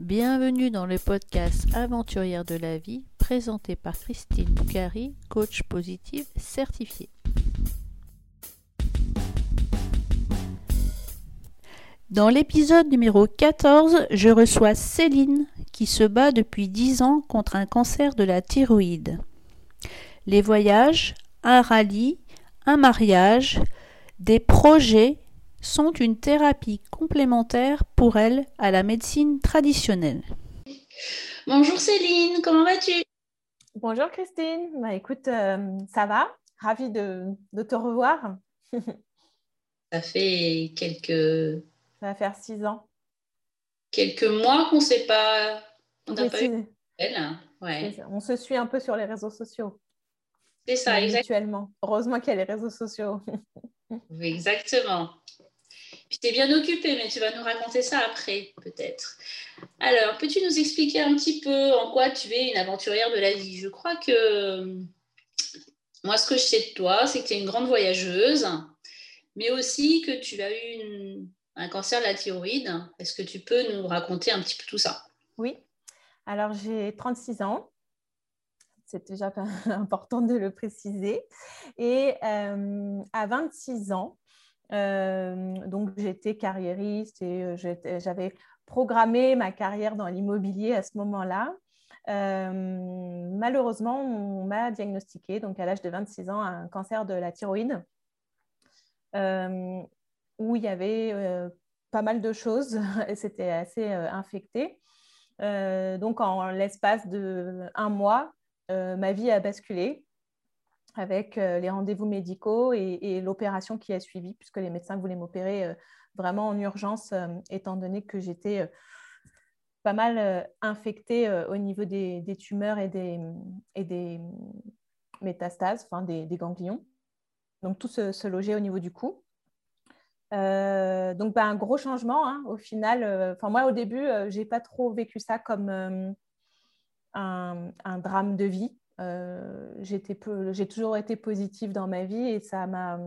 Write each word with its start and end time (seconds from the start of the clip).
Bienvenue 0.00 0.70
dans 0.70 0.86
le 0.86 0.98
podcast 0.98 1.66
Aventurière 1.74 2.46
de 2.46 2.54
la 2.54 2.78
vie 2.78 3.04
présenté 3.18 3.76
par 3.76 3.92
Christine 3.98 4.46
Boucari, 4.46 5.14
coach 5.28 5.62
positive 5.64 6.24
certifiée. 6.36 7.10
Dans 12.08 12.30
l'épisode 12.30 12.88
numéro 12.88 13.26
14, 13.26 14.06
je 14.10 14.30
reçois 14.30 14.74
Céline 14.74 15.44
qui 15.70 15.84
se 15.84 16.04
bat 16.04 16.32
depuis 16.32 16.70
10 16.70 17.02
ans 17.02 17.20
contre 17.28 17.56
un 17.56 17.66
cancer 17.66 18.14
de 18.14 18.24
la 18.24 18.40
thyroïde. 18.40 19.18
Les 20.26 20.40
voyages, 20.40 21.14
un 21.42 21.60
rallye, 21.60 22.18
un 22.64 22.78
mariage, 22.78 23.60
des 24.18 24.40
projets 24.40 25.18
sont 25.60 25.92
une 25.92 26.18
thérapie 26.18 26.80
complémentaire 26.90 27.84
pour 27.96 28.16
elle 28.16 28.46
à 28.58 28.70
la 28.70 28.82
médecine 28.82 29.40
traditionnelle. 29.40 30.22
Bonjour 31.46 31.78
Céline, 31.78 32.40
comment 32.42 32.64
vas-tu? 32.64 33.02
Bonjour 33.74 34.10
Christine, 34.10 34.70
bah, 34.80 34.94
écoute, 34.94 35.28
euh, 35.28 35.78
ça 35.92 36.06
va 36.06 36.28
Ravie 36.60 36.90
de, 36.90 37.34
te 37.68 37.74
revoir. 37.74 38.36
ça 39.92 40.02
fait 40.02 40.72
quelques... 40.76 41.64
Ça 42.00 42.06
va 42.06 42.14
faire 42.14 42.36
six 42.36 42.64
ans. 42.64 42.86
Quelques 43.90 44.24
mois 44.24 44.66
qu'on 44.68 44.76
ne 44.76 44.80
sait 44.80 45.06
pas... 45.06 45.62
On 46.06 46.12
n'a 46.12 46.28
pas 46.28 46.42
eu 46.44 46.66
On 48.10 48.20
se 48.20 48.36
suit 48.36 48.56
un 48.56 48.66
peu 48.66 48.78
sur 48.78 48.96
les 48.96 49.06
réseaux 49.06 49.30
sociaux. 49.30 49.80
C'est 50.66 50.76
ça, 50.76 51.00
exactement. 51.00 51.72
Heureusement 51.82 52.20
qu'il 52.20 52.28
y 52.28 52.32
a 52.32 52.44
les 52.44 52.52
réseaux 52.52 52.70
sociaux. 52.70 53.22
exactement. 54.20 55.10
Tu 56.10 56.18
t'es 56.18 56.32
bien 56.32 56.52
occupée, 56.52 56.96
mais 56.96 57.08
tu 57.08 57.20
vas 57.20 57.34
nous 57.36 57.44
raconter 57.44 57.82
ça 57.82 58.00
après, 58.00 58.52
peut-être. 58.62 59.16
Alors, 59.78 60.18
peux-tu 60.18 60.44
nous 60.44 60.58
expliquer 60.58 61.00
un 61.00 61.14
petit 61.14 61.40
peu 61.40 61.72
en 61.72 61.92
quoi 61.92 62.10
tu 62.10 62.28
es 62.32 62.50
une 62.50 62.58
aventurière 62.58 63.10
de 63.10 63.20
la 63.20 63.32
vie? 63.32 63.58
Je 63.58 63.68
crois 63.68 63.94
que 63.94 64.76
moi, 66.02 66.16
ce 66.16 66.26
que 66.26 66.34
je 66.34 66.42
sais 66.42 66.70
de 66.70 66.74
toi, 66.74 67.06
c'est 67.06 67.22
que 67.22 67.28
tu 67.28 67.34
es 67.34 67.40
une 67.40 67.46
grande 67.46 67.68
voyageuse, 67.68 68.46
mais 69.36 69.50
aussi 69.50 70.02
que 70.02 70.20
tu 70.20 70.42
as 70.42 70.50
eu 70.50 71.28
un 71.54 71.68
cancer 71.68 72.00
de 72.00 72.06
la 72.06 72.14
thyroïde. 72.14 72.72
Est-ce 72.98 73.14
que 73.14 73.22
tu 73.22 73.38
peux 73.38 73.72
nous 73.72 73.86
raconter 73.86 74.32
un 74.32 74.42
petit 74.42 74.56
peu 74.56 74.64
tout 74.66 74.78
ça? 74.78 75.04
Oui. 75.38 75.58
Alors, 76.26 76.54
j'ai 76.54 76.94
36 76.96 77.42
ans. 77.42 77.70
C'est 78.84 79.08
déjà 79.08 79.32
important 79.66 80.22
de 80.22 80.34
le 80.34 80.50
préciser. 80.50 81.22
Et 81.78 82.14
euh, 82.24 83.00
à 83.12 83.26
26 83.28 83.92
ans, 83.92 84.16
euh, 84.16 84.19
donc, 84.70 85.90
j'étais 85.96 86.36
carriériste 86.36 87.22
et 87.22 87.44
euh, 87.44 87.98
j'avais 87.98 88.34
programmé 88.66 89.34
ma 89.34 89.50
carrière 89.50 89.96
dans 89.96 90.06
l'immobilier 90.06 90.74
à 90.74 90.82
ce 90.82 90.96
moment-là. 90.98 91.54
Euh, 92.08 93.30
malheureusement, 93.32 94.00
on 94.00 94.44
m'a 94.44 94.70
diagnostiqué, 94.70 95.40
donc 95.40 95.58
à 95.58 95.66
l'âge 95.66 95.82
de 95.82 95.90
26 95.90 96.30
ans, 96.30 96.40
un 96.40 96.68
cancer 96.68 97.04
de 97.04 97.14
la 97.14 97.32
thyroïde, 97.32 97.82
où 99.14 100.56
il 100.56 100.62
y 100.62 100.68
avait 100.68 101.14
pas 101.90 102.02
mal 102.02 102.20
de 102.20 102.32
choses 102.32 102.80
et 103.08 103.16
c'était 103.16 103.50
assez 103.50 103.86
infecté. 103.86 104.78
donc, 105.40 106.20
en 106.20 106.50
l'espace 106.50 107.08
de 107.08 107.68
un 107.74 107.88
mois, 107.88 108.32
ma 108.68 109.12
vie 109.12 109.32
a 109.32 109.40
basculé 109.40 110.04
avec 110.94 111.38
euh, 111.38 111.58
les 111.60 111.70
rendez-vous 111.70 112.06
médicaux 112.06 112.72
et, 112.72 113.20
l'opération 113.20 113.78
qui 113.78 113.92
a 113.92 114.00
suivi, 114.00 114.34
puisque 114.34 114.56
les 114.56 114.70
médecins 114.70 114.96
voulaient 114.96 115.16
m'opérer 115.16 115.64
euh, 115.64 115.74
vraiment 116.14 116.48
en 116.48 116.58
urgence, 116.58 117.12
euh, 117.12 117.28
étant 117.50 117.76
donné 117.76 118.02
que 118.02 118.20
j'étais 118.20 118.70
pas 119.82 119.92
mal 119.94 120.46
infectée 120.60 121.30
au 121.48 121.56
niveau 121.56 121.86
des, 121.86 122.36
tumeurs 122.38 122.78
et 122.78 122.88
des, 122.88 124.20
métastases, 125.22 125.86
enfin 125.90 126.02
des, 126.02 126.26
ganglions. 126.36 126.84
Donc 127.62 127.78
tout 127.78 127.88
se, 127.88 128.26
logeait 128.28 128.54
au 128.54 128.60
niveau 128.60 128.78
du 128.78 128.92
cou. 128.92 129.24
donc 130.30 131.34
bah, 131.34 131.44
un 131.44 131.54
gros 131.54 131.78
changement 131.78 132.28
hein, 132.28 132.42
au 132.46 132.58
final. 132.58 133.32
Enfin 133.36 133.48
moi 133.48 133.64
au 133.64 133.72
début, 133.72 134.06
j'ai 134.28 134.44
pas 134.44 134.60
trop 134.60 134.92
vécu 134.92 135.18
ça 135.18 135.38
comme 135.38 136.14
un, 137.14 137.98
drame 138.02 138.36
de 138.36 138.44
vie. 138.44 138.76
Euh, 139.00 139.72
j'ai 139.80 140.66
toujours 140.68 140.96
été 140.96 141.16
positive 141.16 141.72
dans 141.72 141.88
ma 141.88 142.04
vie 142.04 142.28
et 142.28 142.40
ça 142.40 142.66
m'a. 142.66 142.98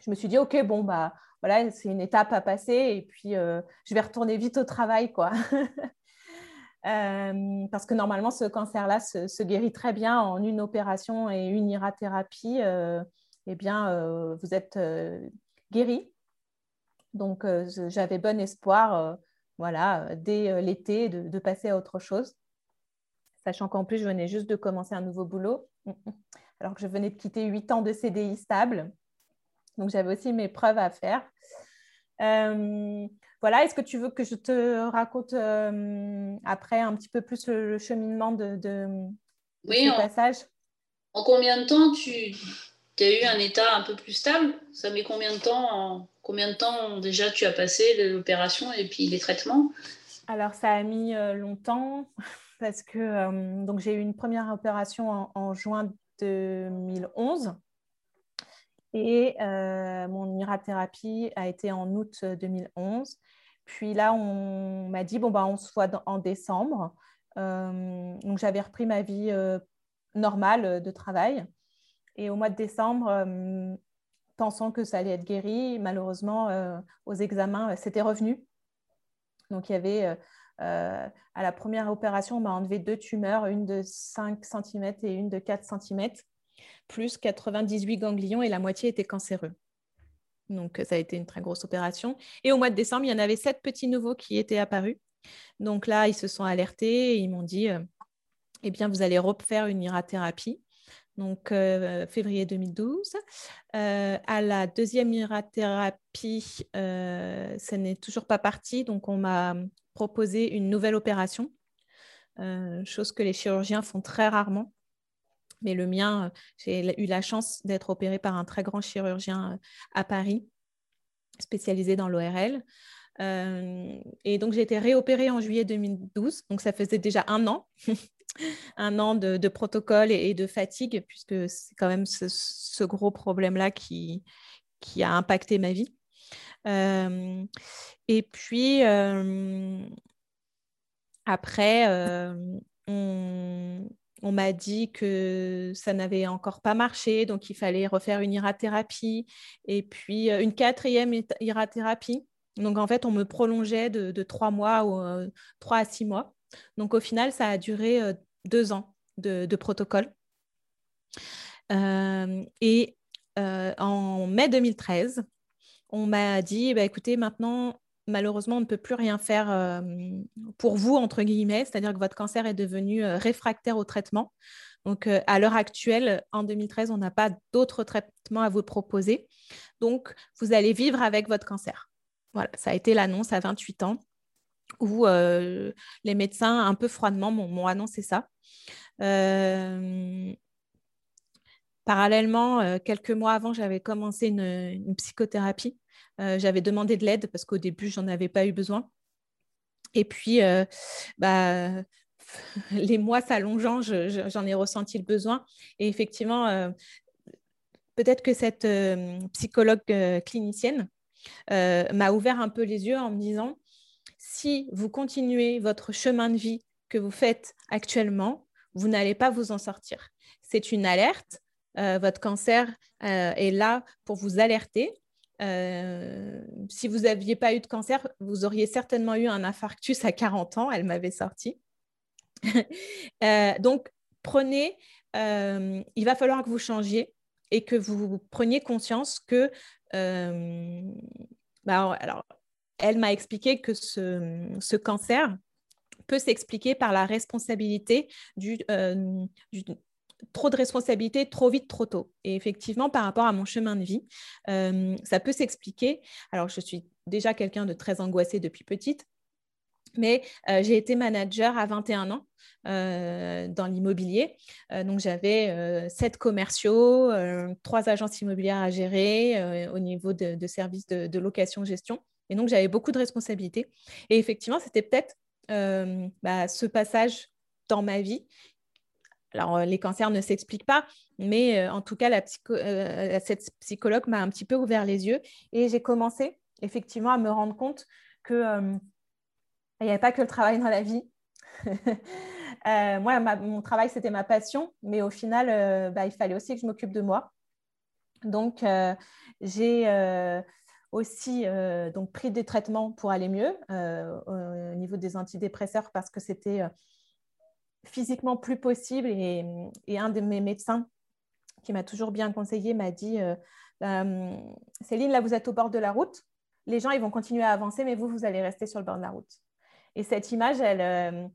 Je 0.00 0.10
me 0.10 0.14
suis 0.14 0.28
dit, 0.28 0.38
OK, 0.38 0.56
bon, 0.64 0.84
bah 0.84 1.14
voilà, 1.42 1.70
c'est 1.70 1.88
une 1.88 2.00
étape 2.00 2.32
à 2.32 2.40
passer 2.40 2.72
et 2.72 3.02
puis 3.02 3.34
euh, 3.34 3.60
je 3.84 3.94
vais 3.94 4.00
retourner 4.00 4.36
vite 4.36 4.56
au 4.56 4.64
travail, 4.64 5.12
quoi. 5.12 5.32
Euh, 6.84 7.66
parce 7.72 7.84
que 7.84 7.94
normalement, 7.94 8.30
ce 8.30 8.44
cancer-là 8.44 9.00
se, 9.00 9.42
guérit 9.42 9.72
très 9.72 9.92
bien 9.92 10.20
en 10.20 10.40
une 10.40 10.60
opération 10.60 11.28
et 11.28 11.46
une 11.46 11.68
irathérapie. 11.68 12.60
eh 12.60 13.54
bien, 13.56 14.06
vous 14.36 14.54
êtes 14.54 14.78
guéri. 15.72 16.12
Donc, 17.12 17.44
j'avais 17.88 18.18
bon 18.18 18.38
espoir, 18.38 19.18
voilà, 19.58 20.14
dès 20.14 20.62
l'été, 20.62 21.08
de, 21.08 21.38
passer 21.40 21.70
à 21.70 21.76
autre 21.76 21.98
chose 21.98 22.36
sachant 23.46 23.68
qu'en 23.68 23.84
plus, 23.84 23.98
je 23.98 24.04
venais 24.04 24.26
juste 24.26 24.46
de 24.46 24.56
commencer 24.56 24.96
un 24.96 25.00
nouveau 25.00 25.24
boulot, 25.24 25.68
alors 26.60 26.74
que 26.74 26.80
je 26.80 26.88
venais 26.88 27.10
de 27.10 27.14
quitter 27.14 27.44
huit 27.44 27.70
ans 27.70 27.80
de 27.80 27.92
CDI 27.92 28.36
stable. 28.36 28.90
Donc, 29.78 29.90
j'avais 29.90 30.16
aussi 30.16 30.32
mes 30.32 30.48
preuves 30.48 30.78
à 30.78 30.90
faire. 30.90 31.22
Euh, 32.20 33.06
voilà, 33.40 33.62
est-ce 33.62 33.74
que 33.74 33.82
tu 33.82 33.98
veux 33.98 34.10
que 34.10 34.24
je 34.24 34.34
te 34.34 34.90
raconte 34.90 35.32
euh, 35.34 36.34
après 36.44 36.80
un 36.80 36.96
petit 36.96 37.08
peu 37.08 37.20
plus 37.20 37.46
le, 37.46 37.78
cheminement 37.78 38.32
de, 38.32 38.56
de, 38.56 38.88
oui, 39.68 39.88
ce 39.88 39.96
passage? 39.96 40.36
En 41.12 41.22
combien 41.22 41.62
de 41.62 41.66
temps 41.66 41.92
tu 41.92 42.34
as 42.98 43.10
eu 43.10 43.24
un 43.26 43.38
état 43.38 43.76
un 43.76 43.82
peu 43.82 43.94
plus 43.94 44.14
stable? 44.14 44.54
Ça 44.72 44.90
met 44.90 45.04
combien 45.04 45.32
de 45.32 45.38
temps 45.38 46.08
Combien 46.20 46.48
de 46.48 46.54
temps 46.54 46.98
déjà 46.98 47.30
tu 47.30 47.44
as 47.44 47.52
passé 47.52 47.84
l'opération 48.08 48.72
et 48.72 48.88
puis 48.88 49.06
les 49.06 49.20
traitements? 49.20 49.70
Alors, 50.26 50.54
ça 50.54 50.72
a 50.72 50.82
mis 50.82 51.14
euh, 51.14 51.34
longtemps 51.34 52.08
parce 52.58 52.82
que 52.82 52.98
euh, 52.98 53.64
donc 53.64 53.80
j'ai 53.80 53.94
eu 53.94 54.00
une 54.00 54.14
première 54.14 54.52
opération 54.52 55.30
en, 55.34 55.54
juin 55.54 55.92
2011 56.20 57.54
et 58.92 59.36
euh, 59.40 60.08
mon 60.08 60.38
irathérapie 60.38 61.30
a 61.36 61.48
été 61.48 61.70
en 61.70 61.90
août 61.94 62.24
2011. 62.24 63.18
Puis 63.66 63.94
là, 63.94 64.14
on 64.14 64.88
m'a 64.88 65.04
dit 65.04 65.18
bon 65.18 65.30
bah 65.30 65.44
on 65.44 65.56
se 65.56 65.72
voit 65.74 66.02
en 66.06 66.18
décembre. 66.18 66.94
Euh, 67.36 68.16
donc 68.20 68.38
j'avais 68.38 68.60
repris 68.60 68.86
ma 68.86 69.02
vie 69.02 69.32
normale 70.14 70.82
de 70.82 70.90
travail 70.90 71.44
et 72.16 72.30
au 72.30 72.36
mois 72.36 72.48
de 72.48 72.56
décembre, 72.56 73.26
pensant 74.38 74.72
que 74.72 74.84
ça 74.84 74.98
allait 74.98 75.10
être 75.10 75.24
guéri, 75.24 75.78
malheureusement 75.78 76.82
aux 77.04 77.14
examens 77.14 77.76
c'était 77.76 78.00
revenu. 78.00 78.42
Donc 79.50 79.68
il 79.68 79.72
y 79.72 79.76
avait 79.76 80.16
euh, 80.60 81.08
à 81.34 81.42
la 81.42 81.52
première 81.52 81.90
opération, 81.90 82.38
on 82.38 82.40
m'a 82.40 82.52
enlevé 82.52 82.78
deux 82.78 82.96
tumeurs, 82.96 83.46
une 83.46 83.66
de 83.66 83.82
5 83.84 84.44
cm 84.44 84.94
et 85.02 85.12
une 85.12 85.28
de 85.28 85.38
4 85.38 85.64
cm, 85.64 86.10
plus 86.88 87.18
98 87.18 87.98
ganglions 87.98 88.42
et 88.42 88.48
la 88.48 88.58
moitié 88.58 88.88
était 88.88 89.04
cancéreux. 89.04 89.52
Donc, 90.48 90.80
ça 90.84 90.94
a 90.94 90.98
été 90.98 91.16
une 91.16 91.26
très 91.26 91.40
grosse 91.40 91.64
opération. 91.64 92.16
Et 92.44 92.52
au 92.52 92.56
mois 92.56 92.70
de 92.70 92.76
décembre, 92.76 93.04
il 93.04 93.10
y 93.10 93.12
en 93.12 93.18
avait 93.18 93.36
sept 93.36 93.60
petits 93.62 93.88
nouveaux 93.88 94.14
qui 94.14 94.38
étaient 94.38 94.58
apparus. 94.58 94.96
Donc 95.58 95.88
là, 95.88 96.06
ils 96.06 96.14
se 96.14 96.28
sont 96.28 96.44
alertés 96.44 97.14
et 97.14 97.16
ils 97.16 97.28
m'ont 97.28 97.42
dit, 97.42 97.68
euh, 97.68 97.80
eh 98.62 98.70
bien, 98.70 98.88
vous 98.88 99.02
allez 99.02 99.18
refaire 99.18 99.66
une 99.66 99.82
irathérapie. 99.82 100.60
Donc, 101.16 101.50
euh, 101.50 102.06
février 102.06 102.46
2012. 102.46 103.12
à 103.72 104.40
la 104.40 104.66
deuxième 104.68 105.12
irathérapie, 105.12 106.66
ça 106.72 107.76
n'est 107.76 107.96
toujours 107.96 108.26
pas 108.26 108.38
parti. 108.38 108.84
Donc, 108.84 109.08
on 109.08 109.16
m'a 109.16 109.54
proposer 109.96 110.54
une 110.54 110.68
nouvelle 110.68 110.94
opération, 110.94 111.50
euh, 112.38 112.84
chose 112.84 113.12
que 113.12 113.22
les 113.22 113.32
chirurgiens 113.32 113.80
font 113.80 114.02
très 114.02 114.28
rarement. 114.28 114.72
Mais 115.62 115.72
le 115.72 115.86
mien, 115.86 116.26
euh, 116.26 116.30
j'ai 116.58 117.00
eu 117.02 117.06
la 117.06 117.22
chance 117.22 117.64
d'être 117.64 117.88
opéré 117.88 118.18
par 118.18 118.36
un 118.36 118.44
très 118.44 118.62
grand 118.62 118.82
chirurgien 118.82 119.52
euh, 119.52 119.56
à 119.94 120.04
Paris, 120.04 120.46
spécialisé 121.40 121.96
dans 121.96 122.08
l'ORL. 122.08 122.62
et 123.18 124.38
donc, 124.38 124.52
j'ai 124.52 124.60
été 124.60 124.78
réopérée 124.78 125.30
en 125.30 125.40
juillet 125.40 125.64
2012. 125.64 126.42
Donc, 126.50 126.60
ça 126.60 126.74
faisait 126.74 126.98
déjà 126.98 127.24
un 127.26 127.46
an, 127.46 127.66
un 128.76 128.98
an 128.98 129.14
de, 129.14 129.48
protocole 129.48 130.12
et, 130.12 130.34
de 130.34 130.46
fatigue, 130.46 131.02
puisque 131.08 131.48
c'est 131.48 131.74
quand 131.78 131.88
même 131.88 132.04
ce, 132.04 132.84
gros 132.84 133.10
problème-là 133.10 133.70
qui, 133.70 134.22
qui 134.80 135.02
a 135.02 135.12
impacté 135.12 135.58
ma 135.58 135.72
vie. 135.72 135.95
Euh, 136.66 137.44
et 138.08 138.22
puis, 138.22 138.84
euh, 138.84 139.78
après, 141.24 141.88
euh, 141.88 142.34
on, 142.88 144.32
m'a 144.32 144.52
dit 144.52 144.90
que 144.90 145.72
ça 145.74 145.92
n'avait 145.92 146.26
encore 146.26 146.60
pas 146.60 146.74
marché, 146.74 147.26
donc 147.26 147.48
il 147.48 147.54
fallait 147.54 147.86
refaire 147.86 148.20
une 148.20 148.32
irathérapie 148.32 149.26
et 149.66 149.82
puis 149.82 150.30
une 150.30 150.54
quatrième 150.54 151.14
irathérapie. 151.40 152.26
Donc, 152.56 152.78
en 152.78 152.86
fait, 152.86 153.04
on 153.04 153.10
me 153.10 153.24
prolongeait 153.24 153.90
de, 153.90 154.22
trois 154.22 154.50
mois 154.50 154.84
ou 154.84 155.30
trois 155.60 155.78
à 155.78 155.84
six 155.84 156.04
mois. 156.04 156.34
Donc, 156.76 156.94
au 156.94 157.00
final, 157.00 157.32
ça 157.32 157.48
a 157.48 157.58
duré 157.58 158.00
deux 158.44 158.72
ans 158.72 158.94
de, 159.16 159.56
protocole. 159.56 160.12
et 161.70 162.96
en 163.36 164.26
mai 164.26 164.48
2013, 164.48 165.24
on 165.90 166.06
m'a 166.06 166.42
dit, 166.42 166.74
bah, 166.74 166.82
écoutez, 166.82 167.16
maintenant, 167.16 167.80
malheureusement, 168.06 168.56
on 168.58 168.60
ne 168.60 168.66
peut 168.66 168.76
plus 168.76 168.94
rien 168.94 169.18
faire 169.18 169.82
pour 170.58 170.76
vous, 170.76 170.96
entre 170.96 171.22
guillemets, 171.22 171.64
c'est-à-dire 171.64 171.92
que 171.92 171.98
votre 171.98 172.16
cancer 172.16 172.46
est 172.46 172.54
devenu 172.54 173.04
réfractaire 173.04 173.76
au 173.76 173.84
traitement. 173.84 174.32
Donc, 174.84 175.08
à 175.08 175.38
l'heure 175.40 175.56
actuelle, 175.56 176.22
en 176.30 176.44
2013, 176.44 176.90
on 176.92 176.98
n'a 176.98 177.10
pas 177.10 177.30
d'autres 177.52 177.82
traitements 177.82 178.42
à 178.42 178.48
vous 178.48 178.62
proposer. 178.62 179.26
Donc, 179.80 180.14
vous 180.40 180.52
allez 180.52 180.72
vivre 180.72 181.02
avec 181.02 181.26
votre 181.28 181.46
cancer. 181.46 181.90
Voilà, 182.34 182.50
ça 182.56 182.70
a 182.70 182.74
été 182.74 182.94
l'annonce 182.94 183.32
à 183.32 183.40
28 183.40 183.82
ans 183.82 183.98
où 184.78 185.06
les 185.06 186.14
médecins, 186.14 186.66
un 186.66 186.74
peu 186.74 186.86
froidement, 186.88 187.32
m'ont 187.32 187.66
annoncé 187.66 188.02
ça. 188.02 188.28
Parallèlement, 191.86 192.78
quelques 192.80 193.12
mois 193.12 193.32
avant, 193.32 193.54
j'avais 193.54 193.80
commencé 193.80 194.26
une 194.26 194.94
psychothérapie 194.96 195.78
euh, 196.20 196.38
j'avais 196.38 196.60
demandé 196.60 196.96
de 196.96 197.04
l'aide 197.04 197.26
parce 197.28 197.44
qu'au 197.44 197.58
début, 197.58 197.88
j'en 197.88 198.08
avais 198.08 198.28
pas 198.28 198.46
eu 198.46 198.52
besoin. 198.52 198.90
Et 199.94 200.04
puis, 200.04 200.42
euh, 200.42 200.64
bah, 201.18 201.84
les 202.70 202.98
mois 202.98 203.20
s'allongeant, 203.20 203.80
j'en 203.82 204.46
ai 204.46 204.54
ressenti 204.54 204.98
le 204.98 205.04
besoin. 205.04 205.44
Et 205.78 205.88
effectivement, 205.88 206.46
euh, 206.48 206.70
peut-être 207.96 208.22
que 208.22 208.34
cette 208.34 208.66
psychologue 209.32 209.82
clinicienne 210.24 210.88
m'a 211.50 212.12
ouvert 212.12 212.40
un 212.40 212.48
peu 212.48 212.62
les 212.62 212.86
yeux 212.86 212.98
en 212.98 213.10
me 213.10 213.20
disant, 213.20 213.58
si 214.18 214.68
vous 214.72 214.88
continuez 214.88 215.58
votre 215.58 215.92
chemin 215.92 216.30
de 216.30 216.36
vie 216.36 216.64
que 216.88 216.98
vous 216.98 217.10
faites 217.10 217.54
actuellement, 217.68 218.46
vous 218.74 218.88
n'allez 218.88 219.14
pas 219.14 219.30
vous 219.30 219.52
en 219.52 219.58
sortir. 219.58 220.10
C'est 220.42 220.72
une 220.72 220.84
alerte. 220.84 221.40
Votre 221.76 222.20
cancer 222.20 222.72
est 223.00 223.50
là 223.50 223.84
pour 224.04 224.16
vous 224.16 224.38
alerter. 224.38 224.94
Euh, 225.42 226.40
si 226.70 226.88
vous 226.88 227.00
n'aviez 227.00 227.36
pas 227.36 227.54
eu 227.54 227.60
de 227.60 227.66
cancer, 227.66 228.06
vous 228.20 228.44
auriez 228.44 228.66
certainement 228.66 229.14
eu 229.14 229.26
un 229.26 229.44
infarctus 229.44 230.04
à 230.04 230.12
40 230.12 230.58
ans, 230.58 230.70
elle 230.70 230.84
m'avait 230.84 231.10
sorti. 231.10 231.58
Euh, 233.24 233.54
donc, 233.60 233.90
prenez, 234.22 234.76
euh, 235.16 235.82
il 235.96 236.04
va 236.04 236.14
falloir 236.14 236.44
que 236.44 236.50
vous 236.50 236.58
changiez 236.58 237.14
et 237.50 237.64
que 237.64 237.76
vous 237.76 238.18
preniez 238.30 238.60
conscience 238.60 239.20
que, 239.20 239.50
bah, 239.92 241.92
alors, 241.94 242.26
elle 242.78 242.98
m'a 242.98 243.12
expliqué 243.12 243.62
que 243.62 243.72
ce, 243.72 244.48
ce 244.60 244.76
cancer 244.76 245.34
peut 246.06 246.18
s'expliquer 246.18 246.74
par 246.74 246.92
la 246.92 247.06
responsabilité 247.06 248.08
du, 248.36 248.58
trop 250.32 250.50
de 250.50 250.56
responsabilités 250.56 251.28
trop 251.28 251.50
vite, 251.50 251.68
trop 251.68 251.86
tôt. 251.86 252.12
Et 252.24 252.36
effectivement, 252.36 252.90
par 252.90 253.04
rapport 253.04 253.26
à 253.26 253.32
mon 253.32 253.44
chemin 253.44 253.76
de 253.76 253.84
vie, 253.84 254.06
euh, 254.48 254.96
ça 255.04 255.20
peut 255.20 255.32
s'expliquer. 255.32 256.00
Alors, 256.32 256.48
je 256.48 256.60
suis 256.60 256.86
déjà 257.06 257.34
quelqu'un 257.34 257.66
de 257.66 257.72
très 257.72 258.00
angoissé 258.00 258.40
depuis 258.40 258.64
petite, 258.64 259.06
mais 259.96 260.22
euh, 260.50 260.62
j'ai 260.62 260.76
été 260.76 260.94
manager 260.94 261.56
à 261.56 261.66
21 261.66 262.10
ans 262.10 262.26
euh, 262.66 263.48
dans 263.48 263.66
l'immobilier. 263.66 264.36
donc, 264.70 265.00
j'avais 265.00 265.88
sept 265.88 266.16
commerciaux, 266.16 267.10
trois 267.62 267.88
agences 267.88 268.20
immobilières 268.20 268.58
à 268.58 268.70
gérer 268.70 269.68
au 269.68 269.78
niveau 269.78 270.12
de, 270.12 270.46
services 270.46 270.86
de, 270.86 271.18
location-gestion. 271.18 272.00
Et 272.28 272.34
donc, 272.34 272.48
j'avais 272.48 272.68
beaucoup 272.68 272.92
de 272.92 272.98
responsabilités. 272.98 273.70
Et 274.10 274.18
effectivement, 274.18 274.58
c'était 274.58 274.82
peut-être 274.82 275.14
bah, 276.22 276.48
ce 276.48 276.66
passage 276.66 277.28
dans 277.68 277.82
ma 277.82 278.00
vie 278.00 278.26
alors, 279.34 279.56
euh, 279.56 279.64
les 279.64 279.78
cancers 279.78 280.10
ne 280.10 280.20
s'expliquent 280.20 280.66
pas, 280.66 280.86
mais 281.18 281.58
euh, 281.58 281.72
en 281.72 281.82
tout 281.82 281.96
cas, 281.96 282.10
euh, 282.50 283.20
cette 283.24 283.50
psychologue 283.60 284.06
m'a 284.08 284.20
un 284.20 284.28
petit 284.28 284.44
peu 284.44 284.54
ouvert 284.54 284.84
les 284.84 285.06
yeux 285.06 285.20
et 285.52 285.68
j'ai 285.68 285.82
commencé 285.82 286.38
effectivement 286.62 287.10
à 287.10 287.18
me 287.18 287.30
rendre 287.30 287.56
compte 287.56 287.86
que 288.22 288.42
il 289.80 289.84
n'y 289.84 289.90
avait 289.90 289.98
pas 289.98 290.12
que 290.12 290.22
le 290.22 290.26
travail 290.26 290.58
dans 290.58 290.70
la 290.70 290.82
vie. 290.82 291.02
moi, 292.64 293.20
mon 293.36 293.60
travail, 293.60 293.90
c'était 293.90 294.10
ma 294.10 294.24
passion, 294.24 294.72
mais 294.82 295.02
au 295.02 295.10
final, 295.10 295.92
bah, 295.92 296.06
il 296.06 296.12
fallait 296.12 296.34
aussi 296.34 296.54
que 296.54 296.60
je 296.62 296.66
m'occupe 296.66 296.92
de 296.92 297.02
moi. 297.02 297.32
Donc, 298.24 298.64
j'ai 299.42 300.42
aussi 300.92 301.44
donc, 301.94 302.10
pris 302.12 302.30
des 302.30 302.44
traitements 302.44 302.90
pour 302.90 303.10
aller 303.10 303.28
mieux 303.28 303.54
au 303.68 304.74
niveau 304.76 304.96
des 304.96 305.14
antidépresseurs 305.16 305.90
parce 305.92 306.08
que 306.08 306.20
c'était 306.20 306.62
physiquement 307.88 308.36
plus 308.36 308.56
possible. 308.56 309.08
Et, 309.08 309.44
un 309.98 310.10
de 310.10 310.20
mes 310.20 310.40
médecins 310.40 310.86
qui 311.62 311.72
m'a 311.72 311.82
toujours 311.82 312.12
bien 312.12 312.32
conseillé 312.32 312.74
m'a 312.74 312.90
dit 312.90 313.20
euh, 313.20 313.34
hum, 313.80 314.36
Céline, 314.82 315.10
là, 315.10 315.20
vous 315.20 315.34
êtes 315.34 315.48
au 315.48 315.52
bord 315.52 315.70
de 315.70 315.78
la 315.78 315.92
route. 315.92 316.22
Les 316.66 316.80
gens, 316.80 316.90
ils 316.90 317.00
vont 317.00 317.10
continuer 317.10 317.42
à 317.42 317.50
avancer, 317.50 317.84
mais 317.84 317.94
vous, 317.94 318.08
vous 318.08 318.24
allez 318.24 318.42
rester 318.42 318.66
sur 318.66 318.78
le 318.78 318.84
bord 318.84 318.96
de 318.96 319.02
la 319.02 319.10
route. 319.10 319.30
Et 319.94 320.02
cette 320.02 320.32
image, 320.32 320.60
elle, 320.60 321.30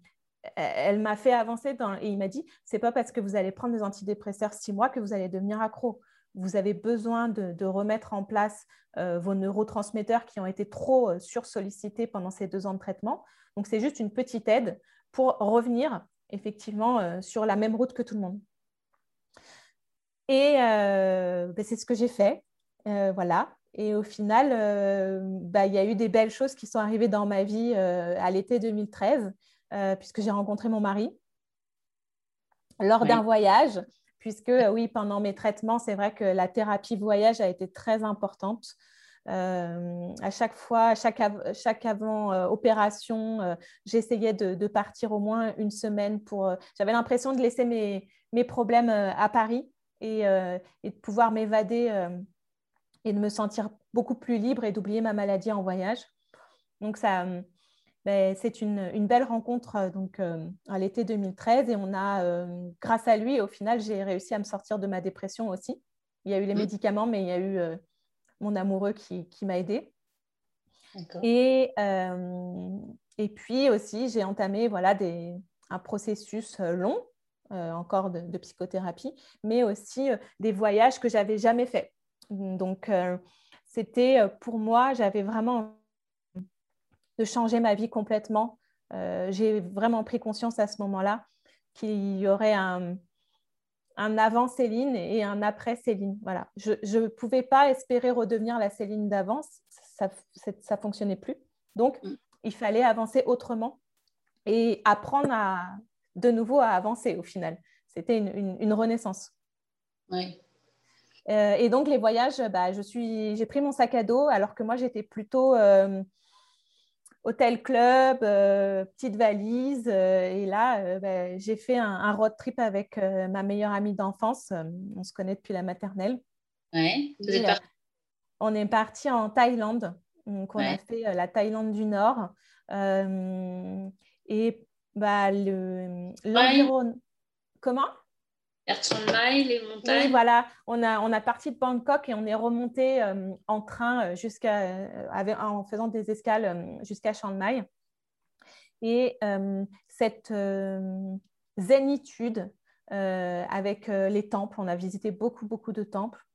euh, 0.59 0.97
m'a 0.99 1.15
fait 1.15 1.33
avancer. 1.33 1.75
Et 2.01 2.09
il 2.09 2.17
m'a 2.17 2.27
dit 2.27 2.45
c'est 2.65 2.79
pas 2.79 2.91
parce 2.91 3.11
que 3.11 3.21
vous 3.21 3.35
allez 3.35 3.51
prendre 3.51 3.73
des 3.73 3.83
antidépresseurs 3.83 4.53
six 4.53 4.73
mois 4.73 4.89
que 4.89 4.99
vous 4.99 5.13
allez 5.13 5.29
devenir 5.29 5.61
accro. 5.61 6.01
Vous 6.35 6.55
avez 6.55 6.73
besoin 6.73 7.27
de, 7.27 7.65
remettre 7.65 8.13
en 8.13 8.23
place 8.23 8.65
euh, 8.97 9.19
vos 9.19 9.35
neurotransmetteurs 9.35 10.25
qui 10.25 10.39
ont 10.39 10.45
été 10.45 10.69
trop 10.69 11.17
sursollicités 11.19 12.07
pendant 12.07 12.29
ces 12.29 12.47
deux 12.47 12.67
ans 12.67 12.73
de 12.73 12.79
traitement. 12.79 13.25
Donc, 13.57 13.67
c'est 13.67 13.79
juste 13.79 13.99
une 13.99 14.11
petite 14.11 14.47
aide 14.47 14.79
pour 15.11 15.37
revenir 15.39 16.05
effectivement 16.31 16.99
euh, 16.99 17.21
sur 17.21 17.45
la 17.45 17.55
même 17.55 17.75
route 17.75 17.93
que 17.93 18.01
tout 18.01 18.15
le 18.15 18.21
monde. 18.21 18.39
Et 20.27 20.55
euh, 20.59 21.47
ben, 21.47 21.65
c'est 21.65 21.75
ce 21.75 21.85
que 21.85 21.93
j'ai 21.93 22.07
fait. 22.07 22.43
Euh, 22.87 23.11
voilà. 23.11 23.55
Et 23.73 23.95
au 23.95 24.03
final, 24.03 24.49
ben, 25.43 25.65
il 25.65 25.73
y 25.73 25.77
a 25.77 25.85
eu 25.85 25.95
des 25.95 26.09
belles 26.09 26.29
choses 26.29 26.55
qui 26.55 26.67
sont 26.67 26.79
arrivées 26.79 27.07
dans 27.07 27.25
ma 27.25 27.43
vie 27.43 27.73
à 27.73 28.29
l'été 28.29 28.59
2013, 28.59 29.31
puisque 29.97 30.19
j'ai 30.19 30.31
rencontré 30.31 30.67
mon 30.67 30.81
mari 30.81 31.09
lors 32.81 33.05
d'un 33.05 33.21
voyage, 33.21 33.81
puisque 34.19 34.51
oui, 34.71 34.89
pendant 34.89 35.21
mes 35.21 35.33
traitements, 35.33 35.79
c'est 35.79 35.95
vrai 35.95 36.13
que 36.13 36.25
la 36.25 36.49
thérapie 36.49 36.97
voyage 36.97 37.39
a 37.39 37.47
été 37.47 37.71
très 37.71 38.03
importante. 38.03 38.75
Euh, 39.27 40.13
à 40.21 40.31
chaque 40.31 40.55
fois, 40.55 40.87
à 40.87 40.95
chaque, 40.95 41.21
chaque 41.53 41.85
avant 41.85 42.33
euh, 42.33 42.47
opération, 42.47 43.41
euh, 43.41 43.55
j'essayais 43.85 44.33
de, 44.33 44.67
partir 44.67 45.11
au 45.11 45.19
moins 45.19 45.53
une 45.57 45.71
semaine 45.71 46.19
pour. 46.19 46.51
J'avais 46.77 46.91
l'impression 46.91 47.33
de 47.33 47.39
laisser 47.39 47.65
mes, 47.65 48.07
mes 48.33 48.43
problèmes 48.43 48.89
à 48.89 49.29
Paris 49.29 49.69
et, 49.99 50.21
et 50.21 50.89
de 50.89 50.95
pouvoir 51.01 51.31
m'évader 51.31 52.07
et 53.03 53.13
de 53.13 53.19
me 53.19 53.29
sentir 53.29 53.69
beaucoup 53.93 54.15
plus 54.15 54.37
libre 54.37 54.63
et 54.63 54.71
d'oublier 54.71 55.01
ma 55.01 55.13
maladie 55.13 55.51
en 55.51 55.61
voyage. 55.61 55.99
Donc 56.79 56.97
ça, 56.97 57.25
ben, 58.05 58.35
c'est 58.35 58.61
une, 58.61 58.89
une, 58.93 59.07
belle 59.07 59.23
rencontre 59.23 59.91
donc 59.91 60.19
à 60.69 60.79
l'été 60.79 61.03
2013 61.03 61.69
et 61.69 61.75
on 61.75 61.93
a, 61.93 62.45
grâce 62.79 63.07
à 63.07 63.17
lui, 63.17 63.41
au 63.41 63.47
final, 63.47 63.81
j'ai 63.81 64.03
réussi 64.03 64.33
à 64.33 64.39
me 64.39 64.45
sortir 64.45 64.79
de 64.79 64.87
ma 64.87 65.01
dépression 65.01 65.49
aussi. 65.49 65.83
Il 66.23 66.31
y 66.31 66.35
a 66.35 66.39
eu 66.39 66.45
les 66.45 66.55
mmh. 66.55 66.57
médicaments, 66.57 67.07
mais 67.07 67.21
il 67.21 67.27
y 67.27 67.31
a 67.31 67.39
eu 67.39 67.77
mon 68.41 68.55
amoureux 68.55 68.93
qui, 68.93 69.27
m'a 69.43 69.57
aidée. 69.57 69.93
Et, 71.23 71.71
euh, 71.79 72.77
et 73.17 73.29
puis 73.29 73.69
aussi, 73.69 74.09
j'ai 74.09 74.23
entamé 74.23 74.67
voilà, 74.67 74.93
des, 74.93 75.33
un 75.69 75.79
processus 75.79 76.59
euh, 76.59 76.73
long, 76.73 76.99
euh, 77.51 77.71
encore 77.71 78.09
de, 78.09 78.37
psychothérapie, 78.37 79.13
mais 79.43 79.63
aussi 79.63 80.09
des 80.39 80.51
voyages 80.51 80.99
que 80.99 81.07
j'avais 81.07 81.37
jamais 81.37 81.65
faits. 81.65 81.93
Donc, 82.29 82.89
c'était 83.65 84.19
pour 84.39 84.57
moi, 84.57 84.93
j'avais 84.93 85.21
vraiment 85.21 85.77
de 87.17 87.25
changer 87.25 87.59
ma 87.59 87.75
vie 87.75 87.89
complètement. 87.89 88.57
j'ai 88.91 89.59
vraiment 89.59 90.05
pris 90.05 90.19
conscience 90.19 90.57
à 90.57 90.67
ce 90.67 90.81
moment-là 90.81 91.25
qu'il 91.73 92.19
y 92.19 92.27
aurait 92.29 92.53
un, 92.53 92.95
un 93.97 94.17
avant 94.17 94.47
Céline 94.47 94.95
et 94.95 95.23
un 95.23 95.41
après 95.41 95.75
Céline. 95.75 96.17
Voilà. 96.23 96.47
Je 96.57 96.99
ne 96.99 97.07
pouvais 97.07 97.43
pas 97.43 97.69
espérer 97.69 98.11
redevenir 98.11 98.57
la 98.59 98.69
Céline 98.69 99.09
d'avance, 99.09 99.61
ça 99.71 100.09
ne 100.47 100.81
fonctionnait 100.81 101.15
plus. 101.15 101.35
Donc, 101.75 102.01
mm. 102.03 102.15
il 102.43 102.53
fallait 102.53 102.83
avancer 102.83 103.23
autrement 103.25 103.79
et 104.45 104.81
apprendre 104.85 105.29
à, 105.31 105.65
de 106.15 106.31
nouveau 106.31 106.59
à 106.59 106.67
avancer 106.67 107.15
au 107.15 107.23
final. 107.23 107.57
C'était 107.87 108.17
une, 108.17 108.73
renaissance. 108.73 109.31
Oui. 110.09 110.39
Euh, 111.29 111.55
et 111.55 111.69
donc, 111.69 111.87
les 111.87 111.97
voyages, 111.97 112.41
bah, 112.49 112.71
j'ai 112.71 113.45
pris 113.45 113.61
mon 113.61 113.71
sac 113.71 113.93
à 113.95 114.03
dos 114.03 114.27
alors 114.27 114.55
que 114.55 114.63
moi, 114.63 114.75
j'étais 114.75 115.03
plutôt... 115.03 115.55
Euh, 115.55 116.01
hôtel 117.23 117.61
club, 117.61 118.19
euh, 118.23 118.85
petite 118.85 119.15
valise. 119.15 119.87
Euh, 119.87 120.29
et 120.29 120.45
là, 120.45 120.79
euh, 120.79 120.99
ben, 120.99 121.39
j'ai 121.39 121.55
fait 121.55 121.77
un, 121.77 122.11
road 122.13 122.33
trip 122.37 122.59
avec 122.59 122.97
ma 122.97 123.43
meilleure 123.43 123.71
amie 123.71 123.93
d'enfance. 123.93 124.51
on 124.95 125.03
se 125.03 125.13
connaît 125.13 125.35
depuis 125.35 125.53
la 125.53 125.63
maternelle. 125.63 126.19
Ouais, 126.73 127.15
on 128.39 128.55
est 128.55 128.65
parti 128.65 129.09
en 129.09 129.29
Thaïlande. 129.29 129.93
Donc, 130.25 130.55
on 130.55 130.59
a 130.59 130.77
fait 130.77 131.01
la 131.13 131.27
Thaïlande 131.27 131.71
du 131.71 131.85
Nord. 131.85 132.29
et 132.69 134.67
bah, 134.95 135.31
l'environnement. 135.31 136.95
Comment? 137.59 137.87
Les 139.43 139.61
montagnes. 139.67 140.05
Oui, 140.05 140.11
voilà. 140.11 140.47
On 140.67 140.81
a, 140.83 140.99
on 140.99 141.11
a 141.11 141.21
parti 141.21 141.51
de 141.51 141.57
Bangkok 141.57 142.09
et 142.09 142.13
on 142.13 142.25
est 142.25 142.35
remonté 142.35 143.03
en 143.47 143.61
train 143.61 144.15
jusqu'à, 144.15 144.87
en 145.39 145.63
faisant 145.63 145.87
des 145.87 146.11
escales 146.11 146.79
jusqu'à 146.83 147.13
Chiang 147.13 147.33
Mai. 147.33 147.63
Et 148.81 149.17
cette 149.87 150.33
zénitude 151.57 152.51
avec 152.87 153.87
les 153.87 154.29
temples, 154.29 154.59
on 154.59 154.67
a 154.67 154.75
visité 154.75 155.11
beaucoup, 155.11 155.47
beaucoup 155.47 155.71
de 155.71 155.83
temples, 155.83 156.25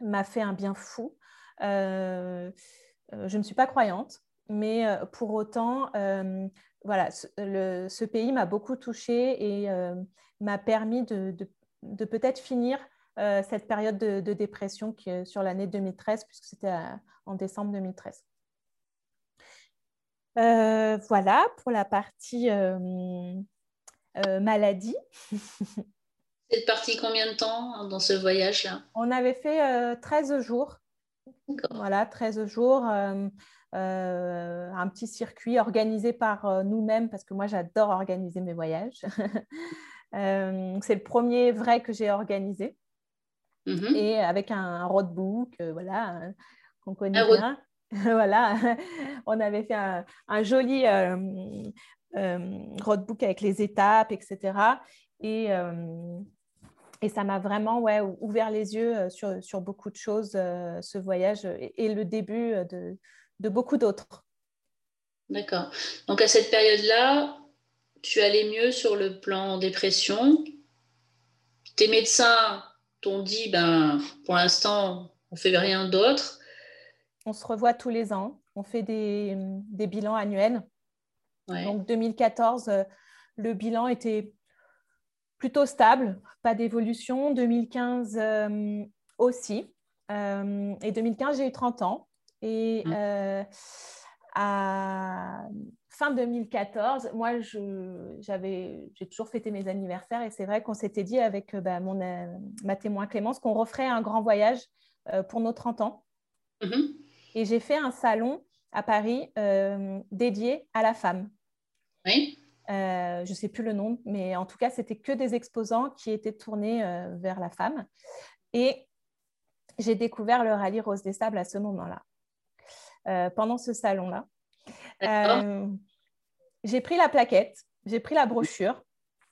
m'a 0.00 0.24
fait 0.24 0.42
un 0.42 0.52
bien 0.52 0.74
fou. 0.74 1.16
je 1.60 2.52
ne 3.12 3.42
suis 3.42 3.54
pas 3.54 3.66
croyante, 3.66 4.20
mais 4.48 4.86
pour 5.12 5.32
autant, 5.32 5.90
voilà, 6.84 7.10
ce, 7.10 8.04
pays 8.04 8.32
m'a 8.32 8.46
beaucoup 8.46 8.76
touchée 8.76 9.62
et 9.62 9.68
m'a 10.42 10.58
permis 10.58 11.04
de, 11.04 11.48
peut-être 12.04 12.38
finir 12.38 12.78
cette 13.16 13.66
période 13.66 13.98
de, 13.98 14.32
dépression 14.32 14.92
qui, 14.92 15.10
sur 15.26 15.42
l'année 15.42 15.66
2013, 15.66 16.24
puisque 16.24 16.44
c'était 16.44 16.74
en 17.26 17.34
décembre 17.34 17.72
2013. 17.72 18.24
Euh, 20.38 20.96
voilà 21.08 21.46
pour 21.58 21.70
la 21.70 21.84
partie 21.84 22.48
euh, 22.50 23.34
euh, 24.26 24.40
maladie. 24.40 24.96
C'est 26.50 26.64
parti 26.66 26.96
combien 26.98 27.30
de 27.30 27.36
temps 27.36 27.86
dans 27.88 27.98
ce 27.98 28.12
voyage-là? 28.12 28.82
On 28.94 29.10
avait 29.10 29.34
fait 29.34 29.96
13 30.00 30.40
jours. 30.40 30.76
Voilà, 31.70 32.04
13 32.04 32.44
jours. 32.44 32.84
un 32.84 33.30
petit 33.72 35.06
circuit 35.06 35.58
organisé 35.58 36.12
par 36.12 36.62
nous-mêmes, 36.62 37.08
parce 37.08 37.24
que 37.24 37.32
moi 37.32 37.46
j'adore 37.46 37.88
organiser 37.88 38.42
mes 38.42 38.52
voyages. 38.52 39.00
c'est 40.12 40.94
le 40.94 41.02
premier 41.02 41.52
vrai 41.52 41.82
que 41.82 41.92
j'ai 41.92 42.10
organisé. 42.10 42.76
Mm-hmm. 43.66 43.94
Et 43.96 44.18
avec 44.18 44.50
un, 44.50 44.86
roadbook, 44.86 45.54
voilà, 45.72 46.20
qu'on 46.84 46.94
connaît 46.94 47.24
bien. 47.24 47.58
voilà, 47.92 48.56
on 49.26 49.38
avait 49.38 49.64
fait 49.64 49.74
un, 49.74 50.42
joli 50.42 50.86
euh, 50.86 51.16
euh, 52.16 52.38
roadbook 52.82 53.22
avec 53.22 53.42
les 53.42 53.60
étapes, 53.60 54.12
etc. 54.12 54.58
Et, 55.20 55.52
euh, 55.52 56.18
et 57.02 57.10
ça 57.10 57.22
m'a 57.22 57.38
vraiment 57.38 57.80
ouais, 57.80 58.00
ouvert 58.00 58.50
les 58.50 58.74
yeux 58.74 59.10
sur, 59.10 59.42
sur 59.42 59.60
beaucoup 59.60 59.90
de 59.90 59.96
choses, 59.96 60.32
ce 60.32 60.98
voyage, 60.98 61.44
et, 61.44 61.92
le 61.92 62.04
début 62.04 62.54
de, 62.70 62.96
de 63.40 63.48
beaucoup 63.48 63.76
d'autres. 63.76 64.24
D'accord. 65.28 65.70
Donc 66.08 66.22
à 66.22 66.28
cette 66.28 66.50
période-là, 66.50 67.36
tu 68.02 68.20
allais 68.20 68.50
mieux 68.50 68.72
sur 68.72 68.96
le 68.96 69.20
plan 69.20 69.58
dépression. 69.58 70.44
Tes 71.76 71.88
médecins 71.88 72.62
t'ont 73.00 73.22
dit, 73.22 73.48
ben, 73.48 74.00
pour 74.24 74.34
l'instant, 74.34 75.12
on 75.30 75.36
ne 75.36 75.40
fait 75.40 75.56
rien 75.56 75.88
d'autre 75.88 76.40
on 77.26 77.32
se 77.32 77.46
revoit 77.46 77.74
tous 77.74 77.88
les 77.88 78.12
ans. 78.12 78.40
On 78.54 78.62
fait 78.62 78.82
des, 78.82 79.36
bilans 79.86 80.14
annuels. 80.14 80.62
Donc 81.48 81.86
2014, 81.86 82.68
euh, 82.68 82.84
le 83.36 83.52
bilan 83.52 83.88
était 83.88 84.32
plutôt 85.38 85.66
stable, 85.66 86.20
pas 86.42 86.54
d'évolution. 86.54 87.32
2015 87.32 88.16
euh, 88.16 88.84
aussi. 89.18 89.74
Euh, 90.10 90.74
et 90.82 90.92
2015, 90.92 91.38
j'ai 91.38 91.48
eu 91.48 91.52
30 91.52 91.82
ans. 91.82 92.08
Et 92.42 92.82
mmh. 92.84 93.44
à 94.34 95.44
fin 95.92 96.10
2014, 96.10 97.10
moi, 97.14 97.40
j'ai 97.40 99.06
toujours 99.10 99.28
fêté 99.28 99.50
mes 99.50 99.68
anniversaires 99.68 100.22
et 100.22 100.30
c'est 100.30 100.46
vrai 100.46 100.62
qu'on 100.62 100.74
s'était 100.74 101.04
dit 101.04 101.18
avec 101.18 101.54
bah, 101.56 101.80
mon, 101.80 101.98
ma 102.64 102.76
témoin 102.76 103.06
Clémence 103.06 103.38
qu'on 103.38 103.54
referait 103.54 103.86
un 103.86 104.02
grand 104.02 104.22
voyage 104.22 104.60
pour 105.28 105.40
nos 105.40 105.52
30 105.52 105.80
ans. 105.80 106.04
Mmh. 106.62 106.76
Et 107.34 107.44
j'ai 107.44 107.60
fait 107.60 107.76
un 107.76 107.90
salon 107.90 108.44
à 108.72 108.82
Paris 108.82 109.30
euh, 109.38 110.00
dédié 110.10 110.66
à 110.74 110.82
la 110.82 110.94
femme. 110.94 111.30
Oui. 112.06 112.38
Euh, 112.70 113.24
je 113.24 113.30
ne 113.30 113.36
sais 113.36 113.48
plus 113.48 113.64
le 113.64 113.72
nom, 113.72 114.00
mais 114.04 114.34
en 114.36 114.46
tout 114.46 114.56
cas, 114.56 114.70
c'était 114.70 114.96
que 114.96 115.12
des 115.12 115.34
exposants 115.34 115.90
qui 115.90 116.10
étaient 116.10 116.32
tournés 116.32 116.82
euh, 116.84 117.14
vers 117.16 117.38
la 117.38 117.50
femme. 117.50 117.86
Et 118.52 118.88
j'ai 119.78 119.94
découvert 119.94 120.44
le 120.44 120.52
rallye 120.52 120.80
Rose 120.80 121.02
des 121.02 121.12
Sables 121.12 121.38
à 121.38 121.44
ce 121.44 121.58
moment-là, 121.58 123.30
pendant 123.30 123.58
ce 123.58 123.72
salon-là. 123.72 124.26
J'ai 126.64 126.80
pris 126.80 126.96
la 126.96 127.08
plaquette, 127.08 127.64
j'ai 127.86 128.00
pris 128.00 128.14
la 128.14 128.26
brochure. 128.26 128.82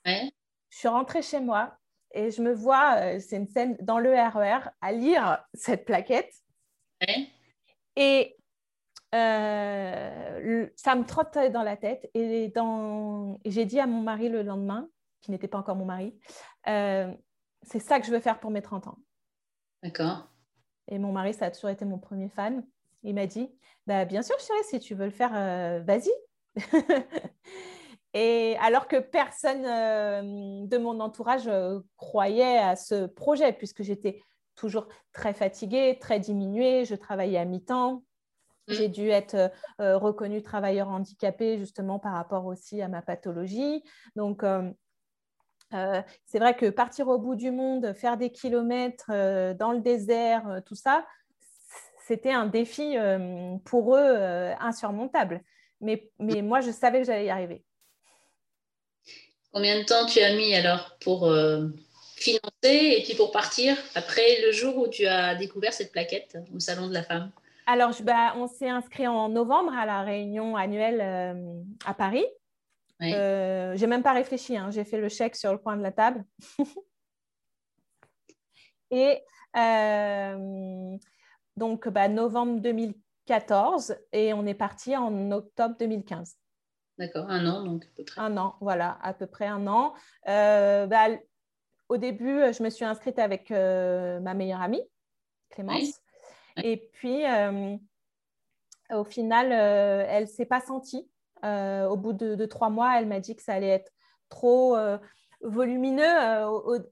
Je 0.05 0.77
suis 0.77 0.87
rentrée 0.87 1.21
chez 1.21 1.39
moi 1.39 1.77
et 2.13 2.31
je 2.31 2.41
me 2.41 2.53
vois, 2.53 3.19
c'est 3.19 3.37
une 3.37 3.47
scène 3.47 3.77
dans 3.81 3.99
le 3.99 4.11
RER, 4.11 4.65
e 4.65 4.69
à 4.81 4.91
lire 4.91 5.43
cette 5.53 5.85
plaquette. 5.85 6.33
Et 7.95 8.37
euh, 9.13 10.67
ça 10.75 10.95
me 10.95 11.05
trottait 11.05 11.49
dans 11.49 11.63
la 11.63 11.77
tête. 11.77 12.09
Et, 12.13 12.49
dans... 12.49 13.39
j'ai 13.45 13.65
dit 13.65 13.79
à 13.79 13.87
mon 13.87 14.01
mari 14.01 14.29
le 14.29 14.43
lendemain, 14.43 14.89
qui 15.21 15.31
n'était 15.31 15.47
pas 15.47 15.57
encore 15.57 15.75
mon 15.75 15.85
mari, 15.85 16.17
euh, 16.67 17.13
c'est 17.63 17.79
ça 17.79 17.99
que 17.99 18.05
je 18.05 18.11
veux 18.11 18.19
faire 18.19 18.39
pour 18.39 18.51
mes 18.51 18.61
30 18.61 18.87
ans. 18.87 18.97
D'accord. 19.83 20.27
Et 20.87 20.99
mon 20.99 21.11
mari, 21.11 21.33
ça 21.33 21.45
a 21.45 21.51
toujours 21.51 21.69
été 21.69 21.85
mon 21.85 21.99
premier 21.99 22.29
fan. 22.29 22.65
Il 23.03 23.15
m'a 23.15 23.25
dit, 23.25 23.49
bah, 23.87 24.05
bien 24.05 24.21
sûr, 24.21 24.37
chérie, 24.39 24.63
si 24.69 24.79
tu 24.79 24.95
veux 24.95 25.05
le 25.05 25.11
faire, 25.11 25.31
euh, 25.33 25.81
vas-y. 25.81 26.11
Et 28.13 28.57
alors 28.59 28.87
que 28.89 28.97
personne 28.97 29.63
de 30.67 30.77
mon 30.77 30.99
entourage 30.99 31.49
croyait 31.95 32.57
à 32.57 32.75
ce 32.75 33.05
projet, 33.05 33.53
puisque 33.53 33.83
j'étais 33.83 34.21
toujours 34.55 34.87
très 35.13 35.33
fatiguée, 35.33 35.97
très 35.99 36.19
diminuée. 36.19 36.85
Je 36.85 36.95
travaillais 36.95 37.39
à 37.39 37.45
mi-temps. 37.45 38.03
Mm. 38.67 38.73
J'ai 38.73 38.89
dû 38.89 39.09
être 39.09 39.51
euh, 39.79 39.97
reconnue 39.97 40.41
travailleur 40.41 40.89
handicapé 40.89 41.57
justement 41.57 41.99
par 41.99 42.13
rapport 42.13 42.45
aussi 42.45 42.81
à 42.81 42.87
ma 42.87 43.01
pathologie. 43.01 43.83
Donc, 44.15 44.43
euh, 44.43 44.71
euh, 45.73 46.01
c'est 46.25 46.39
vrai 46.39 46.55
que 46.55 46.69
partir 46.69 47.07
au 47.07 47.17
bout 47.17 47.35
du 47.35 47.49
monde, 47.49 47.93
faire 47.93 48.17
des 48.17 48.31
kilomètres 48.31 49.07
dans 49.53 49.71
le 49.71 49.79
désert, 49.79 50.61
tout 50.65 50.75
ça, 50.75 51.05
c'était 52.07 52.31
un 52.31 52.45
défi 52.45 52.95
pour 53.65 53.95
eux 53.95 54.15
insurmontable. 54.59 55.41
Mais, 55.79 56.09
mais 56.19 56.41
moi, 56.41 56.61
je 56.61 56.71
savais 56.71 56.99
que 56.99 57.07
j'allais 57.07 57.25
y 57.25 57.29
arriver. 57.29 57.63
Combien 59.51 59.79
de 59.79 59.85
temps 59.85 60.05
tu 60.05 60.19
as 60.19 60.35
mis 60.35 60.55
alors 60.55 60.97
pour 61.01 61.31
financer 62.15 62.39
et 62.63 63.03
puis 63.03 63.15
pour 63.15 63.31
partir 63.31 63.75
après 63.95 64.41
le 64.45 64.51
jour 64.51 64.77
où 64.77 64.87
tu 64.87 65.05
as 65.05 65.35
découvert 65.35 65.73
cette 65.73 65.91
plaquette 65.91 66.37
au 66.55 66.59
Salon 66.59 66.87
de 66.87 66.93
la 66.93 67.03
Femme? 67.03 67.31
Alors, 67.65 67.91
bah, 68.03 68.33
on 68.35 68.47
s'est 68.47 68.69
inscrit 68.69 69.07
en 69.07 69.29
novembre 69.29 69.73
à 69.73 69.85
la 69.85 70.01
réunion 70.01 70.55
annuelle 70.55 71.01
euh, 71.01 71.61
à 71.85 71.93
Paris. 71.93 72.25
Euh, 73.01 73.75
j'ai 73.75 73.87
même 73.87 74.03
pas 74.03 74.13
réfléchi, 74.13 74.55
hein. 74.55 74.69
j'ai 74.69 74.83
fait 74.83 74.99
le 74.99 75.09
chèque 75.09 75.35
sur 75.35 75.51
le 75.51 75.57
coin 75.57 75.75
de 75.75 75.81
la 75.81 75.91
table. 75.91 76.23
et 78.91 79.23
euh, 79.57 80.97
donc, 81.61 81.87
bah, 81.89 82.07
novembre 82.07 82.59
2014 82.59 83.95
et 84.13 84.33
on 84.33 84.47
est 84.47 84.55
parti 84.55 84.97
en 84.97 85.29
octobre 85.29 85.75
2015. 85.77 86.35
D'accord, 86.97 87.29
un 87.29 87.45
an 87.45 87.63
donc 87.63 87.85
à 87.85 87.89
peu 87.95 88.03
près. 88.03 88.19
Un 88.19 88.35
an, 88.37 88.55
voilà, 88.61 88.97
à 89.03 89.13
peu 89.13 89.27
près 89.27 89.45
un 89.45 89.67
an. 89.67 89.93
Bah, 90.25 91.07
au 91.87 91.97
début, 91.97 92.39
euh, 92.39 92.51
je 92.51 92.63
me 92.63 92.71
suis 92.71 92.83
inscrite 92.83 93.19
avec 93.19 93.51
euh, 93.51 94.19
ma 94.21 94.33
meilleure 94.33 94.61
amie, 94.61 94.81
Clémence. 95.51 96.01
Et 96.63 96.89
puis, 96.93 97.27
euh, 97.27 97.77
au 98.89 99.03
final, 99.03 99.51
elle 99.51 100.23
ne 100.23 100.27
s'est 100.27 100.47
pas 100.47 100.61
sentie. 100.61 101.07
au 101.43 101.95
bout 101.95 102.13
de, 102.13 102.45
trois 102.47 102.71
mois, 102.71 102.97
elle 102.97 103.05
m'a 103.05 103.19
dit 103.19 103.35
que 103.35 103.43
ça 103.43 103.53
allait 103.53 103.67
être 103.67 103.91
trop 104.29 104.75
volumineux 105.43 106.45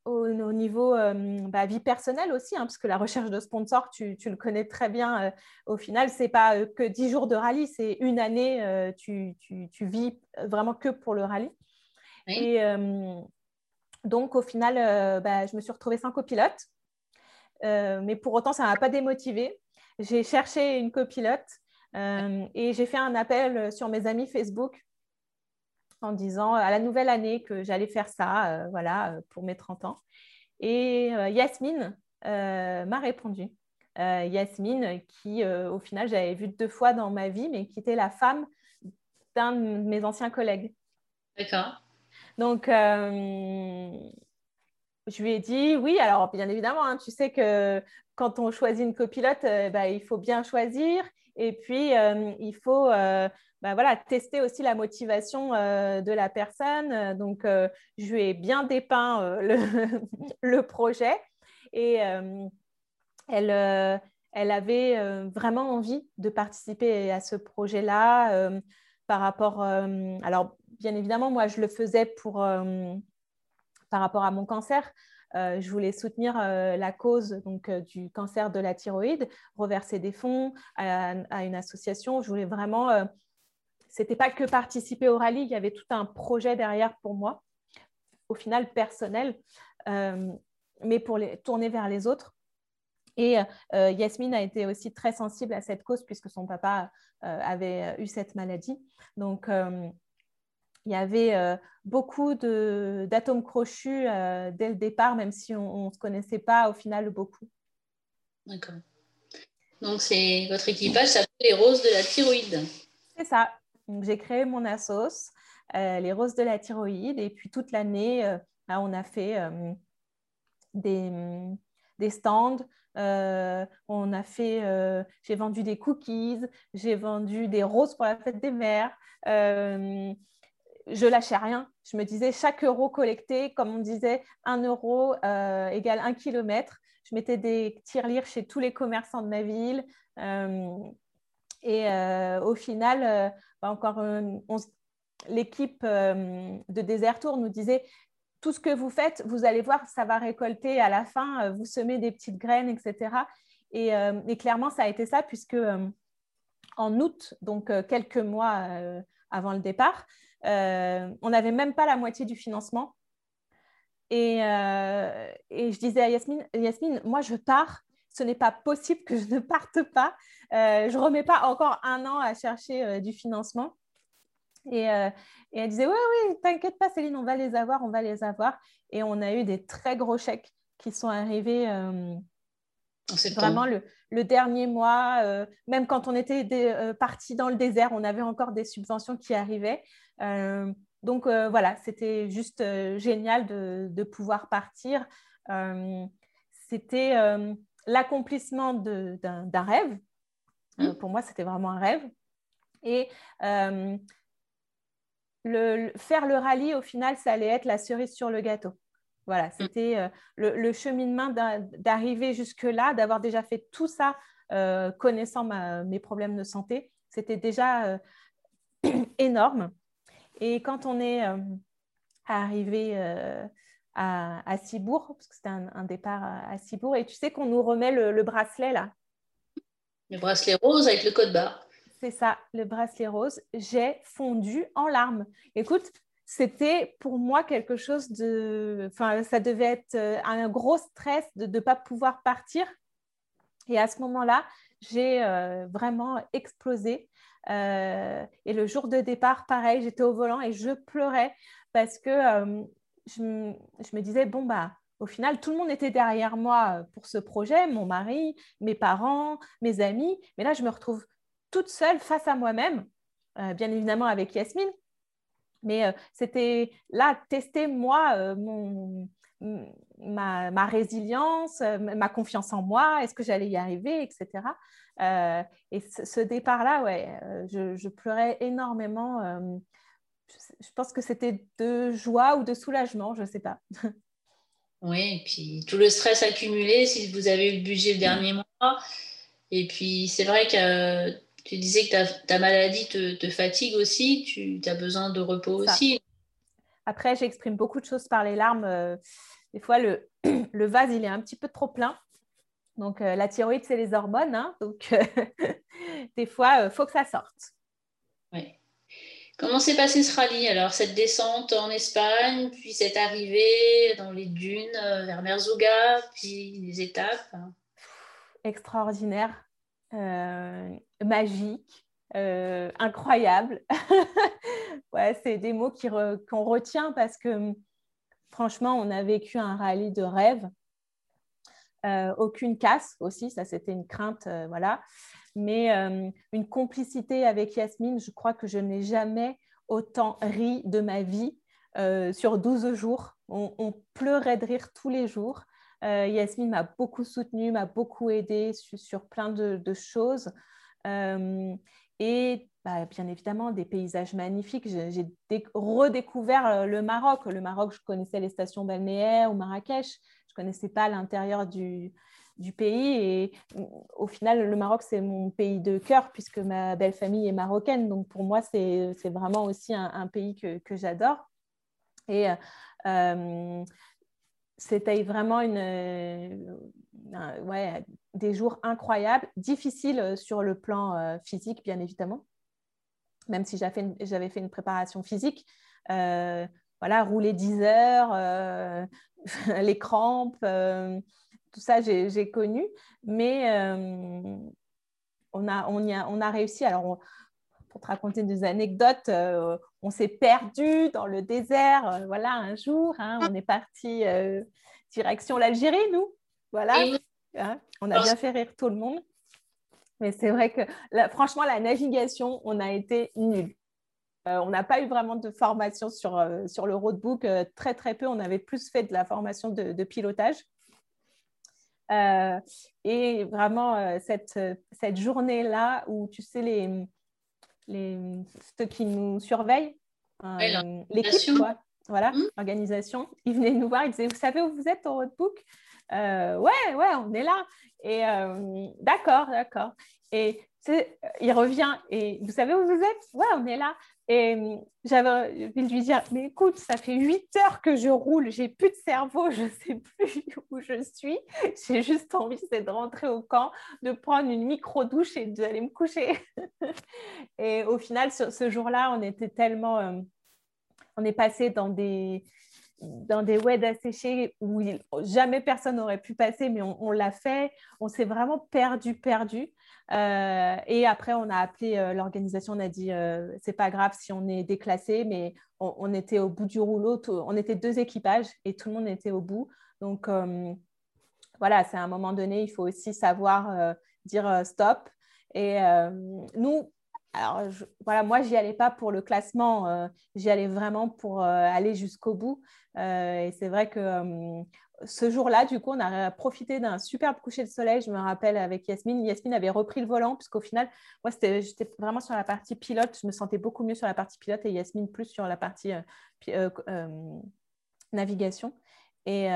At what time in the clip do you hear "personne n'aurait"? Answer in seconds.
465.41-466.01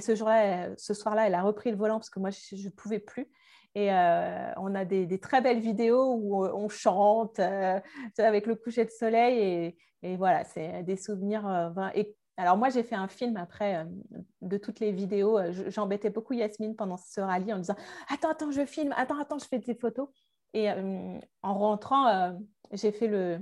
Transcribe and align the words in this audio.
ce 0.00 0.14
jour-là, 0.14 0.70
ce 0.76 0.94
soir-là, 0.94 1.26
elle 1.26 1.34
a 1.34 1.42
repris 1.42 1.70
le 1.70 1.76
volant 1.76 1.98
parce 1.98 2.10
que 2.10 2.20
moi, 2.20 2.30
je 2.30 2.56
ne 2.56 2.70
pouvais 2.70 3.00
plus. 3.00 3.28
Et 3.74 3.90
on 3.90 4.74
a 4.74 4.84
des, 4.84 5.20
très 5.20 5.40
belles 5.40 5.60
vidéos 5.60 6.14
où 6.14 6.44
on 6.46 6.68
chante 6.68 7.38
avec 8.18 8.46
le 8.46 8.54
coucher 8.54 8.86
de 8.86 8.90
soleil. 8.90 9.76
Et, 10.02 10.16
voilà, 10.16 10.44
c'est 10.44 10.82
des 10.84 10.96
souvenirs. 10.96 11.46
alors 12.38 12.56
moi, 12.56 12.70
j'ai 12.70 12.82
fait 12.82 12.94
un 12.94 13.08
film 13.08 13.36
après 13.36 13.84
de 14.50 14.58
toutes 14.58 14.80
les 14.80 14.92
vidéos. 14.92 15.38
Euh, 15.38 15.52
j'embêtais 15.68 16.10
beaucoup 16.10 16.34
Yasmine 16.34 16.76
pendant 16.76 16.98
ce 16.98 17.20
rallye 17.20 17.52
en 17.52 17.58
disant 17.58 17.76
Attends, 18.12 18.30
attends, 18.30 18.50
je 18.50 18.66
filme, 18.66 18.92
attends, 18.96 19.18
attends, 19.18 19.38
je 19.38 19.46
fais 19.46 19.58
des 19.58 19.74
photos. 19.74 20.08
Et 20.52 20.70
euh, 20.70 21.18
en 21.42 21.54
rentrant, 21.54 22.36
j'ai 22.72 22.92
fait 22.92 23.06
le, 23.06 23.38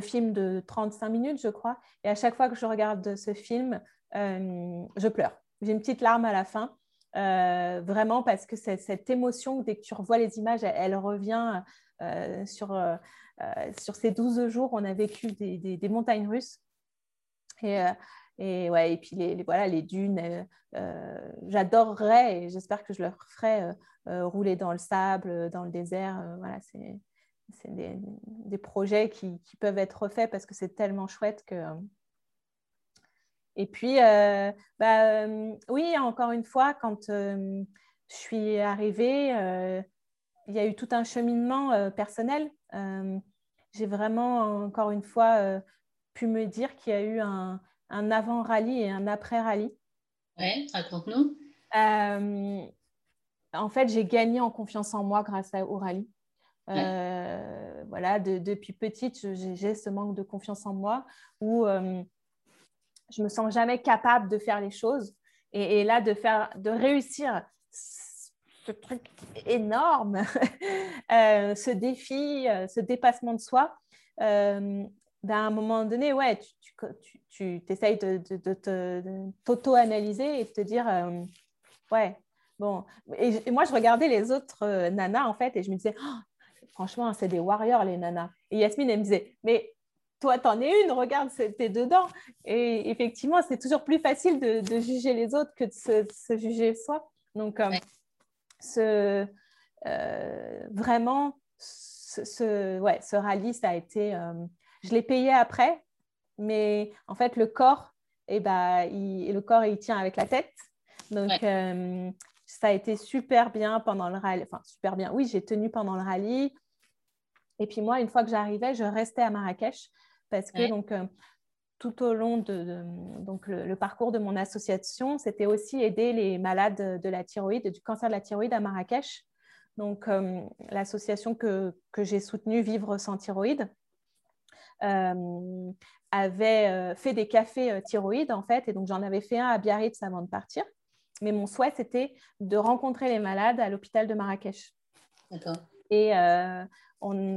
film 0.00 0.32
de 0.32 0.62
35 0.66 1.08
minutes, 1.08 1.40
je 1.42 1.48
crois. 1.48 1.78
Et 2.04 2.08
à 2.08 2.14
chaque 2.14 2.36
fois 2.36 2.48
que 2.48 2.54
je 2.54 2.64
regarde 2.64 3.16
ce 3.16 3.34
film, 3.34 3.80
je 4.14 5.08
pleure. 5.08 5.36
J'ai 5.60 5.72
une 5.72 5.80
petite 5.80 6.00
larme 6.00 6.24
à 6.24 6.32
la 6.32 6.44
fin. 6.44 6.76
vraiment 7.12 8.22
parce 8.22 8.46
que 8.46 8.54
cette 8.54 9.10
émotion, 9.10 9.62
dès 9.62 9.74
que 9.74 9.80
tu 9.80 9.94
revois 9.94 10.18
les 10.18 10.38
images, 10.38 10.62
elle, 10.62 10.94
revient 10.94 11.62
sur, 12.46 12.80
sur 13.80 13.96
ces 13.96 14.12
12 14.12 14.46
jours. 14.46 14.70
On 14.72 14.84
a 14.84 14.94
vécu 14.94 15.32
des 15.32 15.88
montagnes 15.88 16.28
russes 16.28 16.60
euh, 17.64 17.90
et, 18.38 18.70
ouais, 18.70 18.94
et 18.94 18.96
puis 18.96 19.16
les, 19.16 19.42
voilà, 19.42 19.66
les 19.66 19.82
dunes, 19.82 20.18
euh, 20.18 20.42
euh, 20.76 21.32
j'adorerais 21.48 22.42
et 22.42 22.48
j'espère 22.48 22.82
que 22.82 22.92
je 22.92 23.02
leur 23.02 23.16
ferai 23.28 23.70
rouler 24.06 24.56
dans 24.56 24.72
le 24.72 24.78
sable, 24.78 25.50
dans 25.50 25.62
le 25.62 25.70
désert. 25.70 26.20
voilà, 26.38 26.58
c'est 26.60 26.98
des, 27.68 27.96
des, 28.00 28.58
projets 28.58 29.10
qui, 29.10 29.40
qui, 29.42 29.56
peuvent 29.56 29.78
être 29.78 30.02
refaits 30.02 30.28
parce 30.28 30.44
que 30.44 30.54
c'est 30.54 30.74
tellement 30.74 31.06
chouette 31.06 31.44
que. 31.46 31.62
Et 33.54 33.66
puis, 33.66 33.98
bah, 34.80 35.26
oui, 35.68 35.96
encore 35.98 36.32
une 36.32 36.42
fois, 36.42 36.74
quand 36.74 37.06
je 37.06 37.64
suis 38.08 38.58
arrivée, 38.58 39.28
il 40.48 40.54
y 40.54 40.58
a 40.58 40.66
eu 40.66 40.74
tout 40.74 40.88
un 40.90 41.04
cheminement 41.04 41.92
personnel. 41.92 42.50
J'ai 43.72 43.86
vraiment, 43.86 44.64
encore 44.64 44.90
une 44.90 45.04
fois, 45.04 45.60
pu 46.12 46.26
me 46.26 46.46
dire 46.46 46.74
qu'il 46.74 46.92
y 46.92 46.96
a 46.96 47.02
eu 47.02 47.20
un, 47.20 47.60
avant-rallye 48.10 48.82
et 48.82 48.90
un 48.90 49.06
après-rallye. 49.06 49.72
Oui, 50.38 50.66
raconte-nous. 50.72 51.36
Euh, 51.76 52.66
en 53.52 53.68
fait, 53.68 53.88
j'ai 53.88 54.04
gagné 54.04 54.40
en 54.40 54.50
confiance 54.50 54.94
en 54.94 55.04
moi 55.04 55.22
grâce 55.22 55.52
au 55.54 55.78
rallye. 55.78 56.08
Euh, 56.70 57.84
voilà, 57.88 58.18
depuis 58.18 58.72
petite, 58.72 59.18
j'ai 59.34 59.74
ce 59.74 59.90
manque 59.90 60.16
de 60.16 60.22
confiance 60.22 60.64
en 60.64 60.72
moi 60.72 61.04
où 61.40 61.66
euh, 61.66 62.02
je 63.10 63.22
me 63.22 63.28
sens 63.28 63.52
jamais 63.52 63.82
capable 63.82 64.28
de 64.28 64.38
faire 64.38 64.60
les 64.60 64.70
choses. 64.70 65.14
Et, 65.54 65.84
là, 65.84 66.00
de, 66.00 66.14
faire, 66.14 66.48
de 66.56 66.70
réussir 66.70 67.44
ce 67.70 68.72
truc 68.72 69.02
énorme, 69.44 70.22
ce 71.10 71.70
défi, 71.70 72.46
ce 72.68 72.80
dépassement 72.80 73.34
de 73.34 73.40
soi, 73.40 73.76
à 75.28 75.36
un 75.36 75.50
moment 75.50 75.84
donné, 75.84 76.12
ouais, 76.12 76.38
tu, 76.38 76.74
tu, 77.02 77.20
tu, 77.28 77.62
essayes 77.68 77.98
de, 77.98 78.18
de, 78.18 79.32
t'auto-analyser 79.44 80.40
et 80.40 80.44
de 80.44 80.50
te 80.50 80.60
dire, 80.60 80.88
euh, 80.88 81.22
ouais, 81.90 82.16
bon. 82.58 82.84
Et, 83.18 83.50
moi, 83.50 83.64
je 83.64 83.72
regardais 83.72 84.08
les 84.08 84.32
autres 84.32 84.62
euh, 84.62 84.90
nanas, 84.90 85.26
en 85.26 85.34
fait, 85.34 85.56
et 85.56 85.62
je 85.62 85.70
me 85.70 85.76
disais, 85.76 85.94
oh, 86.00 86.18
franchement, 86.72 87.12
c'est 87.12 87.28
des 87.28 87.38
warriors, 87.38 87.84
les 87.84 87.96
nanas. 87.96 88.30
Et 88.50 88.58
Yasmine, 88.58 88.90
elle 88.90 88.98
me 88.98 89.04
disait, 89.04 89.36
mais 89.44 89.72
toi, 90.20 90.38
t'en 90.38 90.60
es 90.60 90.84
une, 90.84 90.92
regarde, 90.92 91.30
t'es 91.36 91.68
dedans. 91.68 92.08
Et 92.44 92.90
effectivement, 92.90 93.40
c'est 93.46 93.58
toujours 93.58 93.84
plus 93.84 93.98
facile 93.98 94.40
de, 94.40 94.80
juger 94.80 95.14
les 95.14 95.34
autres 95.34 95.54
que 95.54 95.64
de 95.64 96.08
se, 96.10 96.36
juger 96.36 96.74
soi. 96.74 97.08
Donc, 97.34 97.60
euh, 97.60 97.70
ce, 98.60 99.26
vraiment, 100.70 101.38
ce, 101.58 102.80
ouais, 102.80 103.00
ce 103.02 103.16
rallye, 103.16 103.54
ça 103.54 103.70
a 103.70 103.74
été. 103.76 104.16
Euh, 104.84 104.88
je 104.88 104.94
l'ai 104.94 105.02
payé 105.02 105.32
après, 105.32 105.82
mais 106.38 106.92
en 107.06 107.14
fait, 107.14 107.36
le 107.36 107.46
corps, 107.46 107.94
et 108.28 108.36
eh 108.36 108.40
ben, 108.40 108.84
il, 108.84 109.32
le 109.32 109.40
corps, 109.40 109.64
il 109.64 109.78
tient 109.78 109.98
avec 109.98 110.16
la 110.16 110.26
tête. 110.26 110.52
Donc, 111.10 111.30
ça 112.52 112.68
a 112.68 112.72
été 112.72 112.96
super 112.96 113.50
bien 113.50 113.80
pendant 113.80 114.10
le 114.10 114.18
rallye. 114.18 114.44
Enfin, 114.44 114.60
super 114.64 114.96
bien. 114.96 115.10
Oui, 115.12 115.26
j'ai 115.26 115.42
tenu 115.42 115.70
pendant 115.70 115.94
le 115.94 116.02
rallye. 116.02 116.52
Et 117.58 117.66
puis 117.66 117.80
moi, 117.80 118.00
une 118.00 118.08
fois 118.08 118.24
que 118.24 118.30
j'arrivais, 118.30 118.74
je 118.74 118.84
restais 118.84 119.22
à 119.22 119.30
Marrakech 119.30 119.90
parce 120.30 120.50
que 120.50 120.68
donc, 120.68 120.92
euh, 120.92 121.04
tout 121.78 122.02
au 122.02 122.14
long 122.14 122.38
de, 122.38 122.82
donc 123.20 123.46
le, 123.46 123.74
parcours 123.76 124.12
de 124.12 124.18
mon 124.18 124.36
association, 124.36 125.18
c'était 125.18 125.46
aussi 125.46 125.82
aider 125.82 126.12
les 126.12 126.38
malades 126.38 127.00
de 127.00 127.08
la 127.08 127.24
thyroïde, 127.24 127.70
du 127.70 127.80
cancer 127.82 128.08
de 128.08 128.14
la 128.14 128.20
thyroïde 128.20 128.52
à 128.52 128.60
Marrakech. 128.60 129.24
Donc, 129.76 130.08
euh, 130.08 130.42
l'association 130.70 131.34
que, 131.34 131.74
que 131.92 132.04
j'ai 132.04 132.20
soutenue, 132.20 132.60
Vivre 132.60 132.98
sans 132.98 133.16
thyroïde, 133.16 133.62
euh, 133.62 133.66
avait 134.82 136.94
fait 136.96 137.14
des 137.14 137.28
cafés 137.28 137.80
thyroïde, 137.86 138.32
en 138.32 138.42
fait, 138.42 138.68
et 138.68 138.72
donc 138.72 138.86
j'en 138.86 139.02
avais 139.02 139.20
fait 139.20 139.38
un 139.38 139.48
à 139.48 139.58
Biarritz 139.58 140.02
avant 140.02 140.22
de 140.22 140.28
partir. 140.28 140.64
Mais 141.22 141.32
mon 141.32 141.46
souhait, 141.46 141.72
c'était 141.76 142.14
de 142.40 142.56
rencontrer 142.56 143.08
les 143.08 143.18
malades 143.18 143.60
à 143.60 143.68
l'hôpital 143.68 144.06
de 144.06 144.14
Marrakech. 144.14 144.74
D'accord. 145.30 145.56
Et 145.90 146.12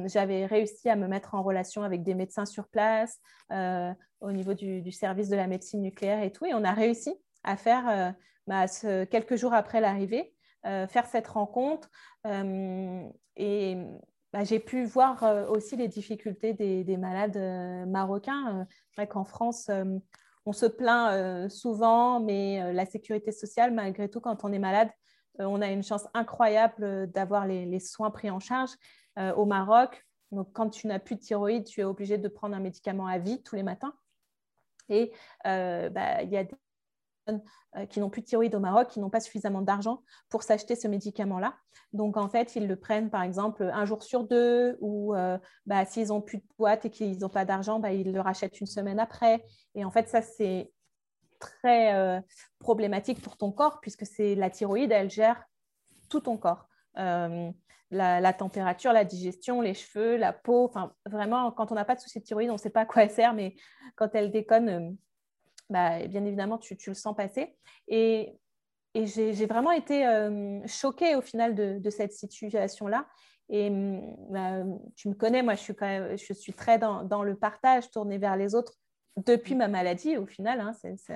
j'avais 0.06 0.46
réussi 0.46 0.90
à 0.90 0.96
me 0.96 1.08
mettre 1.08 1.36
en 1.36 1.44
relation 1.44 1.84
avec 1.84 2.04
des 2.04 2.16
médecins 2.16 2.46
sur 2.46 2.68
place 2.68 3.20
euh, 3.52 3.94
au 4.22 4.32
niveau 4.32 4.54
du, 4.54 4.92
service 4.92 5.30
de 5.30 5.36
la 5.36 5.48
médecine 5.48 5.82
nucléaire 5.82 6.24
et 6.24 6.32
tout. 6.32 6.46
Et 6.46 6.54
on 6.54 6.64
a 6.64 6.72
réussi 6.72 7.14
à 7.44 7.58
faire, 7.58 7.90
euh, 7.90 8.12
bah, 8.48 8.66
quelques 9.06 9.36
jours 9.36 9.54
après 9.54 9.82
l'arrivée, 9.82 10.34
euh, 10.66 10.88
faire 10.88 11.06
cette 11.06 11.28
rencontre. 11.28 11.90
et 13.38 13.78
bah, 14.36 14.43
j'ai 14.43 14.60
pu 14.60 14.86
voir 14.86 15.50
aussi 15.50 15.76
les 15.76 15.88
difficultés 15.88 16.54
des, 16.54 16.98
malades 16.98 17.38
marocains. 17.88 18.67
C'est 18.89 19.02
vrai 19.02 19.08
qu'en 19.08 19.24
France, 19.26 19.69
on 20.45 20.54
se 20.54 20.65
plaint 20.65 21.50
souvent, 21.50 22.19
mais 22.19 22.74
la 22.74 22.86
sécurité 22.86 23.32
sociale, 23.32 23.74
malgré 23.74 24.10
tout, 24.10 24.19
quand 24.19 24.43
on 24.43 24.52
est 24.52 24.60
malade, 24.60 24.89
on 25.39 25.62
a 25.62 25.67
une 25.67 25.84
chance 25.84 26.08
incroyable 26.13 27.10
d'avoir 27.12 27.48
les, 27.48 27.80
soins 27.80 28.12
pris 28.12 28.30
en 28.30 28.39
charge. 28.39 28.71
Euh, 29.17 29.34
au 29.36 29.45
Maroc. 29.45 30.06
Donc, 30.32 30.52
quand 30.52 30.69
tu 30.69 30.88
n'as 30.88 31.00
plus 31.00 31.15
de 31.15 31.21
thyroïde, 31.21 31.63
tu 31.63 31.80
es 31.80 31.86
obligé 31.86 32.17
de 32.17 32.28
prendre 32.28 32.54
un 32.54 32.60
médicament 32.60 33.08
à 33.08 33.17
vie 33.17 33.41
tous 33.41 33.56
les 33.56 33.63
matins. 33.63 33.93
Et 34.89 35.13
euh, 35.48 35.89
bah, 35.89 36.21
il 36.21 36.30
y 36.30 36.38
a 36.38 36.43
des 36.43 36.52
euh, 36.54 36.58
qui 37.90 38.00
n'ont 38.00 38.10
plus 38.10 38.22
de 38.22 38.28
thyroïde 38.28 38.56
au 38.56 38.60
Maroc, 38.60 38.88
qui 38.88 39.00
n'ont 39.00 39.10
pas 39.10 39.20
suffisamment 39.20 39.62
d'argent 39.62 40.02
pour 40.30 40.44
s'acheter 40.44 40.76
ce 40.76 40.88
médicament-là. 40.88 41.56
Donc, 41.94 42.18
en 42.18 42.30
fait, 42.30 42.56
ils 42.56 42.68
le 42.68 42.76
prennent, 42.76 43.10
par 43.10 43.24
exemple, 43.24 43.64
un 43.64 43.86
jour 43.86 44.04
sur 44.04 44.24
deux, 44.24 44.78
ou 44.82 45.14
bah, 45.66 45.86
s'ils 45.86 46.08
n'ont 46.08 46.22
plus 46.22 46.38
de 46.38 46.46
boîte 46.58 46.86
et 46.86 46.90
qu'ils 46.90 47.20
n'ont 47.20 47.30
pas 47.30 47.46
d'argent, 47.46 47.80
bah, 47.80 47.92
ils 47.92 48.12
le 48.12 48.22
rachètent 48.22 48.60
une 48.62 48.68
semaine 48.68 49.00
après. 49.00 49.44
Et 49.76 49.84
en 49.84 49.92
fait, 49.92 50.08
ça, 50.08 50.22
c'est 50.22 50.72
très 51.40 52.24
problématique 52.60 53.22
pour 53.22 53.38
ton 53.38 53.52
corps, 53.52 53.80
puisque 53.82 54.06
c'est 54.06 54.36
la 54.36 54.50
thyroïde, 54.50 54.92
elle 54.92 55.10
gère 55.10 55.44
tout 56.10 56.22
ton 56.22 56.38
corps 56.38 56.68
la, 57.92 58.34
température, 58.34 58.94
la 58.94 59.04
digestion, 59.04 59.62
les 59.62 59.74
cheveux, 59.74 60.18
la 60.18 60.34
peau. 60.34 60.66
Enfin, 60.66 60.94
vraiment, 61.06 61.52
quand 61.52 61.72
on 61.72 61.76
n'a 61.76 61.86
pas 61.86 61.96
de 61.96 62.00
souci 62.00 62.20
de 62.20 62.26
thyroïde, 62.26 62.50
on 62.50 62.54
ne 62.54 62.60
sait 62.60 62.70
pas 62.70 62.82
à 62.82 62.86
quoi 62.86 63.04
elle 63.04 63.12
sert, 63.12 63.34
mais 63.34 63.56
quand 63.96 64.14
elle 64.14 64.32
déconne, 64.32 64.70
euh, 64.70 64.92
bah, 65.69 66.06
bien 66.08 66.25
évidemment, 66.25 66.58
tu, 66.58 66.78
le 66.88 66.93
sens 66.93 67.15
passer. 67.15 67.56
Et, 67.88 68.38
j'ai 68.93 69.45
vraiment 69.45 69.71
été 69.71 70.08
euh, 70.08 70.65
choquée 70.67 71.15
au 71.15 71.21
final 71.21 71.54
de, 71.54 71.89
cette 71.89 72.13
situation-là. 72.13 73.06
Et 73.49 73.69
bah, 74.30 74.63
tu 74.95 75.10
me 75.10 75.13
connais, 75.13 75.43
moi, 75.43 75.56
je 75.56 75.62
suis, 75.62 75.75
quand 75.75 75.86
même, 75.86 76.17
je 76.17 76.34
suis 76.34 76.54
très 76.54 76.80
dans, 76.80 77.23
le 77.23 77.36
partage, 77.36 77.91
tournée 77.91 78.17
vers 78.17 78.38
les 78.38 78.56
autres 78.56 78.73
depuis 79.17 79.56
ma 79.56 79.67
maladie, 79.67 80.15
au 80.15 80.25
final. 80.25 80.62
Hein, 80.62 80.71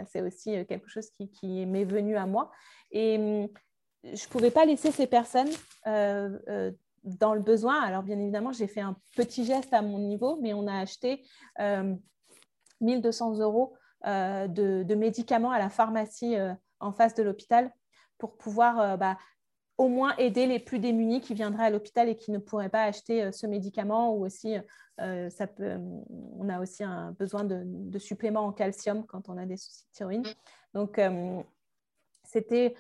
c'est 0.07 0.21
aussi 0.21 0.57
euh, 0.57 0.65
quelque 0.65 0.89
chose 0.89 1.09
qui, 1.11 1.29
qui 1.29 1.65
m'est 1.65 1.85
venu 1.85 2.17
à 2.17 2.25
moi. 2.25 2.51
Et 2.91 3.49
je 4.03 4.09
ne 4.09 4.29
pouvais 4.29 4.51
pas 4.51 4.65
laisser 4.65 4.91
ces 4.91 5.07
personnes 5.07 5.49
euh, 5.87 6.37
euh, 6.47 6.71
dans 7.03 7.33
le 7.33 7.41
besoin. 7.41 7.81
Alors, 7.81 8.03
bien 8.03 8.19
évidemment, 8.19 8.51
j'ai 8.51 8.67
fait 8.67 8.81
un 8.81 8.95
petit 9.15 9.45
geste 9.45 9.73
à 9.73 9.81
mon 9.81 9.99
niveau, 9.99 10.37
mais 10.41 10.53
on 10.53 10.67
a 10.67 10.79
acheté 10.79 11.23
1200 12.81 13.35
euh, 13.39 13.43
euros 13.43 13.73
de, 14.05 14.95
médicaments 14.95 15.51
à 15.51 15.59
la 15.59 15.69
pharmacie 15.69 16.35
en 16.79 16.91
face 16.91 17.15
de 17.15 17.23
l'hôpital 17.23 17.71
pour 18.17 18.37
pouvoir 18.37 18.97
bah, 18.97 19.17
au 19.77 19.87
moins 19.87 20.15
aider 20.17 20.45
les 20.45 20.59
plus 20.59 20.79
démunis 20.79 21.21
qui 21.21 21.33
viendraient 21.33 21.65
à 21.65 21.69
l'hôpital 21.69 22.09
et 22.09 22.15
qui 22.15 22.31
ne 22.31 22.37
pourraient 22.37 22.69
pas 22.69 22.83
acheter 22.83 23.31
ce 23.31 23.47
médicament 23.47 24.13
ou 24.13 24.25
aussi 24.25 24.55
on 24.97 26.49
a 26.49 26.59
aussi 26.59 26.83
un 26.83 27.11
besoin 27.13 27.43
de, 27.43 27.99
suppléments 27.99 28.45
en 28.45 28.51
calcium 28.51 29.05
quand 29.05 29.29
on 29.29 29.37
a 29.37 29.45
des 29.45 29.57
soucis 29.57 29.85
de 29.85 29.91
thyroïde. 29.91 30.27
Donc, 30.73 30.99
c'était 32.23 32.75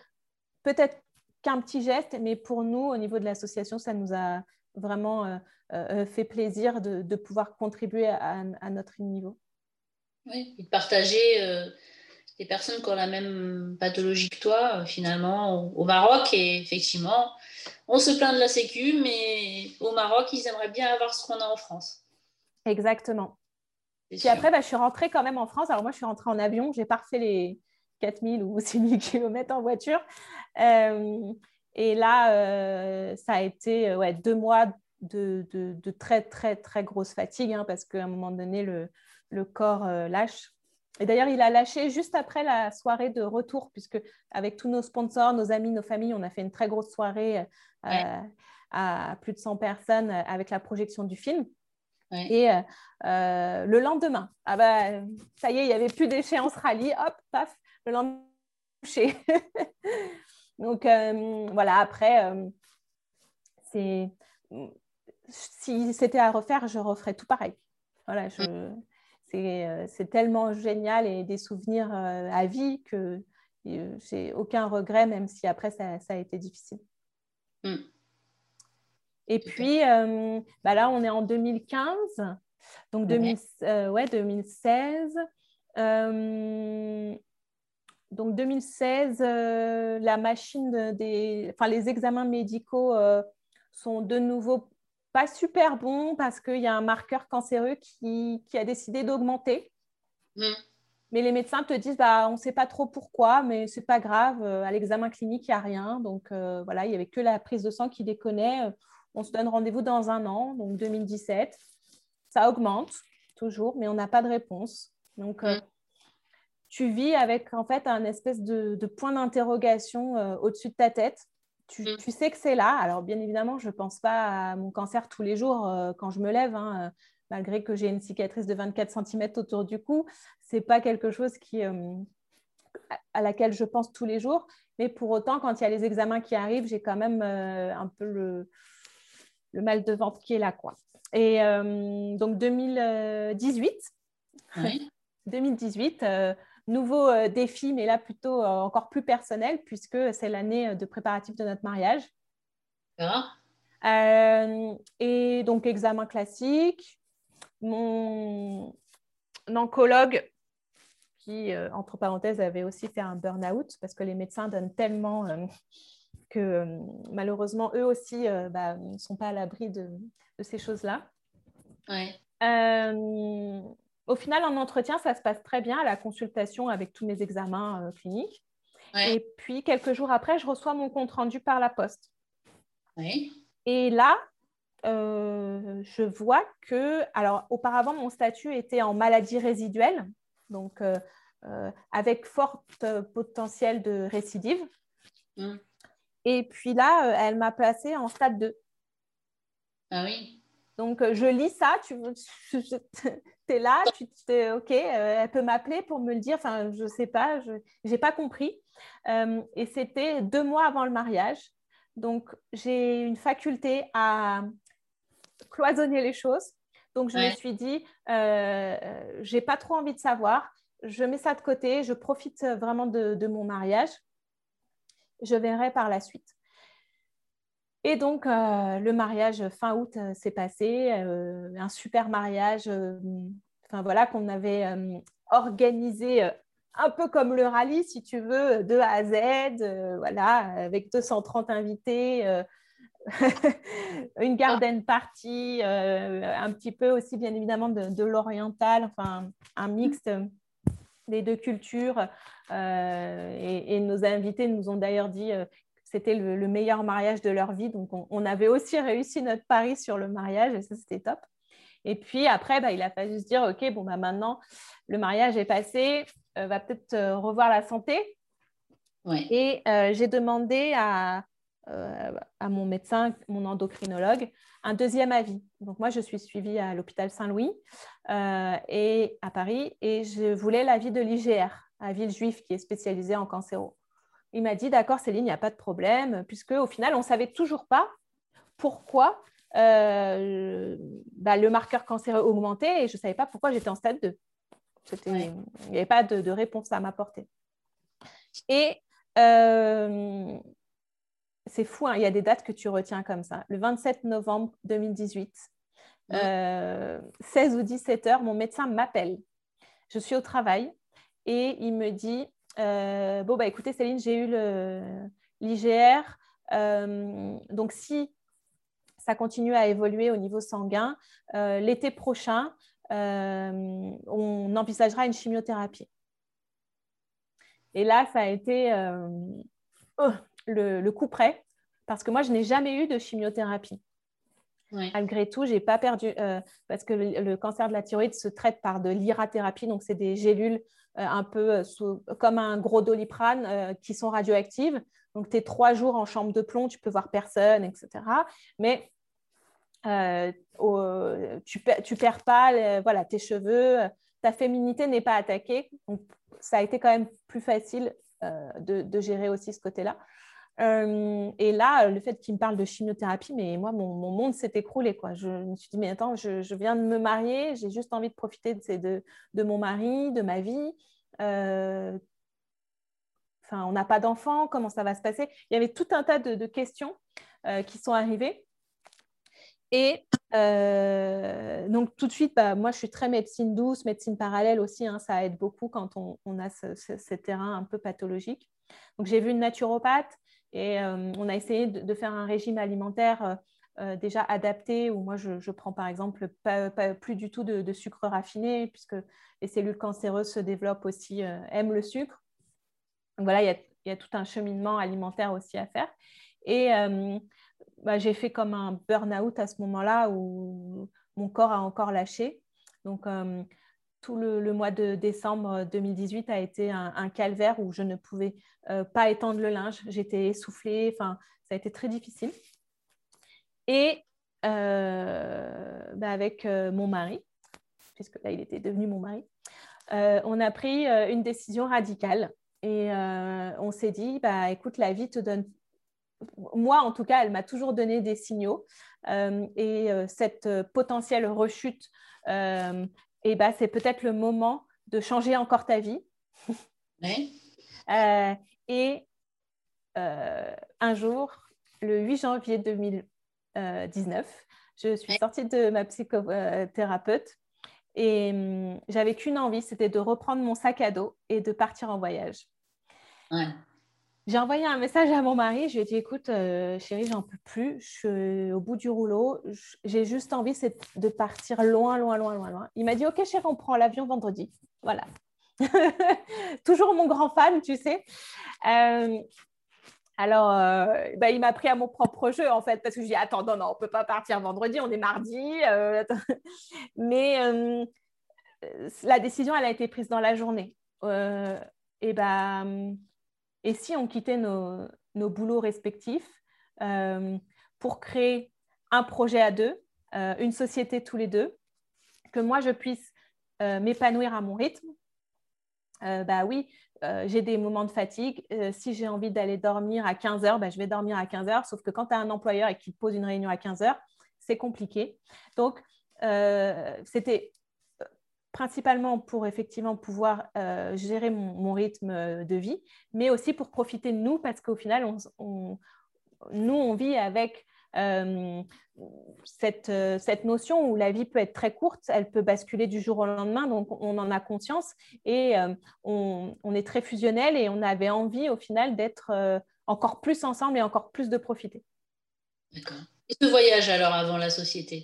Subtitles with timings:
[0.63, 1.01] peut-être
[1.41, 4.43] qu'un petit geste, mais pour nous, au niveau de l'association, ça nous a
[4.75, 5.37] vraiment euh,
[5.73, 9.37] euh, fait plaisir de, pouvoir contribuer à, notre niveau.
[10.29, 11.65] Oui, et de partager euh,
[12.39, 16.33] les personnes qui ont la même pathologie que toi, finalement, au, Maroc.
[16.33, 17.31] Et effectivement,
[17.87, 21.39] on se plaint de la Sécu, mais au Maroc, ils aimeraient bien avoir ce qu'on
[21.39, 22.03] a en France.
[22.65, 23.37] Exactement.
[24.09, 25.69] Puis après, bah, je suis rentrée quand même en France.
[25.69, 26.71] Alors moi, je suis rentrée en avion.
[26.73, 27.59] J'ai parfait les,
[27.99, 30.01] 4000 ou 6000 km en voiture.
[30.59, 31.33] Euh,
[31.75, 34.67] et là, euh, ça a été euh, ouais, deux mois
[35.01, 38.89] de, de, très, très, très grosse fatigue hein, parce qu'à un moment donné, le,
[39.29, 40.51] le corps lâche.
[40.99, 44.81] Et d'ailleurs, il a lâché juste après la soirée de retour, puisque avec tous nos
[44.81, 47.45] sponsors, nos amis, nos familles, on a fait une très grosse soirée
[48.71, 51.45] à plus de 100 personnes avec la projection du film.
[52.11, 52.49] Et
[53.03, 55.01] le lendemain, ah bah,
[55.35, 58.29] ça y est, il n'y avait plus d'échéance rallye, hop, paf, le lendemain
[60.59, 62.49] Donc euh, voilà, après, euh,
[63.71, 64.11] c'est
[65.29, 67.53] si c'était à refaire, je referais tout pareil.
[68.07, 68.71] Voilà, je,
[69.31, 73.21] c'est, euh, tellement génial et des souvenirs à vie que
[73.65, 76.79] j'ai aucun regret, même si après ça, a été difficile.
[77.63, 77.75] Mm.
[79.27, 79.79] Et puis
[80.63, 81.95] bah là, on est en 2015,
[82.91, 83.37] donc 2000,
[83.91, 85.15] ouais, 2016
[88.11, 93.21] donc 2016, euh, la machine des, enfin les examens médicaux euh,
[93.71, 94.67] sont de nouveau
[95.21, 99.71] pas super bons parce qu'il y a un marqueur cancéreux qui, a décidé d'augmenter.
[100.35, 100.53] Mm.
[101.11, 103.99] Mais les médecins te disent, bah, on ne sait pas trop pourquoi, mais c'est pas
[103.99, 104.41] grave.
[104.43, 105.99] Euh, à l'examen clinique, il n'y a rien.
[105.99, 108.69] Donc voilà, il n'y avait que la prise de sang qui déconnait.
[109.15, 111.57] On se donne rendez-vous dans un an, donc 2017.
[112.29, 112.93] Ça augmente
[113.35, 114.93] toujours, mais on n'a pas de réponse.
[115.17, 115.59] Donc mm
[116.69, 121.25] tu vis avec en fait un espèce de, point d'interrogation euh, au-dessus de ta tête.
[121.77, 121.97] Mm.
[121.97, 122.77] Tu, sais que c'est là.
[122.77, 126.09] Alors bien évidemment, je ne pense pas à mon cancer tous les jours euh, quand
[126.09, 126.55] je me lève.
[126.55, 126.91] Hein.
[127.29, 130.05] malgré que j'ai une cicatrice de 24 cm autour du cou,
[130.41, 134.47] c'est pas quelque chose qui, à laquelle je pense tous les jours.
[134.79, 137.87] Mais pour autant, quand il y a les examens qui arrivent, j'ai quand même un
[137.99, 138.49] peu le,
[139.51, 140.51] le, mal de ventre qui est là.
[140.51, 140.75] Quoi.
[141.13, 141.39] Et
[142.17, 143.73] donc 2018,
[145.27, 146.05] 2018
[146.69, 150.85] nouveau euh, défi, mais là plutôt euh, encore plus personnel, puisque c'est l'année euh, de
[150.85, 152.03] préparatif de notre mariage.
[154.99, 156.99] et donc, examen classique.
[157.61, 158.73] Mon
[159.47, 160.29] oncologue,
[161.19, 165.27] qui, entre parenthèses, avait aussi fait un burn-out, parce que les médecins donnent tellement
[166.29, 166.79] que
[167.11, 169.89] malheureusement, eux aussi bah, ne sont pas à l'abri de,
[170.41, 171.09] ces choses-là.
[171.89, 172.15] Ouais.
[174.09, 177.21] Au final, en entretien, ça se passe très bien à la consultation avec tous mes
[177.21, 178.43] examens euh, cliniques.
[178.95, 182.11] Et puis, quelques jours après, je reçois mon compte rendu par la poste.
[183.67, 184.17] Et là,
[184.83, 190.09] euh, je vois que, alors auparavant, mon statut était en maladie résiduelle,
[190.49, 192.63] donc euh, avec fort
[193.13, 194.67] potentiel de récidive.
[195.37, 195.57] Mm.
[196.25, 198.57] Et puis là, elle m'a placée en stade 2.
[199.91, 200.38] Ah oui.
[200.79, 201.93] Donc, je lis ça, tu,
[203.49, 206.37] es là, tu es OK, euh, elle peut m'appeler pour me le dire.
[206.37, 207.51] Enfin, je ne sais pas, je
[207.83, 208.57] n'ai pas compris.
[209.09, 211.51] Euh, et c'était deux mois avant le mariage.
[211.97, 214.43] Donc, j'ai une faculté à
[215.51, 216.53] cloisonner les choses.
[216.95, 218.77] Donc, je me suis dit, euh,
[219.19, 220.49] j'ai pas trop envie de savoir.
[220.83, 221.83] Je mets ça de côté.
[221.83, 223.91] Je profite vraiment de, de mon mariage.
[225.23, 226.38] Je verrai par la suite.
[227.83, 233.81] Et donc, euh, le mariage fin août euh, s'est passé, euh, un super mariage, enfin
[233.81, 234.65] voilà, qu'on avait
[235.31, 236.23] organisé
[236.73, 241.49] un peu comme le rallye, si tu veux, de A à Z, voilà, avec 230
[241.49, 242.43] invités,
[244.19, 250.09] une garden party, un petit peu aussi, bien évidemment, de, l'oriental, enfin, un mixte
[251.07, 252.07] des deux cultures.
[252.51, 255.31] Et, et, nos invités nous ont d'ailleurs dit
[255.91, 257.69] c'était le, meilleur mariage de leur vie.
[257.69, 261.19] Donc, on, avait aussi réussi notre pari sur le mariage et ça, c'était top.
[261.85, 264.39] Et puis après, bah, il a fallu se dire, OK, bon, bah, maintenant,
[264.87, 266.05] le mariage est passé,
[266.37, 268.17] euh, va peut-être euh, revoir la santé.
[269.31, 271.25] Et euh, j'ai demandé à,
[271.65, 274.29] à mon médecin, mon endocrinologue,
[274.61, 275.41] un deuxième avis.
[275.61, 277.49] Donc moi, je suis suivie à l'hôpital Saint-Louis
[278.67, 281.49] et à Paris et je voulais l'avis de l'IGR,
[281.79, 283.78] à Villejuif, qui est spécialisée en cancéro.
[284.33, 286.99] Il m'a dit, d'accord, Céline, il n'y a pas de problème, puisque au final, on
[286.99, 287.89] ne savait toujours pas
[288.57, 289.23] pourquoi
[289.55, 290.77] euh,
[291.13, 294.17] bah, le marqueur cancéreux augmentait et je ne savais pas pourquoi j'étais en stade 2.
[295.07, 295.33] Il
[295.71, 297.27] n'y avait pas de, réponse à m'apporter.
[298.47, 298.77] Et
[299.17, 300.37] euh,
[301.47, 303.45] c'est fou, hein, il y a des dates que tu retiens comme ça.
[303.49, 305.33] Le 27 novembre 2018,
[306.11, 307.01] 16 euh,
[307.55, 309.19] ou 17 heures, mon médecin m'appelle.
[309.89, 310.71] Je suis au travail
[311.25, 312.27] et il me dit
[312.59, 314.27] euh, bon, bah, écoutez, Céline, j'ai eu
[315.41, 316.03] l'IGR.
[316.51, 318.11] Euh, donc, si
[318.97, 320.97] ça continue à évoluer au niveau sanguin,
[321.35, 322.53] euh, l'été prochain,
[322.91, 325.87] on envisagera une chimiothérapie.
[327.75, 328.73] Et là, ça a été
[329.99, 330.09] oh,
[330.47, 331.45] le, coup près,
[331.85, 333.79] parce que moi, je n'ai jamais eu de chimiothérapie.
[334.71, 336.13] Malgré tout, j'ai pas perdu
[336.67, 340.15] parce que le, cancer de la thyroïde se traite par de l'irathérapie, donc c'est des
[340.15, 340.61] gélules
[340.95, 344.81] un peu euh, comme un gros doliprane euh, qui sont radioactives.
[345.15, 347.89] Donc, tu es trois jours en chambre de plomb, tu peux voir personne, etc.
[348.59, 348.91] Mais
[351.45, 353.79] tu, tu perds pas voilà, tes cheveux,
[354.21, 355.69] ta féminité n'est pas attaquée.
[355.87, 356.01] Donc,
[356.39, 359.97] ça a été quand même plus facile de, gérer aussi ce côté-là.
[360.59, 364.97] Et là, le fait qu'il me parle de chimiothérapie, mais moi, mon, monde s'est écroulé.
[365.13, 368.13] Je me suis dit, mais attends, je, viens de me marier, j'ai juste envie de
[368.13, 369.03] profiter de,
[369.43, 370.71] mon mari, de ma vie.
[371.21, 371.97] Euh,
[373.45, 375.29] enfin, on n'a pas d'enfants, comment ça va se passer?
[375.49, 376.95] Il y avait tout un tas de, questions
[377.45, 378.43] euh, qui sont arrivées.
[379.71, 384.59] Et euh, donc tout de suite, bah, moi je suis très médecine douce, médecine parallèle
[384.59, 388.49] aussi, hein, ça aide beaucoup quand on, a ce, terrain un peu pathologique.
[388.97, 390.11] Donc j'ai vu une naturopathe
[390.53, 393.37] et on a essayé de, faire un régime alimentaire
[394.01, 398.67] déjà adapté où moi je, prends par exemple pas, plus du tout de, sucre raffiné
[398.67, 398.95] puisque
[399.41, 402.21] les cellules cancéreuses se développent aussi, euh, aiment le sucre.
[403.17, 405.87] Donc voilà, il y, a, tout un cheminement alimentaire aussi à faire.
[406.45, 407.19] Et euh,
[407.83, 412.41] bah, j'ai fait comme un burn-out à ce moment-là où mon corps a encore lâché.
[412.85, 413.43] Donc, euh,
[414.01, 418.35] tout le, mois de décembre 2018 a été un, calvaire où je ne pouvais
[418.93, 419.81] pas étendre le linge.
[419.87, 420.95] J'étais essoufflée.
[420.97, 422.31] Enfin, ça a été très difficile.
[423.67, 424.03] Et
[424.43, 427.19] bah, avec mon mari,
[427.95, 429.25] puisque là, il était devenu mon mari,
[429.91, 432.31] on a pris une décision radicale.
[432.61, 435.45] Et on s'est dit, bah, écoute, la vie te donne
[436.53, 438.65] moi, en tout cas, elle m'a toujours donné des signaux.
[439.07, 441.89] et cette potentielle rechute,
[443.23, 445.99] et bah, c'est peut-être le moment de changer encore ta vie.
[448.67, 449.07] et
[449.95, 451.31] un jour,
[451.81, 454.45] le 8 janvier 2019,
[454.81, 457.39] je suis sortie de ma psychothérapeute
[457.95, 461.89] et hum, j'avais qu'une envie, c'était de reprendre mon sac à dos et de partir
[461.89, 462.47] en voyage.
[464.29, 467.23] J'ai envoyé un message à mon mari, je lui ai dit écoute, euh, chérie, j'en
[467.23, 469.39] peux plus, je suis au bout du rouleau,
[469.83, 470.53] j'ai juste envie
[470.97, 472.69] de partir loin, loin, loin, loin, loin.
[472.75, 474.51] Il m'a dit ok, chérie, on prend l'avion vendredi.
[474.83, 475.01] Voilà.
[476.63, 478.05] Toujours mon grand fan, tu sais.
[478.67, 479.17] Euh,
[480.17, 483.07] alors, euh, bah, il m'a pris à mon propre jeu, en fait, parce que je
[483.07, 485.59] dis, attends, non, non, on ne peut pas partir vendredi, on est mardi.
[486.97, 487.87] Mais
[489.01, 490.75] la décision, elle a été prise dans la journée.
[491.01, 492.63] et, bah,
[493.69, 496.29] et si on quittait nos, nos boulots respectifs
[497.79, 498.51] pour créer
[498.91, 499.79] un projet à deux,
[500.13, 501.55] une société tous les deux,
[502.31, 503.13] que moi, je puisse
[503.59, 504.87] m'épanouir à mon rythme,
[506.01, 506.69] bah oui,
[507.03, 508.43] euh, j'ai des moments de fatigue.
[508.51, 511.47] Euh, si j'ai envie d'aller dormir à 15 heures, ben, je vais dormir à 15
[511.47, 511.65] heures.
[511.65, 513.99] Sauf que quand tu as un employeur et qu'il pose une réunion à 15 heures,
[514.39, 515.17] c'est compliqué.
[515.55, 515.81] Donc,
[516.23, 517.51] euh, c'était
[518.51, 520.49] principalement pour effectivement pouvoir
[520.95, 522.81] gérer mon, rythme de vie,
[523.13, 525.05] mais aussi pour profiter de nous parce qu'au final,
[526.51, 528.61] nous, on vit avec euh,
[529.45, 533.01] cette, euh, cette, notion où la vie peut être très courte, elle peut basculer du
[533.01, 534.93] jour au lendemain, donc on en a conscience
[535.25, 535.73] et euh,
[536.03, 540.81] on, est très fusionnel et on avait envie au final d'être encore plus ensemble et
[540.81, 541.83] encore plus de profiter.
[542.73, 542.97] D'accord.
[543.29, 545.03] Et ce voyage alors avant la société?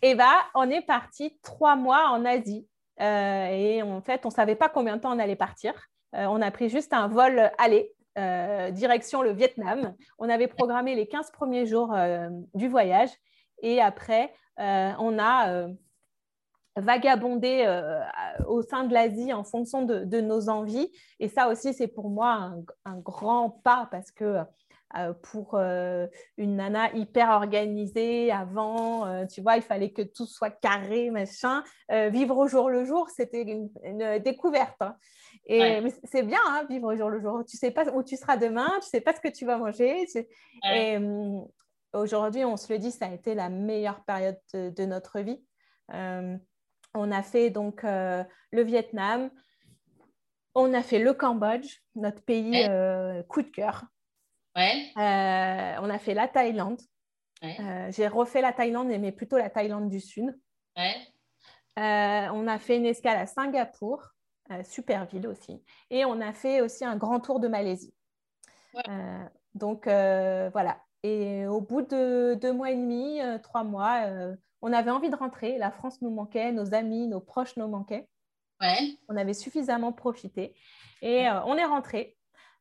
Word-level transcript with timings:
Eh 0.00 0.14
bien, 0.14 0.34
on 0.54 0.70
est 0.70 0.82
parti 0.82 1.38
trois 1.42 1.76
mois 1.76 2.08
en 2.10 2.24
Asie 2.24 2.66
et 3.00 3.82
en 3.82 4.00
fait, 4.00 4.24
on 4.24 4.28
ne 4.28 4.34
savait 4.34 4.54
pas 4.54 4.68
combien 4.68 4.96
de 4.96 5.02
temps 5.02 5.14
on 5.14 5.18
allait 5.18 5.36
partir. 5.36 5.72
on 6.12 6.40
a 6.40 6.50
pris 6.50 6.68
juste 6.68 6.92
un 6.92 7.08
vol 7.08 7.50
aller 7.58 7.94
euh, 8.16 8.70
direction 8.70 9.22
le 9.22 9.32
Vietnam. 9.32 9.92
On 10.18 10.28
avait 10.28 10.46
programmé 10.46 10.94
les 10.94 11.08
15 11.08 11.32
premiers 11.32 11.66
jours 11.66 11.92
euh, 11.92 12.28
du 12.54 12.68
voyage 12.68 13.10
et 13.60 13.80
après, 13.80 14.32
euh, 14.60 14.92
on 15.00 15.18
a 15.18 15.66
vagabondé 16.76 17.66
au 18.46 18.62
sein 18.62 18.84
de 18.84 18.92
l'Asie 18.92 19.32
en 19.32 19.42
fonction 19.42 19.82
de, 19.82 20.20
nos 20.20 20.48
envies. 20.48 20.92
Et 21.18 21.28
ça 21.28 21.48
aussi, 21.48 21.74
c'est 21.74 21.88
pour 21.88 22.08
moi 22.08 22.52
un, 22.84 22.98
grand 22.98 23.50
pas 23.50 23.88
parce 23.90 24.12
que 24.12 24.38
pour 25.22 25.56
une 25.56 26.56
nana 26.56 26.92
hyper 26.94 27.30
organisée 27.30 28.30
avant, 28.30 29.26
tu 29.26 29.40
vois, 29.40 29.56
il 29.56 29.62
fallait 29.62 29.90
que 29.90 30.02
tout 30.02 30.26
soit 30.26 30.50
carré, 30.50 31.10
machin. 31.10 31.64
vivre 31.90 32.36
au 32.36 32.46
jour 32.46 32.70
le 32.70 32.84
jour, 32.84 33.08
c'était 33.10 33.42
une, 33.42 33.70
découverte. 34.20 34.80
Hein. 34.80 34.96
Et 35.46 35.82
c'est 36.04 36.22
bien, 36.22 36.40
hein, 36.46 36.64
vivre 36.68 36.92
au 36.92 36.96
jour 36.96 37.10
le 37.10 37.20
jour. 37.20 37.44
Tu 37.46 37.56
sais 37.56 37.70
pas 37.70 37.90
où 37.92 38.02
tu 38.02 38.16
seras 38.16 38.36
demain, 38.36 38.70
tu 38.82 38.88
sais 38.88 39.00
pas 39.00 39.12
ce 39.12 39.20
que 39.20 39.28
tu 39.28 39.44
vas 39.44 39.58
manger. 39.58 40.06
Et 40.72 40.96
hum, 40.96 41.46
aujourd'hui, 41.92 42.44
on 42.44 42.56
se 42.56 42.72
le 42.72 42.78
dit, 42.78 42.90
ça 42.90 43.06
a 43.06 43.12
été 43.12 43.34
la 43.34 43.48
meilleure 43.48 44.04
période 44.04 44.38
de, 44.52 44.84
notre 44.84 45.20
vie. 45.20 45.44
Hum, 45.92 46.38
on 46.94 47.10
a 47.10 47.22
fait 47.22 47.50
donc 47.50 47.84
euh, 47.84 48.22
le 48.52 48.62
Vietnam, 48.62 49.30
on 50.54 50.72
a 50.72 50.82
fait 50.82 51.00
le 51.00 51.12
Cambodge, 51.12 51.80
notre 51.96 52.22
pays 52.22 52.64
euh, 52.68 53.22
coup 53.24 53.42
de 53.42 53.50
cœur. 53.50 53.84
Ouais. 54.56 54.92
Euh, 54.96 55.80
on 55.82 55.90
a 55.90 55.98
fait 55.98 56.14
la 56.14 56.28
Thaïlande. 56.28 56.80
J'ai 57.90 58.08
refait 58.08 58.40
la 58.40 58.52
Thaïlande, 58.52 58.88
mais 58.88 59.12
plutôt 59.12 59.36
la 59.36 59.50
Thaïlande 59.50 59.88
du 59.88 60.00
Sud. 60.00 60.34
Ouais. 60.76 60.96
on 61.76 62.46
a 62.46 62.58
fait 62.58 62.76
une 62.76 62.86
escale 62.86 63.18
à 63.18 63.26
Singapour. 63.26 64.14
Euh, 64.50 64.62
super 64.62 65.06
ville 65.06 65.26
aussi. 65.26 65.62
Et 65.90 66.04
on 66.04 66.20
a 66.20 66.32
fait 66.34 66.60
aussi 66.60 66.84
un 66.84 66.96
grand 66.96 67.20
tour 67.20 67.40
de 67.40 67.48
Malaisie. 67.48 67.94
Euh, 68.88 69.24
donc 69.54 69.86
euh, 69.86 70.50
voilà. 70.52 70.78
Et 71.02 71.46
au 71.46 71.60
bout 71.60 71.82
de 71.82 72.34
deux 72.34 72.52
mois 72.52 72.70
et 72.70 72.76
demi, 72.76 73.20
trois 73.42 73.62
mois, 73.62 74.06
on 74.62 74.72
avait 74.72 74.90
envie 74.90 75.10
de 75.10 75.16
rentrer. 75.16 75.58
La 75.58 75.70
France 75.70 76.00
nous 76.00 76.10
manquait, 76.10 76.50
nos 76.50 76.72
amis, 76.72 77.06
nos 77.08 77.20
proches 77.20 77.56
nous 77.58 77.68
manquaient. 77.68 78.08
On 79.08 79.16
avait 79.16 79.34
suffisamment 79.34 79.92
profité. 79.92 80.54
Et 81.02 81.28
on 81.44 81.56
est 81.56 81.64
rentré. 81.64 82.16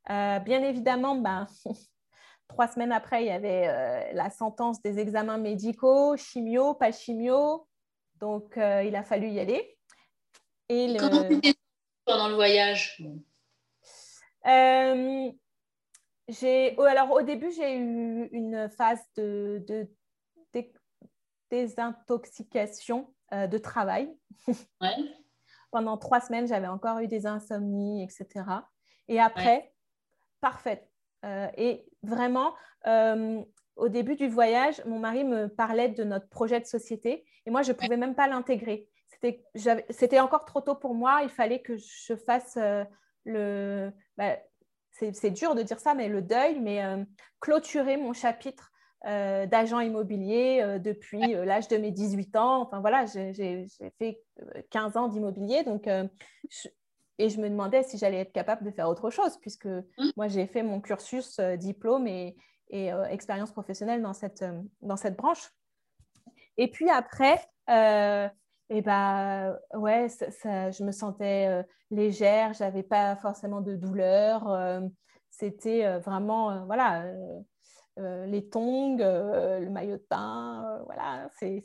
Bien 0.07 0.63
évidemment, 0.63 1.15
ben, 1.15 1.47
trois 2.47 2.67
semaines 2.67 2.91
après, 2.91 3.23
il 3.23 3.27
y 3.27 3.31
avait 3.31 4.13
la 4.13 4.29
sentence 4.29 4.81
des 4.81 4.99
examens 4.99 5.37
médicaux, 5.37 6.15
chimio, 6.17 6.73
pas 6.73 6.91
chimio. 6.91 7.67
Donc, 8.19 8.53
il 8.57 8.95
a 8.95 9.03
fallu 9.03 9.29
y 9.29 9.39
aller. 9.39 9.77
Et 10.69 10.95
pendant 12.05 12.27
le 12.27 12.35
voyage? 12.35 13.01
Euh, 14.45 15.31
j'ai, 16.27 16.75
oh, 16.77 16.83
alors, 16.83 17.11
au 17.11 17.21
début, 17.21 17.51
j'ai 17.51 17.77
eu 17.77 18.29
une 18.31 18.69
phase 18.69 19.01
de, 19.15 19.63
désintoxication 21.49 23.13
euh, 23.31 23.45
de 23.45 23.57
travail. 23.59 24.11
Pendant 25.71 25.97
trois 25.97 26.19
semaines, 26.19 26.47
j'avais 26.47 26.67
encore 26.67 26.99
eu 26.99 27.07
des 27.07 27.27
insomnies, 27.27 28.03
etc. 28.03 28.45
Et 29.07 29.19
après, 29.19 29.72
parfaite. 30.43 30.87
Euh, 31.25 31.47
et 31.57 31.85
vraiment, 32.03 32.53
au 33.75 33.89
début 33.89 34.15
du 34.15 34.27
voyage, 34.27 34.83
mon 34.85 34.99
mari 34.99 35.23
me 35.23 35.47
parlait 35.47 35.89
de 35.89 36.03
notre 36.03 36.29
projet 36.29 36.59
de 36.59 36.65
société 36.65 37.25
et 37.45 37.49
moi, 37.49 37.63
je 37.63 37.71
ne 37.71 37.77
pouvais 37.77 37.97
même 37.97 38.13
pas 38.13 38.27
l'intégrer 38.27 38.87
c'était 39.89 40.19
encore 40.19 40.45
trop 40.45 40.61
tôt 40.61 40.75
pour 40.75 40.93
moi. 40.95 41.21
Il 41.23 41.29
fallait 41.29 41.61
que 41.61 41.77
je 41.77 42.15
fasse 42.15 42.57
euh, 42.57 42.83
le. 43.25 43.91
Bah, 44.17 44.37
c'est 44.91 45.31
dur 45.31 45.55
de 45.55 45.63
dire 45.63 45.79
ça, 45.79 45.95
mais 45.95 46.07
le 46.07 46.21
deuil, 46.21 46.59
mais 46.59 46.83
euh, 46.83 47.03
clôturer 47.39 47.97
mon 47.97 48.13
chapitre 48.13 48.71
euh, 49.07 49.47
d'agent 49.47 49.79
immobilier 49.79 50.77
depuis 50.79 51.33
l'âge 51.33 51.67
de 51.67 51.77
mes 51.77 51.89
18 51.89 52.35
ans. 52.35 52.61
Enfin 52.61 52.79
voilà, 52.79 53.05
j'ai 53.07 53.65
fait 53.97 54.21
15 54.69 54.95
ans 54.95 55.07
d'immobilier. 55.07 55.63
Donc, 55.63 55.89
et 57.17 57.29
je 57.29 57.39
me 57.39 57.49
demandais 57.49 57.83
si 57.83 57.97
j'allais 57.97 58.19
être 58.19 58.31
capable 58.31 58.65
de 58.65 58.71
faire 58.71 58.89
autre 58.89 59.09
chose, 59.09 59.37
puisque 59.37 59.65
mmh. 59.65 60.11
moi, 60.17 60.27
j'ai 60.27 60.47
fait 60.47 60.63
mon 60.63 60.81
cursus 60.81 61.39
diplôme 61.39 62.07
et, 62.07 62.35
et 62.69 62.91
expérience 63.09 63.51
professionnelle 63.51 64.01
dans 64.01 64.13
cette, 64.13 64.43
dans 64.81 64.97
cette 64.97 65.15
branche. 65.15 65.51
Et 66.57 66.69
puis 66.69 66.89
après, 66.89 67.39
et 68.69 68.81
bah 68.81 69.59
ouais, 69.75 70.09
ça, 70.09 70.71
je 70.71 70.83
me 70.83 70.91
sentais 70.91 71.47
euh, 71.47 71.63
légère, 71.91 72.53
j'avais 72.53 72.83
pas 72.83 73.15
forcément 73.17 73.61
de 73.61 73.75
douleur. 73.75 74.49
Euh, 74.49 74.81
c'était 75.29 75.85
euh, 75.85 75.99
vraiment, 75.99 76.65
voilà, 76.65 77.05
les 77.97 78.49
tongs, 78.49 78.97
le 78.97 79.69
maillot 79.69 79.97
de 79.97 80.05
bain, 80.09 80.81
voilà. 80.85 81.29
c'est 81.37 81.63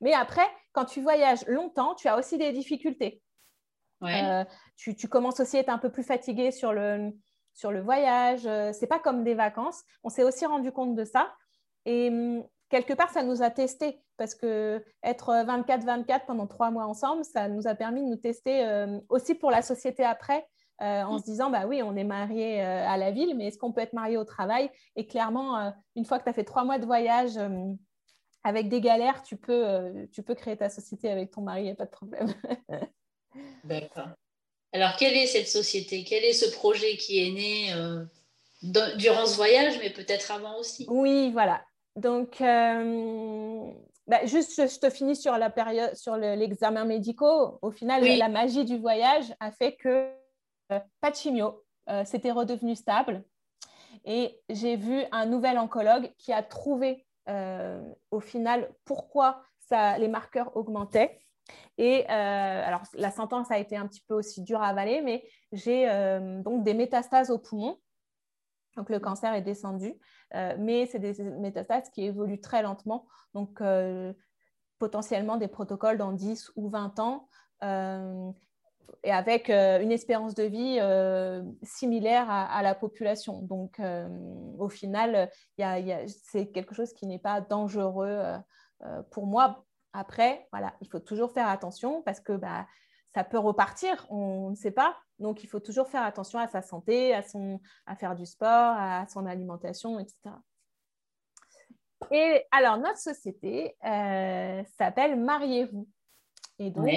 Mais 0.00 0.12
après, 0.12 0.46
quand 0.72 0.84
tu 0.84 1.00
voyages 1.00 1.46
longtemps, 1.46 1.94
tu 1.94 2.08
as 2.08 2.18
aussi 2.18 2.38
des 2.38 2.52
difficultés. 2.52 3.22
Tu, 4.76 4.94
tu, 4.94 5.08
commences 5.08 5.40
aussi 5.40 5.56
à 5.56 5.60
être 5.60 5.68
un 5.68 5.78
peu 5.78 5.90
plus 5.90 6.04
fatigué 6.04 6.50
sur 6.50 6.72
le, 6.72 7.12
sur 7.54 7.70
le 7.70 7.80
voyage. 7.80 8.48
c'est 8.72 8.86
pas 8.86 8.98
comme 8.98 9.24
des 9.24 9.34
vacances. 9.34 9.82
On 10.02 10.08
s'est 10.08 10.24
aussi 10.24 10.46
rendu 10.46 10.72
compte 10.72 10.94
de 10.94 11.04
ça. 11.04 11.32
Et 11.84 12.08
hum, 12.08 12.44
quelque 12.68 12.94
part, 12.94 13.10
ça 13.10 13.22
nous 13.22 13.42
a 13.42 13.50
testé 13.50 14.02
parce 14.16 14.34
que 14.34 14.84
être 15.02 15.32
24-24 15.32 16.26
pendant 16.26 16.46
trois 16.46 16.70
mois 16.70 16.84
ensemble, 16.84 17.24
ça 17.24 17.48
nous 17.48 17.66
a 17.66 17.74
permis 17.74 18.02
de 18.02 18.06
nous 18.06 18.16
tester 18.16 18.86
aussi 19.08 19.34
pour 19.34 19.50
la 19.50 19.62
société 19.62 20.04
après. 20.04 20.46
en 20.78 21.18
se 21.18 21.24
disant, 21.24 21.50
bah 21.50 21.66
oui, 21.66 21.82
on 21.82 21.96
est 21.96 22.04
marié 22.04 22.60
à 22.60 22.96
la 22.98 23.10
ville, 23.12 23.34
mais 23.36 23.46
est-ce 23.46 23.58
qu'on 23.58 23.72
peut 23.72 23.80
être 23.80 23.94
marié 23.94 24.18
au 24.18 24.24
travail? 24.24 24.70
Et 24.96 25.06
clairement, 25.06 25.72
une 25.96 26.04
fois 26.04 26.18
que 26.18 26.24
tu 26.24 26.30
as 26.30 26.34
fait 26.34 26.44
trois 26.44 26.64
mois 26.64 26.78
de 26.78 26.84
voyage 26.84 27.38
avec 28.44 28.68
des 28.68 28.80
galères, 28.80 29.22
tu 29.22 29.36
peux, 29.36 30.06
tu 30.12 30.22
peux 30.22 30.34
créer 30.34 30.56
ta 30.56 30.68
société 30.68 31.10
avec 31.10 31.30
ton 31.30 31.42
mari, 31.42 31.62
il 31.62 31.64
n'y 31.64 31.70
a 31.70 31.76
pas 31.76 31.86
de 31.86 31.90
problème. 31.90 32.28
D'accord. 33.64 34.08
Alors, 34.72 34.96
quelle 34.96 35.16
est 35.16 35.26
cette 35.26 35.48
société? 35.48 36.04
Quel 36.04 36.24
est 36.24 36.32
ce 36.32 36.50
projet 36.50 36.96
qui 36.96 37.18
est 37.18 37.30
né 37.30 37.72
euh, 37.72 38.04
durant 38.96 39.26
ce 39.26 39.36
voyage, 39.36 39.78
mais 39.80 39.90
peut-être 39.90 40.30
avant 40.30 40.58
aussi? 40.58 40.86
Oui, 40.88 41.30
voilà. 41.32 41.64
Donc, 41.96 42.40
euh, 42.40 43.70
bah, 44.06 44.24
juste, 44.26 44.54
je, 44.56 44.78
te 44.78 44.88
finis 44.90 45.16
sur 45.16 45.36
la 45.38 45.50
période, 45.50 45.94
sur 45.96 46.16
l'examen 46.16 46.84
médical. 46.84 47.52
Au 47.62 47.70
final, 47.70 48.04
la 48.04 48.28
magie 48.28 48.64
du 48.64 48.78
voyage 48.78 49.34
a 49.40 49.50
fait 49.50 49.74
que 49.76 50.12
euh, 50.72 50.78
pas 51.00 51.10
de 51.10 51.16
chimio, 51.16 51.64
c'était 52.04 52.30
redevenu 52.30 52.76
stable. 52.76 53.24
Et 54.04 54.40
j'ai 54.48 54.76
vu 54.76 55.02
un 55.10 55.26
nouvel 55.26 55.58
oncologue 55.58 56.12
qui 56.18 56.32
a 56.32 56.44
trouvé 56.44 57.04
au 58.10 58.20
final 58.20 58.72
pourquoi 58.84 59.42
ça, 59.58 59.98
les 59.98 60.06
marqueurs 60.06 60.56
augmentaient. 60.56 61.20
Et 61.80 62.04
euh, 62.10 62.62
alors, 62.66 62.82
la 62.92 63.10
sentence 63.10 63.50
a 63.50 63.58
été 63.58 63.74
un 63.74 63.86
petit 63.86 64.02
peu 64.06 64.12
aussi 64.12 64.42
dure 64.42 64.60
à 64.60 64.68
avaler, 64.68 65.00
mais 65.00 65.26
j'ai 65.52 65.88
euh, 65.88 66.42
donc 66.42 66.62
des 66.62 66.74
métastases 66.74 67.30
au 67.30 67.38
poumon. 67.38 67.78
Donc, 68.76 68.90
le 68.90 69.00
cancer 69.00 69.32
est 69.32 69.40
descendu, 69.40 69.94
euh, 70.34 70.54
mais 70.58 70.84
c'est 70.84 70.98
des 70.98 71.22
métastases 71.22 71.88
qui 71.88 72.04
évoluent 72.04 72.40
très 72.40 72.62
lentement. 72.62 73.06
Donc, 73.32 73.62
potentiellement 74.78 75.38
des 75.38 75.48
protocoles 75.48 75.96
dans 75.96 76.12
10 76.12 76.52
ou 76.56 76.68
20 76.68 76.98
ans 76.98 77.28
et 79.02 79.12
avec 79.12 79.48
une 79.48 79.92
espérance 79.92 80.34
de 80.34 80.42
vie 80.42 80.80
similaire 81.62 82.28
à, 82.28 82.62
la 82.62 82.74
population. 82.74 83.40
Donc, 83.40 83.80
au 84.58 84.68
final, 84.68 85.30
c'est 85.56 86.50
quelque 86.52 86.74
chose 86.74 86.92
qui 86.92 87.06
n'est 87.06 87.18
pas 87.18 87.40
dangereux 87.40 88.22
pour 89.10 89.26
moi 89.26 89.64
après, 89.92 90.48
voilà, 90.52 90.74
il 90.80 90.88
faut 90.88 91.00
toujours 91.00 91.32
faire 91.32 91.48
attention 91.48 92.02
parce 92.02 92.20
que 92.20 92.32
bah, 92.32 92.66
ça 93.14 93.24
peut 93.24 93.38
repartir, 93.38 94.06
on 94.10 94.50
ne 94.50 94.54
sait 94.54 94.70
pas. 94.70 94.96
Donc, 95.18 95.42
il 95.44 95.48
faut 95.48 95.60
toujours 95.60 95.88
faire 95.88 96.02
attention 96.02 96.38
à 96.38 96.46
sa 96.46 96.62
santé, 96.62 97.14
à, 97.14 97.22
son, 97.22 97.60
à 97.86 97.96
faire 97.96 98.14
du 98.14 98.24
sport, 98.24 98.48
à 98.78 99.06
son 99.08 99.26
alimentation, 99.26 99.98
etc. 99.98 100.30
Et 102.10 102.44
alors, 102.50 102.78
notre 102.78 102.98
société 102.98 103.76
euh, 103.84 104.62
s'appelle 104.78 105.16
Mariez-vous. 105.16 105.86
Et 106.58 106.70
donc, 106.70 106.88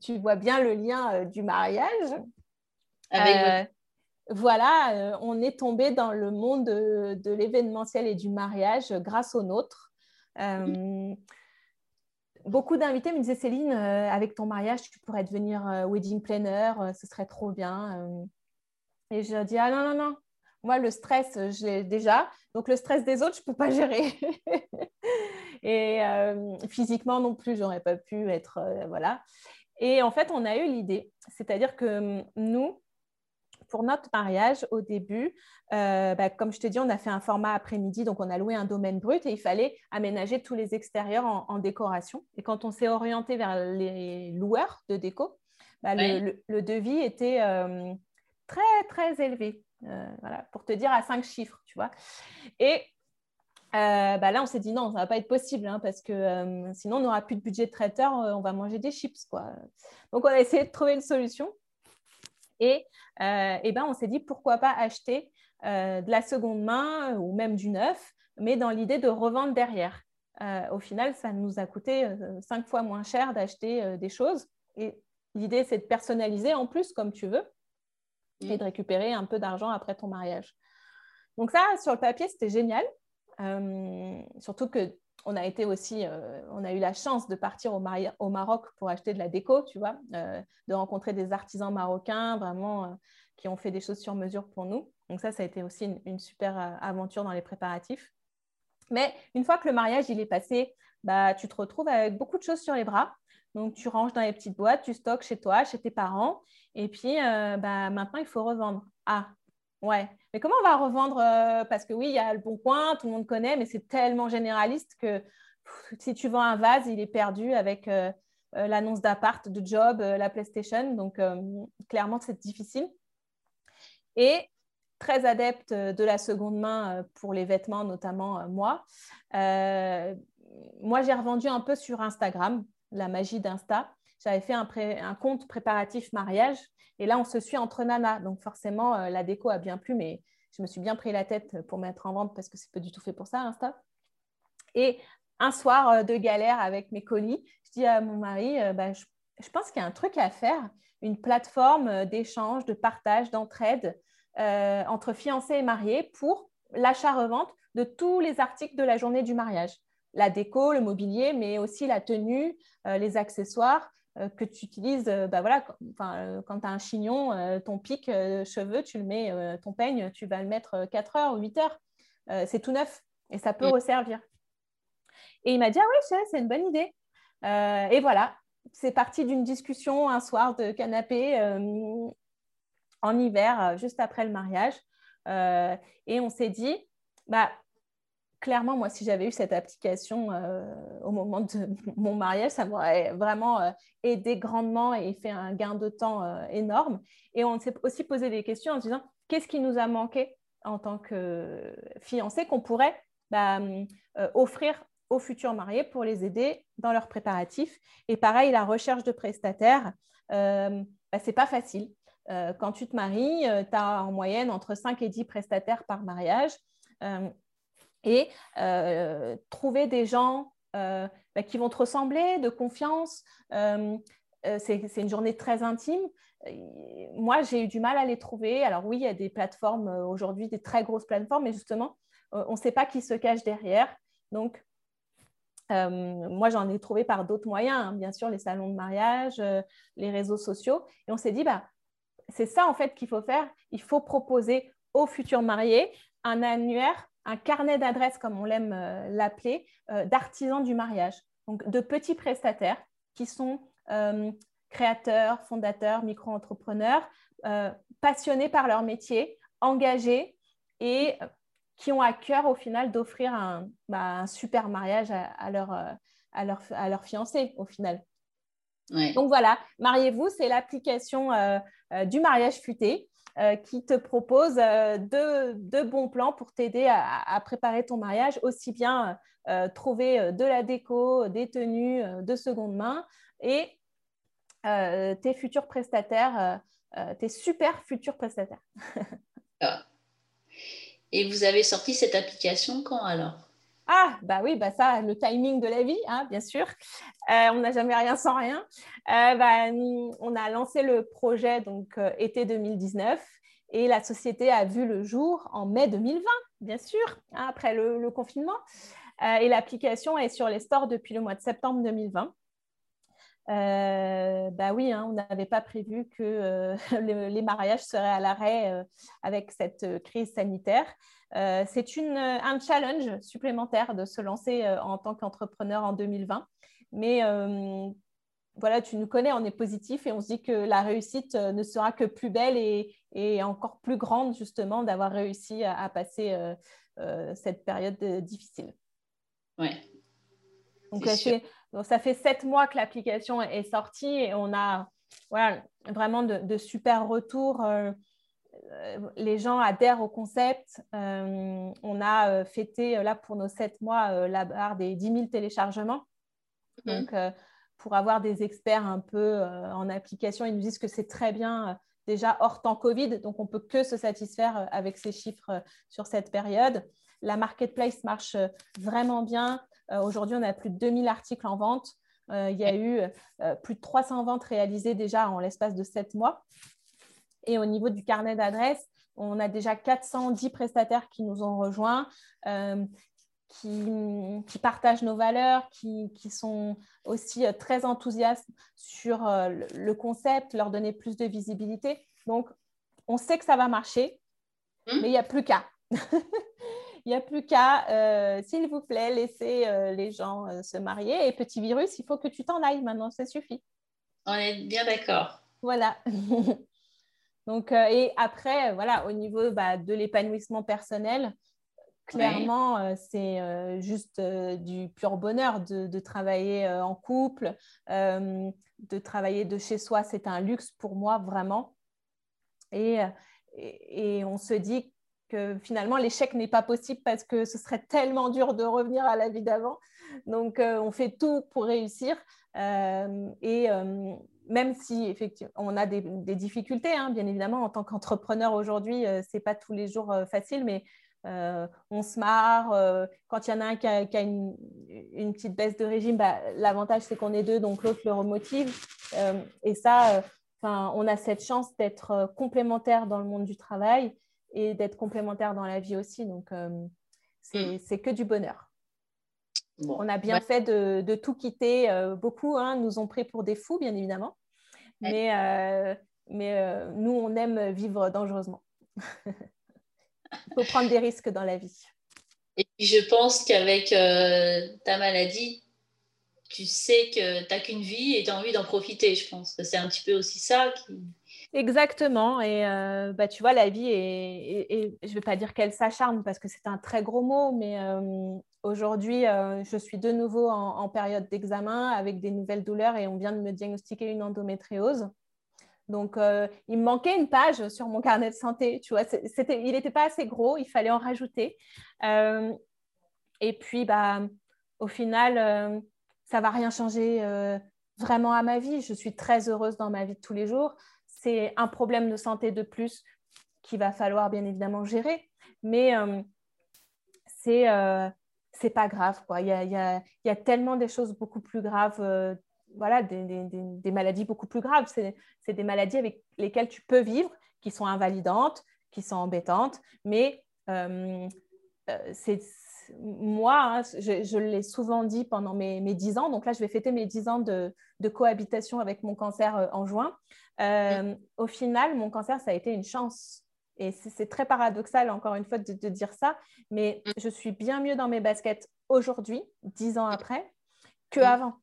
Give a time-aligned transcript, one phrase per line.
[0.00, 2.14] tu vois bien le lien euh, du mariage.
[3.14, 3.64] Euh,
[4.30, 9.92] voilà, on est tombé dans le monde de, l'événementiel et du mariage grâce au nôtre
[12.48, 16.72] beaucoup d'invités me disaient Céline, euh, avec ton mariage, tu pourrais devenir euh, wedding planner,
[16.80, 18.26] euh, ce serait trop bien.
[19.10, 20.16] Et je dis ah non non non,
[20.62, 24.18] moi le stress je l'ai déjà, donc le stress des autres je peux pas gérer.
[25.62, 26.00] et
[26.68, 29.22] physiquement non plus, j'aurais pas pu être voilà.
[29.80, 32.82] Et en fait, on a eu l'idée, c'est-à-dire que nous,
[33.68, 35.34] pour notre mariage, au début,
[35.72, 38.38] euh, bah, comme je te dis, on a fait un format après-midi, donc on a
[38.38, 42.24] loué un domaine brut et il fallait aménager tous les extérieurs en, décoration.
[42.36, 45.38] Et quand on s'est orienté vers les loueurs de déco,
[45.82, 47.94] bah, le, devis était euh,
[48.46, 49.62] très, très élevé.
[49.84, 51.90] Euh, voilà, pour te dire à cinq chiffres, tu vois.
[52.58, 52.82] Et
[53.72, 56.70] bah là, on s'est dit non, ça ne va pas être possible hein, parce que
[56.72, 59.26] sinon, on n'aura plus de budget de traiteur, on va manger des chips.
[59.26, 59.52] Quoi.
[60.12, 61.52] Donc, on a essayé de trouver une solution.
[62.60, 62.86] Et,
[63.20, 65.30] euh, ben, on s'est dit pourquoi pas acheter
[65.64, 70.02] euh, de la seconde main ou même du neuf, mais dans l'idée de revendre derrière.
[70.40, 72.08] Euh, au final, ça nous a coûté
[72.42, 74.46] cinq fois moins cher d'acheter des choses.
[74.76, 74.94] Et
[75.34, 77.42] l'idée, c'est de personnaliser en plus comme tu veux
[78.40, 80.54] et de récupérer un peu d'argent après ton mariage.
[81.36, 82.84] Donc ça, sur le papier, c'était génial.
[84.38, 84.92] surtout que
[85.24, 87.80] on a été aussi, euh, on a eu la chance de partir au,
[88.30, 92.84] Maroc pour acheter de la déco, tu vois, euh, de rencontrer des artisans marocains vraiment
[92.84, 92.94] euh,
[93.36, 94.90] qui ont fait des choses sur mesure pour nous.
[95.08, 98.12] Donc ça, ça a été aussi une, super aventure dans les préparatifs.
[98.90, 102.38] Mais une fois que le mariage il est passé, bah, tu te retrouves avec beaucoup
[102.38, 103.14] de choses sur les bras.
[103.54, 106.42] Donc tu ranges dans les petites boîtes, tu stockes chez toi, chez tes parents,
[106.74, 108.84] et puis bah, maintenant il faut revendre.
[109.06, 109.28] Ah,
[109.80, 112.56] Ouais, mais comment on va revendre euh, Parce que oui, il y a le bon
[112.56, 115.22] coin, tout le monde connaît, mais c'est tellement généraliste que
[116.00, 118.10] si tu vends un vase, il est perdu avec euh,
[118.56, 120.94] euh, l'annonce d'appart, de job, la PlayStation.
[120.94, 121.20] Donc,
[121.88, 122.88] clairement, c'est difficile.
[124.16, 124.50] Et
[124.98, 128.84] très adepte de la seconde main pour les vêtements, notamment moi.
[129.32, 133.94] moi, j'ai revendu un peu sur Instagram, la magie d'Insta.
[134.20, 136.58] J'avais fait un compte préparatif mariage
[136.98, 138.20] et là, on se suit entre nanas.
[138.20, 140.22] Donc forcément, euh, la déco a bien plu, mais
[140.56, 142.80] je me suis bien pris la tête pour mettre en vente parce que c'est pas
[142.80, 143.76] du tout fait pour ça, Insta.
[144.74, 144.98] Et
[145.38, 148.92] un soir euh, de galère avec mes colis, je dis à mon mari, euh, bah,
[148.92, 150.68] je, pense qu'il y a un truc à faire,
[151.02, 154.00] une plateforme d'échange, de partage, d'entraide
[154.36, 159.72] entre fiancés et mariés pour l'achat-revente de tous les articles de la journée du mariage.
[160.14, 163.90] La déco, le mobilier, mais aussi la tenue, les accessoires.
[164.18, 165.64] Euh, que tu utilises, euh, bah voilà,
[166.00, 170.26] euh, quand tu as un chignon, ton pic cheveux, tu le mets, ton peigne, tu
[170.26, 171.78] vas le mettre 4 heures ou 8 heures.
[172.46, 174.20] c'est tout neuf et ça peut resservir.
[175.44, 176.94] Et il m'a dit, ah oui, c'est une bonne idée.
[177.42, 178.34] et voilà,
[178.72, 181.38] c'est parti d'une discussion un soir de canapé
[183.02, 184.74] en hiver, juste après le mariage.
[186.06, 186.76] et on s'est dit,
[187.26, 187.50] bah,
[188.40, 190.64] clairement, moi, si j'avais eu cette application euh,
[191.02, 193.70] au moment de mon mariage, ça m'aurait vraiment euh,
[194.02, 197.00] aidé grandement et fait un gain de temps euh, énorme.
[197.34, 200.34] Et on s'est aussi posé des questions en se disant qu'est-ce qui nous a manqué
[200.64, 202.94] en tant que fiancés qu'on pourrait
[203.30, 203.60] bah,
[204.34, 207.78] offrir aux futurs mariés pour les aider dans leurs préparatifs?
[208.08, 209.92] Et pareil, la recherche de prestataires,
[210.28, 210.70] bah,
[211.12, 211.92] ce n'est pas facile.
[212.58, 216.50] Quand tu te maries, tu as en moyenne entre 5 et 10 prestataires par mariage.
[218.04, 218.28] Et
[219.50, 226.08] trouver des gens bah, qui vont te ressembler, de confiance, c'est une journée très intime
[227.14, 228.62] moi, j'ai eu du mal à les trouver.
[228.62, 231.96] Alors oui, il y a des plateformes euh, aujourd'hui, des très grosses plateformes, mais justement,
[232.34, 233.88] euh, on ne sait pas qui se cache derrière.
[234.32, 234.64] Donc,
[235.70, 237.92] euh, moi, j'en ai trouvé par d'autres moyens, hein.
[237.92, 239.42] bien sûr, les salons de mariage,
[239.96, 240.84] les réseaux sociaux.
[241.06, 241.64] Et on s'est dit, bah,
[242.28, 243.48] c'est ça en fait qu'il faut faire.
[243.70, 245.92] Il faut proposer aux futurs mariés
[246.24, 248.70] un annuaire, un carnet d'adresses, comme on l'aime
[249.10, 249.66] l'appeler,
[250.06, 251.14] d'artisans du mariage.
[251.46, 252.82] Donc, de petits prestataires
[253.14, 253.60] qui sont
[254.70, 257.08] créateurs, fondateurs, micro-entrepreneurs,
[257.46, 257.70] euh,
[258.00, 260.36] passionnés par leur métier, engagés
[260.80, 261.26] et euh,
[261.76, 265.92] qui ont à cœur au final d'offrir un, bah, super mariage à, leur, euh,
[266.32, 268.02] à, leur, à leur fiancé au final.
[269.14, 271.28] Donc voilà, Mariez-vous, c'est l'application
[272.06, 273.07] du mariage futé
[273.64, 279.18] qui te propose deux, bons plans pour t'aider à, préparer ton mariage, aussi bien
[279.74, 283.06] trouver de la déco, des tenues de seconde main
[283.40, 283.78] et
[284.66, 286.62] euh, tes futurs prestataires,
[286.96, 288.62] euh, euh, tes super futurs prestataires.
[289.60, 289.84] Ah.
[291.10, 293.47] Et vous avez sorti cette application quand alors?
[293.88, 296.66] Ah, bah oui, bah ça, le timing de la vie, hein, bien sûr.
[297.28, 298.64] on n'a jamais rien sans rien.
[299.06, 303.20] Bah, on a lancé le projet donc été 2019
[303.70, 306.22] et la société a vu le jour en mai 2020,
[306.60, 307.00] bien sûr,
[307.32, 308.56] hein, après le confinement.
[309.22, 312.32] et l'application est sur les stores depuis le mois de septembre 2020.
[313.48, 316.76] Euh, bah oui, hein, on n'avait pas prévu que euh,
[317.30, 318.84] les, mariages seraient à l'arrêt euh,
[319.22, 320.86] avec cette crise sanitaire.
[321.32, 326.46] c'est un challenge supplémentaire de se lancer en tant qu'entrepreneur en 2020.
[326.92, 327.22] Mais
[328.56, 331.62] voilà, tu nous connais, on est positif et on se dit que la réussite ne
[331.62, 336.36] sera que plus belle et, encore plus grande justement d'avoir réussi à, passer
[337.34, 338.72] cette période difficile.
[339.58, 339.76] Ouais.
[340.92, 341.42] Donc, c'est
[341.72, 344.88] donc, ça fait sept mois que l'application est sortie et on a
[345.86, 347.62] vraiment de, super retours.
[347.64, 347.92] Euh,
[348.72, 350.80] euh, les gens adhèrent au concept.
[350.94, 356.04] Euh, on a fêté là pour nos sept mois la barre des 10 000 téléchargements.
[356.84, 357.04] Mhm.
[357.04, 357.34] Donc,
[357.76, 361.78] pour avoir des experts un peu en application, ils nous disent que c'est très bien
[362.06, 366.32] déjà hors temps Covid, donc on peut que se satisfaire avec ces chiffres sur cette
[366.32, 366.82] période.
[367.20, 368.36] La marketplace marche
[368.78, 369.60] vraiment bien.
[369.90, 371.92] Euh, aujourd'hui, on a plus de 2000 articles en vente.
[372.30, 373.00] Euh, il y a eu
[373.40, 376.44] euh, plus de 300 ventes réalisées déjà en l'espace de 7 mois.
[377.46, 378.86] Et au niveau du carnet d'adresses,
[379.16, 382.06] on a déjà 410 prestataires qui nous ont rejoints,
[383.48, 391.16] qui, partagent nos valeurs, qui, sont aussi très enthousiastes sur le concept, leur donner plus
[391.16, 392.06] de visibilité.
[392.26, 392.48] Donc,
[393.08, 394.20] on sait que ça va marcher,
[394.86, 395.00] mmh.
[395.00, 395.64] mais il n'y a plus qu'à.
[397.08, 400.76] Il n'y a plus qu'à, euh, s'il vous plaît, laisser euh, les gens euh, se
[400.76, 401.26] marier.
[401.26, 403.62] Et petit virus, il faut que tu t'en ailles maintenant, ça suffit.
[404.26, 405.40] On est bien d'accord.
[405.62, 405.96] Voilà.
[407.46, 411.34] Donc, et après, voilà, au niveau bah, de l'épanouissement personnel,
[412.04, 417.54] clairement, c'est juste du pur bonheur de, travailler en couple,
[417.88, 420.04] de travailler de chez soi.
[420.04, 421.74] C'est un luxe pour moi, vraiment.
[422.70, 422.98] Et,
[423.54, 424.92] et, et on se dit
[425.28, 429.16] que finalement l'échec n'est pas possible parce que ce serait tellement dur de revenir à
[429.16, 429.78] la vie d'avant.
[430.26, 432.16] Donc euh, on fait tout pour réussir.
[432.56, 434.14] Euh, et euh,
[434.48, 436.00] même si effectivement on a des,
[436.34, 440.64] difficultés, hein, bien évidemment, en tant qu'entrepreneur aujourd'hui, ce n'est pas tous les jours facile,
[440.64, 440.84] mais
[441.24, 442.70] on se marre.
[443.26, 444.56] quand il y en a un qui a, une,
[445.34, 448.74] petite baisse de régime, bah, l'avantage c'est qu'on est deux, donc l'autre le remotive.
[449.62, 450.22] et ça,
[450.62, 454.16] on a cette chance d'être complémentaire dans le monde du travail
[454.52, 456.26] et d'être complémentaire dans la vie aussi.
[456.26, 456.68] Donc, euh,
[457.54, 457.78] mm.
[457.78, 458.70] c'est que du bonheur.
[459.86, 461.90] on a bien fait de, de, tout quitter.
[461.90, 464.36] Euh, beaucoup hein, nous ont pris pour des fous, bien évidemment.
[465.00, 465.94] Mais, euh,
[466.28, 468.62] mais nous, on aime vivre dangereusement.
[468.96, 469.32] Il
[470.54, 471.84] faut prendre des risques dans la vie.
[472.56, 475.62] Et puis, je pense qu'avec ta maladie,
[476.48, 479.14] tu sais que tu n'as qu'une vie et tu as envie d'en profiter.
[479.14, 480.94] Je pense que c'est un petit peu aussi ça qui
[481.54, 482.40] Exactement.
[482.40, 486.22] Et euh, bah, tu vois, la vie est, je ne vais pas dire qu'elle s'acharne
[486.22, 490.50] parce que c'est un très gros mot, mais euh, aujourd'hui, euh, je suis de nouveau
[490.50, 495.08] en, période d'examen avec des nouvelles douleurs et on vient de me diagnostiquer une endométriose.
[495.88, 496.16] Donc,
[496.68, 498.78] il me manquait une page sur mon carnet de santé.
[498.80, 499.04] Tu vois,
[499.48, 501.56] il n'était pas assez gros, il fallait en rajouter.
[502.02, 504.20] et puis, bah,
[504.80, 505.82] au final,
[506.26, 507.22] ça va rien changer
[507.96, 508.82] vraiment à ma vie.
[508.82, 510.74] Je suis très heureuse dans ma vie de tous les jours.
[511.20, 513.04] C'est un problème de santé de plus
[513.62, 515.28] qu'il va falloir bien évidemment gérer,
[515.62, 515.92] mais
[517.26, 517.66] c'est
[518.60, 519.20] c'est pas grave.
[519.38, 522.34] Il, y a, tellement des choses beaucoup plus graves, euh,
[522.76, 524.86] voilà, des, maladies beaucoup plus graves.
[524.88, 530.42] C'est des maladies avec lesquelles tu peux vivre, qui sont invalidantes, qui sont embêtantes, mais
[530.68, 531.28] euh,
[531.90, 532.40] euh, c'est
[533.00, 536.68] moi, hein, je, l'ai souvent dit pendant mes, mes 10 ans, donc là je vais
[536.68, 540.16] fêter mes 10 ans de cohabitation avec mon cancer en juin.
[540.58, 543.44] Au final, mon cancer, ça a été une chance
[543.78, 546.36] et c'est très paradoxal, encore une fois, de, dire ça,
[546.70, 547.10] mais mm.
[547.16, 550.52] je suis bien mieux dans mes baskets aujourd'hui, dix ans après,
[551.10, 551.24] que mm.
[551.24, 551.54] avant.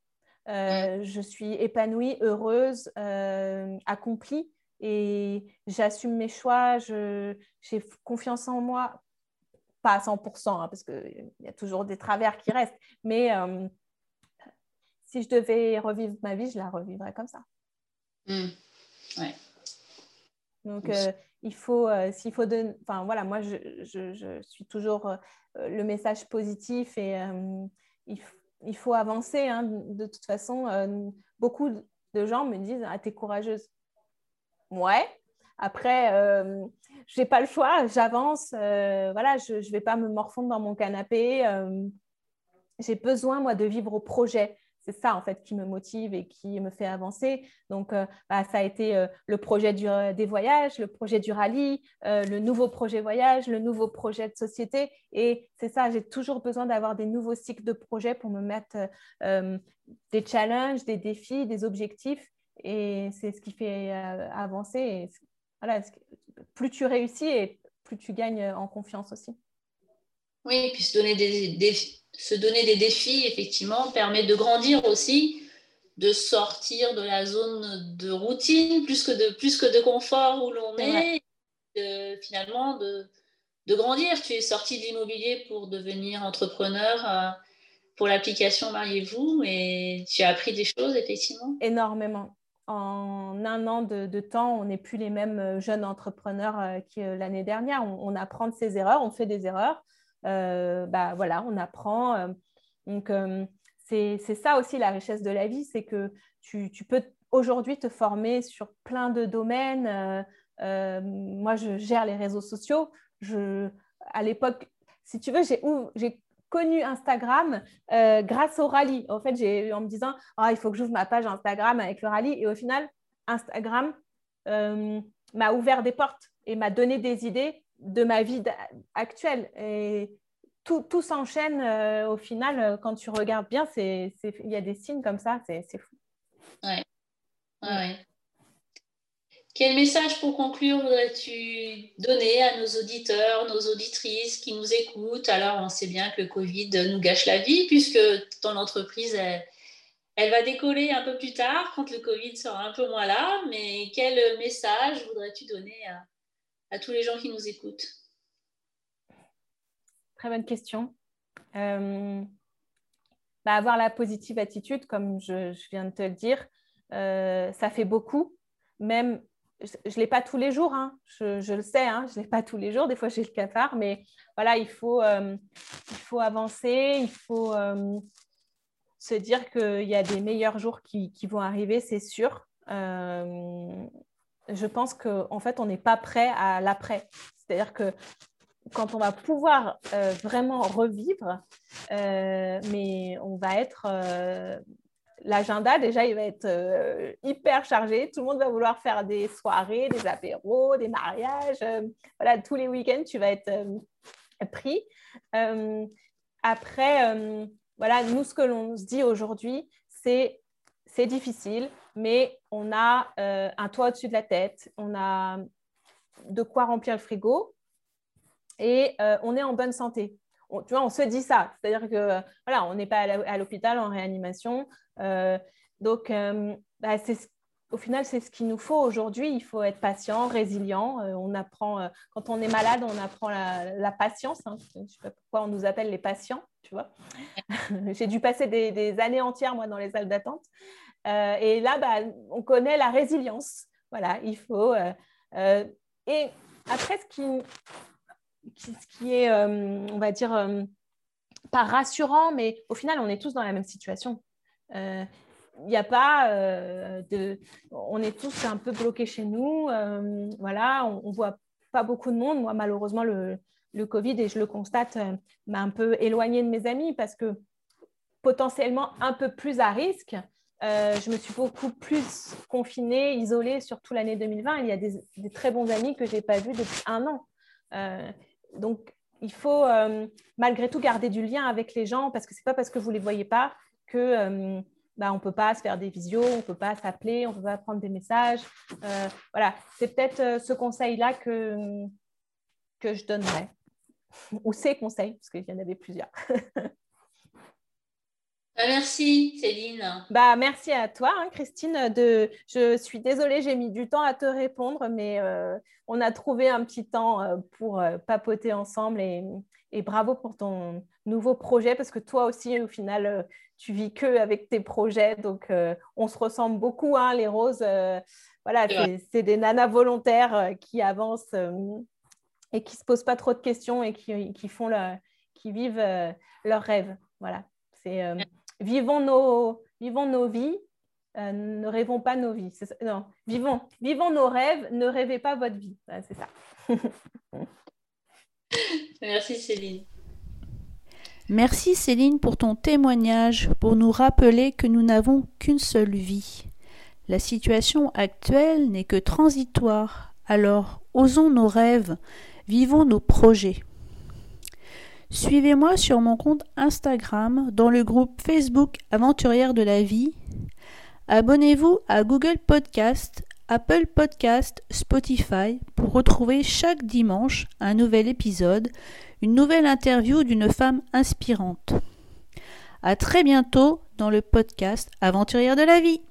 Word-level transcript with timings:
Euh, 0.48 1.00
mm. 1.00 1.04
je 1.04 1.22
suis 1.22 1.54
épanouie, 1.54 2.18
heureuse, 2.22 2.92
euh, 2.98 3.78
accomplie 3.86 4.50
et 4.80 5.46
j'assume 5.68 6.16
mes 6.16 6.28
choix, 6.28 6.78
j'ai 6.80 7.84
confiance 8.04 8.48
en 8.48 8.62
moi, 8.62 9.02
pas 9.82 9.94
à 9.94 10.00
100%, 10.00 10.62
hein, 10.62 10.68
parce 10.68 10.84
qu'il 10.84 11.32
y 11.42 11.48
a 11.48 11.54
toujours 11.54 11.86
des 11.86 11.98
travers 11.98 12.38
qui 12.38 12.52
restent, 12.52 12.78
mais 13.04 13.36
euh, 13.36 13.68
si 15.06 15.22
je 15.22 15.30
devais 15.30 15.80
revivre 15.80 16.16
ma 16.24 16.36
vie, 16.36 16.50
je 16.50 16.58
la 16.58 16.70
revivrais 16.70 17.14
comme 17.14 17.28
ça. 17.28 17.40
Ouais. 19.18 19.36
Donc, 20.64 20.90
il 21.46 21.54
faut, 21.54 21.88
euh, 21.88 22.12
s'il 22.12 22.34
faut 22.34 22.48
de, 22.48 22.76
enfin 22.82 23.06
voilà, 23.06 23.24
moi 23.24 23.40
je, 23.40 23.56
je, 23.84 24.42
suis 24.42 24.66
toujours 24.66 25.08
euh, 25.08 25.18
le 25.56 25.84
message 25.84 26.28
positif 26.28 26.98
et 26.98 27.22
euh, 27.22 27.68
il, 28.08 28.20
il, 28.66 28.76
faut 28.76 28.96
avancer. 28.96 29.48
Hein. 29.48 29.62
De 29.64 30.08
toute 30.08 30.26
façon, 30.26 31.14
beaucoup 31.40 31.70
de 32.16 32.26
gens 32.26 32.46
me 32.46 32.58
disent 32.58 32.84
Ah, 32.88 32.98
t'es 32.98 33.14
courageuse. 33.14 33.70
Ouais. 34.72 35.06
Après, 35.60 36.10
je 37.08 37.22
n'ai 37.22 37.28
pas 37.28 37.40
le 37.40 37.46
choix, 37.46 37.86
j'avance. 37.86 38.50
voilà, 38.50 39.38
je 39.38 39.54
ne 39.54 39.72
vais 39.72 39.82
pas 39.82 39.96
me 39.98 40.10
morfondre 40.10 40.50
dans 40.50 40.60
mon 40.60 40.74
canapé. 40.74 41.46
J'ai 42.80 42.96
besoin, 42.96 43.40
moi, 43.40 43.54
de 43.54 43.66
vivre 43.66 43.94
au 43.94 44.00
projet 44.00 44.58
c'est 44.86 45.00
ça 45.00 45.16
en 45.16 45.22
fait 45.24 45.42
qui 45.44 45.56
me 45.56 45.66
motive 45.66 46.14
et 46.14 46.28
qui 46.28 46.60
me 46.60 46.70
fait 46.70 46.86
avancer. 46.86 47.48
Donc, 47.70 47.92
euh, 47.92 48.06
bah, 48.30 48.44
ça 48.44 48.60
a 48.60 48.64
été 48.64 48.96
euh, 48.96 49.08
le 49.26 49.38
projet 49.38 49.74
des 49.74 50.26
voyages, 50.26 50.78
le 50.78 50.88
projet 50.88 51.20
du 51.20 51.32
rallye, 51.32 51.82
euh, 52.06 52.24
le 52.26 52.40
nouveau 52.40 52.70
projet 52.70 53.02
voyage, 53.02 53.48
le 53.48 53.60
nouveau 53.60 53.88
projet 53.88 54.30
de 54.30 54.36
société. 54.36 54.92
Et 55.12 55.50
c'est 55.60 55.70
ça, 55.70 55.90
j'ai 55.90 56.04
toujours 56.04 56.42
besoin 56.42 56.68
d'avoir 56.68 56.96
des 56.96 57.08
nouveaux 57.08 57.36
cycles 57.36 57.64
de 57.64 57.74
projets 57.74 58.14
pour 58.14 58.30
me 58.30 58.42
mettre 58.42 58.78
des 60.12 60.26
challenges, 60.26 60.86
des 60.86 60.98
défis, 60.98 61.48
des 61.48 61.64
objectifs. 61.64 62.32
Et 62.64 63.10
c'est 63.12 63.32
ce 63.32 63.42
qui 63.42 63.52
fait 63.52 63.92
avancer. 63.92 65.10
Plus 66.54 66.70
tu 66.70 66.86
réussis 66.86 67.26
et 67.26 67.60
plus 67.84 67.98
tu 67.98 68.14
gagnes 68.14 68.52
en 68.52 68.68
confiance 68.68 69.12
aussi. 69.12 69.36
Oui, 70.46 70.70
puis 70.74 70.84
se 70.84 70.98
donner 70.98 71.16
des, 71.16 71.56
défis 71.58 72.05
se 72.18 72.36
donner 72.36 72.66
des 72.66 72.76
défis, 72.76 73.26
effectivement, 73.26 73.92
permet 73.92 74.24
de 74.24 74.36
grandir 74.36 74.86
aussi, 74.86 75.44
de 75.98 76.12
sortir 76.12 76.94
de 76.94 77.02
la 77.02 77.26
zone 77.26 77.96
de 77.98 78.12
routine, 78.12 78.84
plus 78.86 79.04
que 79.04 79.12
de, 79.12 79.34
plus 79.36 79.58
que 79.58 79.66
de 79.66 79.82
confort 79.82 80.44
où 80.44 80.52
l'on 80.52 80.78
est, 80.78 81.22
finalement 82.22 82.78
de, 82.78 83.06
de, 83.68 83.76
grandir. 83.76 84.22
Tu 84.22 84.34
es 84.34 84.42
sorti 84.42 84.80
de 84.80 84.84
l'immobilier 84.84 85.46
pour 85.48 85.68
devenir 85.68 86.24
entrepreneur 86.24 87.06
euh, 87.08 87.30
pour 87.96 88.08
l'application 88.08 88.72
Mariez-vous 88.72 89.44
et 89.46 90.06
tu 90.10 90.24
as 90.24 90.30
appris 90.30 90.54
des 90.54 90.66
choses, 90.66 90.96
effectivement. 90.96 91.56
Énormément. 91.62 92.36
En 92.68 93.46
un 93.46 93.68
an 93.68 93.84
de, 93.84 94.20
temps, 94.20 94.60
on 94.60 94.66
n'est 94.66 94.78
plus 94.78 94.98
les 94.98 95.12
mêmes 95.12 95.40
euh, 95.40 95.60
jeunes 95.60 95.86
entrepreneurs 95.86 96.60
euh, 96.60 96.80
que 96.96 97.16
l'année 97.16 97.44
dernière. 97.44 97.84
On, 97.84 98.12
on 98.12 98.16
apprend 98.16 98.48
de 98.48 98.56
ses 98.56 98.78
erreurs, 98.78 99.02
on 99.04 99.12
fait 99.12 99.28
des 99.28 99.46
erreurs. 99.46 99.86
Euh, 100.26 100.86
bah, 100.86 101.14
voilà, 101.16 101.44
on 101.44 101.58
apprend. 101.58 102.16
Euh, 102.16 102.28
donc, 102.88 103.10
euh, 103.10 103.46
c'est 103.88 104.18
ça 104.18 104.58
aussi 104.58 104.78
la 104.78 104.90
richesse 104.90 105.22
de 105.22 105.30
la 105.30 105.48
vie, 105.48 105.64
c'est 105.64 105.84
que 105.84 106.12
tu, 106.42 106.70
peux 106.90 107.04
aujourd'hui 107.32 107.78
te 107.78 107.88
former 107.88 108.42
sur 108.42 108.74
plein 108.84 109.10
de 109.10 109.26
domaines. 109.26 110.26
moi, 110.60 111.56
je 111.56 111.78
gère 111.78 112.06
les 112.06 112.16
réseaux 112.16 112.42
sociaux. 112.42 112.92
Je, 113.22 113.70
à 114.12 114.24
l'époque, 114.24 114.68
si 115.04 115.20
tu 115.20 115.32
veux, 115.32 115.42
j'ai 115.96 116.20
connu 116.50 116.82
Instagram 116.82 117.62
grâce 117.92 118.58
au 118.58 118.68
rallye. 118.68 119.06
En 119.08 119.22
fait, 119.22 119.36
j'ai 119.36 119.72
en 119.72 119.82
me 119.82 119.88
disant, 119.88 120.16
oh, 120.40 120.48
il 120.50 120.58
faut 120.58 120.72
que 120.72 120.78
j'ouvre 120.78 120.92
ma 120.92 121.06
page 121.06 121.28
Instagram 121.28 121.80
avec 121.80 122.02
le 122.02 122.10
rallye. 122.10 122.34
Et 122.42 122.48
au 122.48 122.56
final, 122.56 122.90
Instagram 123.28 123.94
m'a 124.48 125.54
ouvert 125.54 125.84
des 125.84 125.92
portes 125.92 126.32
et 126.48 126.56
m'a 126.56 126.72
donné 126.72 126.98
des 126.98 127.28
idées 127.28 127.65
de 127.86 128.04
ma 128.04 128.24
vie 128.24 128.42
actuelle. 128.94 129.50
Et 129.58 130.12
tout, 130.64 130.82
tout 130.82 131.02
s'enchaîne 131.02 131.62
euh, 131.62 132.10
au 132.10 132.18
final, 132.18 132.60
euh, 132.60 132.78
quand 132.78 132.96
tu 132.96 133.10
regardes 133.10 133.48
bien, 133.50 133.68
il 133.78 134.12
y 134.46 134.56
a 134.56 134.62
des 134.62 134.74
signes 134.74 135.02
comme 135.02 135.20
ça, 135.20 135.40
c'est 135.46 135.78
fou. 135.78 135.96
Ouais. 136.64 136.84
ouais. 137.62 137.96
Quel 139.54 139.76
message 139.76 140.20
pour 140.20 140.36
conclure 140.36 140.82
voudrais-tu 140.82 141.94
donner 142.00 142.44
à 142.44 142.58
nos 142.58 142.66
auditeurs, 142.66 143.48
nos 143.48 143.72
auditrices 143.72 144.38
qui 144.40 144.54
nous 144.54 144.74
écoutent? 144.74 145.30
Alors, 145.30 145.62
on 145.62 145.70
sait 145.70 145.88
bien 145.88 146.10
que 146.12 146.24
le 146.24 146.28
Covid 146.28 146.72
nous 146.92 147.00
gâche 147.00 147.26
la 147.26 147.38
vie 147.38 147.66
puisque 147.68 147.98
ton 148.42 148.58
entreprise, 148.58 149.16
elle, 149.16 150.30
va 150.30 150.42
décoller 150.42 150.92
un 150.92 151.04
peu 151.04 151.18
plus 151.18 151.34
tard 151.34 151.72
quand 151.74 151.90
le 151.90 152.00
Covid 152.00 152.36
sera 152.36 152.66
un 152.66 152.74
peu 152.74 152.90
moins 152.90 153.06
là. 153.06 153.44
Mais 153.50 153.92
quel 153.94 154.38
message 154.40 155.06
voudrais-tu 155.08 155.46
donner 155.46 155.78
à 156.76 156.80
tous 156.80 156.92
les 156.92 157.04
gens 157.04 157.18
qui 157.18 157.30
nous 157.30 157.48
écoutent 157.48 157.88
Très 160.18 160.30
bonne 160.30 160.44
question. 160.44 160.94
Euh, 161.56 162.22
bah, 163.46 163.54
avoir 163.54 163.78
la 163.78 163.90
positive 163.90 164.40
attitude, 164.40 164.86
comme 164.86 165.22
je, 165.22 165.54
viens 165.72 165.86
de 165.86 165.92
te 165.92 166.02
le 166.02 166.10
dire, 166.10 166.46
euh, 166.92 167.52
ça 167.54 167.70
fait 167.70 167.86
beaucoup. 167.86 168.36
Même, 168.80 169.22
je 169.62 169.78
ne 169.86 169.96
l'ai 169.96 170.08
pas 170.08 170.22
tous 170.22 170.38
les 170.38 170.52
jours, 170.52 170.74
hein. 170.74 171.00
je, 171.06 171.54
le 171.54 171.62
sais, 171.62 171.88
hein, 171.88 172.08
je 172.14 172.20
ne 172.20 172.24
l'ai 172.24 172.30
pas 172.30 172.44
tous 172.44 172.58
les 172.58 172.74
jours. 172.74 172.90
Des 172.90 172.98
fois, 172.98 173.08
j'ai 173.08 173.24
le 173.24 173.30
cafard, 173.30 173.78
mais 173.78 174.04
voilà, 174.36 174.58
il 174.58 174.68
faut, 174.68 175.02
euh, 175.02 175.38
il 175.92 175.98
faut 175.98 176.20
avancer, 176.20 176.98
il 177.00 177.10
faut 177.10 177.54
se 179.00 179.16
dire 179.16 179.50
qu'il 179.50 179.88
y 179.88 179.96
a 179.96 180.04
des 180.04 180.20
meilleurs 180.20 180.60
jours 180.60 180.82
qui, 180.82 181.14
qui 181.14 181.28
vont 181.28 181.40
arriver, 181.40 181.80
c'est 181.80 182.02
sûr 182.02 182.46
je 184.50 184.66
pense 184.66 184.94
qu'en 184.94 185.28
en 185.30 185.40
fait, 185.40 185.60
on 185.60 185.66
n'est 185.66 185.78
pas 185.78 185.98
prêt 185.98 186.32
à 186.38 186.62
l'après. 186.62 187.08
C'est-à-dire 187.38 187.74
que 187.74 187.94
quand 188.74 188.96
on 188.96 188.98
va 188.98 189.12
pouvoir 189.12 189.80
euh, 189.94 190.12
vraiment 190.24 190.62
revivre, 190.62 191.44
euh, 191.92 192.60
mais 192.72 193.18
on 193.22 193.38
va 193.38 193.60
être... 193.60 193.86
Euh, 193.90 194.60
l'agenda, 195.24 195.80
déjà, 195.80 196.06
il 196.06 196.14
va 196.14 196.24
être 196.24 197.16
hyper 197.24 197.66
chargé. 197.66 198.12
Tout 198.12 198.20
le 198.20 198.26
monde 198.28 198.38
va 198.38 198.50
vouloir 198.50 198.80
faire 198.80 199.04
des 199.04 199.28
soirées, 199.28 199.90
des 199.90 200.06
apéros, 200.06 200.78
des 200.78 200.88
mariages. 200.88 201.66
voilà, 202.20 202.40
tous 202.40 202.54
les 202.54 202.68
week-ends, 202.68 203.02
tu 203.04 203.18
vas 203.18 203.32
être 203.32 203.50
pris. 204.52 204.84
après, 206.44 207.48
voilà, 207.80 208.04
nous, 208.04 208.24
ce 208.24 208.36
que 208.36 208.44
l'on 208.44 208.78
se 208.78 208.86
dit 208.86 209.02
aujourd'hui, 209.02 209.68
c'est 209.90 210.40
c'est 210.86 211.08
difficile, 211.08 211.70
mais 211.96 212.38
on 212.52 212.72
a 212.74 213.08
euh, 213.20 213.50
un 213.58 213.70
toit 213.70 213.88
au-dessus 213.88 214.10
de 214.10 214.14
la 214.14 214.24
tête, 214.24 214.72
on 214.78 214.94
a 214.96 215.38
de 216.30 216.44
quoi 216.44 216.66
remplir 216.66 216.96
le 216.96 217.00
frigo 217.00 217.56
et 218.60 218.96
euh, 219.02 219.18
on 219.24 219.36
est 219.36 219.44
en 219.44 219.54
bonne 219.54 219.72
santé. 219.72 220.18
tu 220.50 220.74
vois, 220.74 220.84
on 220.84 220.90
se 220.90 221.02
dit 221.02 221.22
ça, 221.22 221.54
c'est-à-dire 221.62 221.90
que 221.90 222.22
voilà, 222.46 222.66
on 222.66 222.76
n'est 222.76 222.86
pas 222.86 223.00
à 223.00 223.38
l'hôpital 223.38 223.80
en 223.80 223.90
réanimation. 223.90 224.68
Euh, 225.00 225.38
donc, 225.82 226.12
bah, 226.80 226.96
au 227.72 227.78
final, 227.78 228.06
c'est 228.06 228.22
ce 228.22 228.32
qu'il 228.32 228.48
nous 228.48 228.58
faut 228.58 228.80
aujourd'hui. 228.80 229.30
Il 229.30 229.42
faut 229.42 229.62
être 229.62 229.80
patient, 229.80 230.28
résilient. 230.28 231.00
on 231.00 231.34
apprend, 231.34 231.90
quand 232.12 232.30
on 232.30 232.42
est 232.42 232.48
malade, 232.48 232.82
on 232.84 233.04
apprend 233.04 233.30
la, 233.30 233.92
patience. 233.92 234.42
Hein. 234.46 234.56
Je 234.74 234.80
ne 234.80 234.88
sais 234.88 234.98
pas 235.02 235.12
pourquoi 235.12 235.44
on 235.44 235.48
nous 235.48 235.66
appelle 235.66 235.90
les 235.90 235.98
patients, 235.98 236.42
tu 236.62 236.74
vois. 236.74 236.90
J'ai 237.92 238.08
dû 238.08 238.22
passer 238.22 238.48
des, 238.48 238.72
des, 238.72 238.98
années 239.00 239.22
entières, 239.22 239.56
moi, 239.56 239.68
dans 239.68 239.78
les 239.78 239.90
salles 239.90 240.08
d'attente. 240.08 240.46
Euh, 241.06 241.36
et 241.40 241.60
là, 241.60 241.78
bah, 241.78 242.08
on 242.32 242.42
connaît 242.42 242.78
la 242.78 242.90
résilience. 242.90 243.66
Voilà, 243.92 244.20
il 244.24 244.38
faut. 244.38 244.74
Euh, 244.74 244.92
euh, 245.36 245.66
et 246.08 246.28
après, 246.70 246.98
ce 246.98 247.06
qui, 249.00 249.14
est, 249.14 249.32
on 249.32 250.00
va 250.00 250.12
dire, 250.12 250.50
pas 251.52 251.64
rassurant, 251.64 252.32
mais 252.32 252.64
au 252.70 252.76
final, 252.76 253.00
on 253.00 253.08
est 253.08 253.22
tous 253.22 253.34
dans 253.34 253.44
la 253.44 253.54
même 253.54 253.64
situation. 253.64 254.22
Il 254.74 255.08
n'y 255.68 255.78
a 255.78 255.84
pas 255.84 256.30
de. 257.10 257.40
On 257.72 258.02
est 258.02 258.20
tous 258.20 258.46
un 258.46 258.58
peu 258.58 258.72
bloqués 258.72 259.06
chez 259.06 259.26
nous. 259.26 259.70
voilà, 260.40 260.86
on, 260.86 261.10
ne 261.10 261.16
voit 261.16 261.38
pas 261.72 261.84
beaucoup 261.84 262.12
de 262.12 262.18
monde. 262.18 262.42
Moi, 262.42 262.54
malheureusement, 262.54 263.04
le, 263.04 263.40
le 263.74 263.86
Covid, 263.86 264.20
et 264.20 264.28
je 264.28 264.40
le 264.40 264.48
constate, 264.48 264.98
m'a 265.48 265.62
un 265.62 265.70
peu 265.70 265.96
éloigné 266.00 266.42
de 266.44 266.50
mes 266.50 266.66
amis 266.66 266.94
parce 266.94 267.16
que 267.16 267.40
potentiellement 268.22 268.90
un 269.02 269.14
peu 269.14 269.36
plus 269.36 269.60
à 269.60 269.72
risque. 269.72 270.16
Euh, 270.64 270.96
je 271.00 271.12
me 271.12 271.18
suis 271.18 271.34
beaucoup 271.34 271.70
plus 271.70 272.34
confinée, 272.48 273.16
isolée, 273.16 273.62
surtout 273.62 273.94
l'année 273.94 274.16
2020. 274.16 274.60
Il 274.60 274.68
y 274.68 274.72
a 274.72 274.78
des, 274.78 275.30
très 275.34 275.52
bons 275.52 275.70
amis 275.70 275.96
que 275.96 276.06
je 276.06 276.16
n'ai 276.16 276.22
pas 276.22 276.40
vus 276.40 276.54
depuis 276.54 276.82
un 276.86 277.06
an. 277.08 277.28
Euh, 277.74 278.12
donc, 278.58 278.94
il 279.22 279.32
faut 279.32 279.66
euh, 279.66 280.08
malgré 280.38 280.70
tout 280.70 280.80
garder 280.80 281.10
du 281.10 281.26
lien 281.26 281.46
avec 281.46 281.74
les 281.74 281.86
gens 281.86 282.12
parce 282.12 282.26
que 282.26 282.34
ce 282.34 282.40
n'est 282.40 282.44
pas 282.44 282.54
parce 282.54 282.70
que 282.70 282.80
vous 282.80 282.90
ne 282.90 282.94
les 282.94 283.00
voyez 283.00 283.26
pas 283.26 283.54
que 283.88 284.62
bah, 284.98 285.12
ne 285.12 285.20
peut 285.20 285.32
pas 285.32 285.56
se 285.56 285.62
faire 285.62 285.78
des 285.78 285.90
visios, 285.90 286.24
on 286.24 286.38
ne 286.38 286.42
peut 286.42 286.56
pas 286.56 286.76
s'appeler, 286.76 287.28
on 287.28 287.32
ne 287.32 287.36
peut 287.36 287.44
pas 287.44 287.58
prendre 287.58 287.82
des 287.82 287.90
messages. 287.90 288.42
voilà, 289.34 289.56
c'est 289.78 289.96
peut-être 289.96 290.42
ce 290.42 290.54
conseil-là 290.54 291.14
que, 291.14 291.86
que 292.80 292.94
je 292.94 293.06
donnerais. 293.06 293.50
Ou 294.44 294.54
ces 294.54 294.76
conseils, 294.76 295.16
parce 295.16 295.30
qu'il 295.30 295.46
y 295.46 295.52
en 295.52 295.60
avait 295.60 295.76
plusieurs. 295.76 296.10
Bah, 298.56 298.64
merci 298.68 299.38
Céline. 299.40 300.06
Bah, 300.10 300.36
merci 300.38 300.72
à 300.72 300.88
toi 300.88 301.12
hein, 301.18 301.28
Christine. 301.32 301.90
De... 301.90 302.30
Je 302.48 302.78
suis 302.78 303.00
désolée, 303.02 303.42
j'ai 303.42 303.56
mis 303.56 303.70
du 303.70 303.90
temps 303.90 304.02
à 304.02 304.14
te 304.14 304.26
répondre, 304.26 304.88
mais 304.90 305.20
euh, 305.20 305.58
on 305.88 306.00
a 306.00 306.12
trouvé 306.12 306.48
un 306.48 306.64
petit 306.64 306.86
temps 306.86 307.22
euh, 307.22 307.38
pour 307.58 307.82
euh, 307.82 307.98
papoter 307.98 308.54
ensemble 308.54 309.02
et, 309.02 309.24
bravo 309.82 310.16
pour 310.16 310.38
ton 310.38 310.86
nouveau 311.06 311.36
projet 311.36 311.76
parce 311.76 311.92
que 311.92 312.00
toi 312.00 312.26
aussi, 312.28 312.62
au 312.62 312.68
final, 312.68 313.28
tu 313.58 313.74
vis 313.74 313.94
que 313.94 314.18
avec 314.18 314.48
tes 314.48 314.62
projets. 314.62 315.18
Donc, 315.18 315.52
on 315.98 316.08
se 316.08 316.18
ressemble 316.18 316.62
beaucoup, 316.62 316.96
hein, 316.96 317.14
les 317.14 317.28
roses. 317.28 317.60
voilà, 318.46 318.68
c'est 319.12 319.22
des 319.22 319.36
nanas 319.36 319.68
volontaires 319.68 320.52
qui 320.62 320.82
avancent 320.82 321.36
et 322.54 322.64
qui 322.64 322.76
ne 322.76 322.80
se 322.80 322.86
posent 322.86 323.04
pas 323.04 323.18
trop 323.18 323.34
de 323.34 323.40
questions 323.40 323.84
et 323.84 323.92
qui, 323.92 324.48
font 324.48 324.70
qui 325.34 325.52
vivent 325.52 325.84
leurs 326.46 326.64
rêves. 326.64 326.96
Voilà. 327.20 327.44
C'est 327.84 328.02
vivons 328.60 329.00
nos, 329.00 329.62
vivons 329.80 330.06
nos 330.06 330.28
vies, 330.28 330.58
euh, 331.18 331.32
ne 331.32 331.68
rêvons 331.68 332.00
pas 332.00 332.16
nos 332.16 332.34
vies. 332.34 332.52
Non, 332.84 333.06
vivons, 333.28 333.62
vivons 333.82 334.12
nos 334.12 334.28
rêves, 334.28 334.68
ne 334.72 334.86
rêvez 334.86 335.20
pas 335.20 335.36
votre 335.36 335.56
vie. 335.56 335.78
c'est 335.88 336.16
ça. 336.16 336.28
Merci 339.02 339.36
Céline. 339.36 339.86
Merci 341.30 341.76
Céline 341.76 342.20
pour 342.20 342.38
ton 342.38 342.56
témoignage, 342.56 343.50
pour 343.60 343.76
nous 343.76 343.92
rappeler 343.92 344.52
que 344.52 344.68
nous 344.68 344.84
n'avons 344.84 345.24
qu'une 345.40 345.60
seule 345.60 345.96
vie. 345.96 346.46
La 347.08 347.20
situation 347.20 347.90
actuelle 347.94 348.70
n'est 348.70 348.84
que 348.84 348.96
transitoire, 348.96 350.14
alors 350.26 350.82
osons 350.94 351.30
nos 351.30 351.48
rêves, 351.48 351.98
vivons 352.48 352.86
nos 352.86 353.00
projets. 353.00 353.60
Suivez-moi 355.16 355.78
sur 355.78 356.02
mon 356.02 356.18
compte 356.18 356.44
Instagram 356.58 357.50
dans 357.54 357.70
le 357.70 357.86
groupe 357.86 358.22
Facebook 358.22 358.76
Aventurière 358.92 359.54
de 359.54 359.62
la 359.62 359.82
vie. 359.82 360.14
Abonnez-vous 361.08 361.80
à 361.88 362.04
Google 362.04 362.38
Podcast, 362.46 363.24
Apple 363.48 363.86
Podcast, 363.86 364.62
Spotify 364.70 365.62
pour 365.78 365.94
retrouver 365.94 366.44
chaque 366.44 366.84
dimanche 366.84 367.46
un 367.62 367.76
nouvel 367.76 368.10
épisode, 368.10 368.68
une 369.22 369.36
nouvelle 369.36 369.68
interview 369.68 370.26
d'une 370.26 370.52
femme 370.52 370.82
inspirante. 370.92 371.72
À 372.84 372.98
très 372.98 373.24
bientôt 373.24 373.80
dans 373.98 374.10
le 374.10 374.22
podcast 374.22 374.92
Aventurière 375.00 375.56
de 375.56 375.64
la 375.64 375.80
vie. 375.80 376.02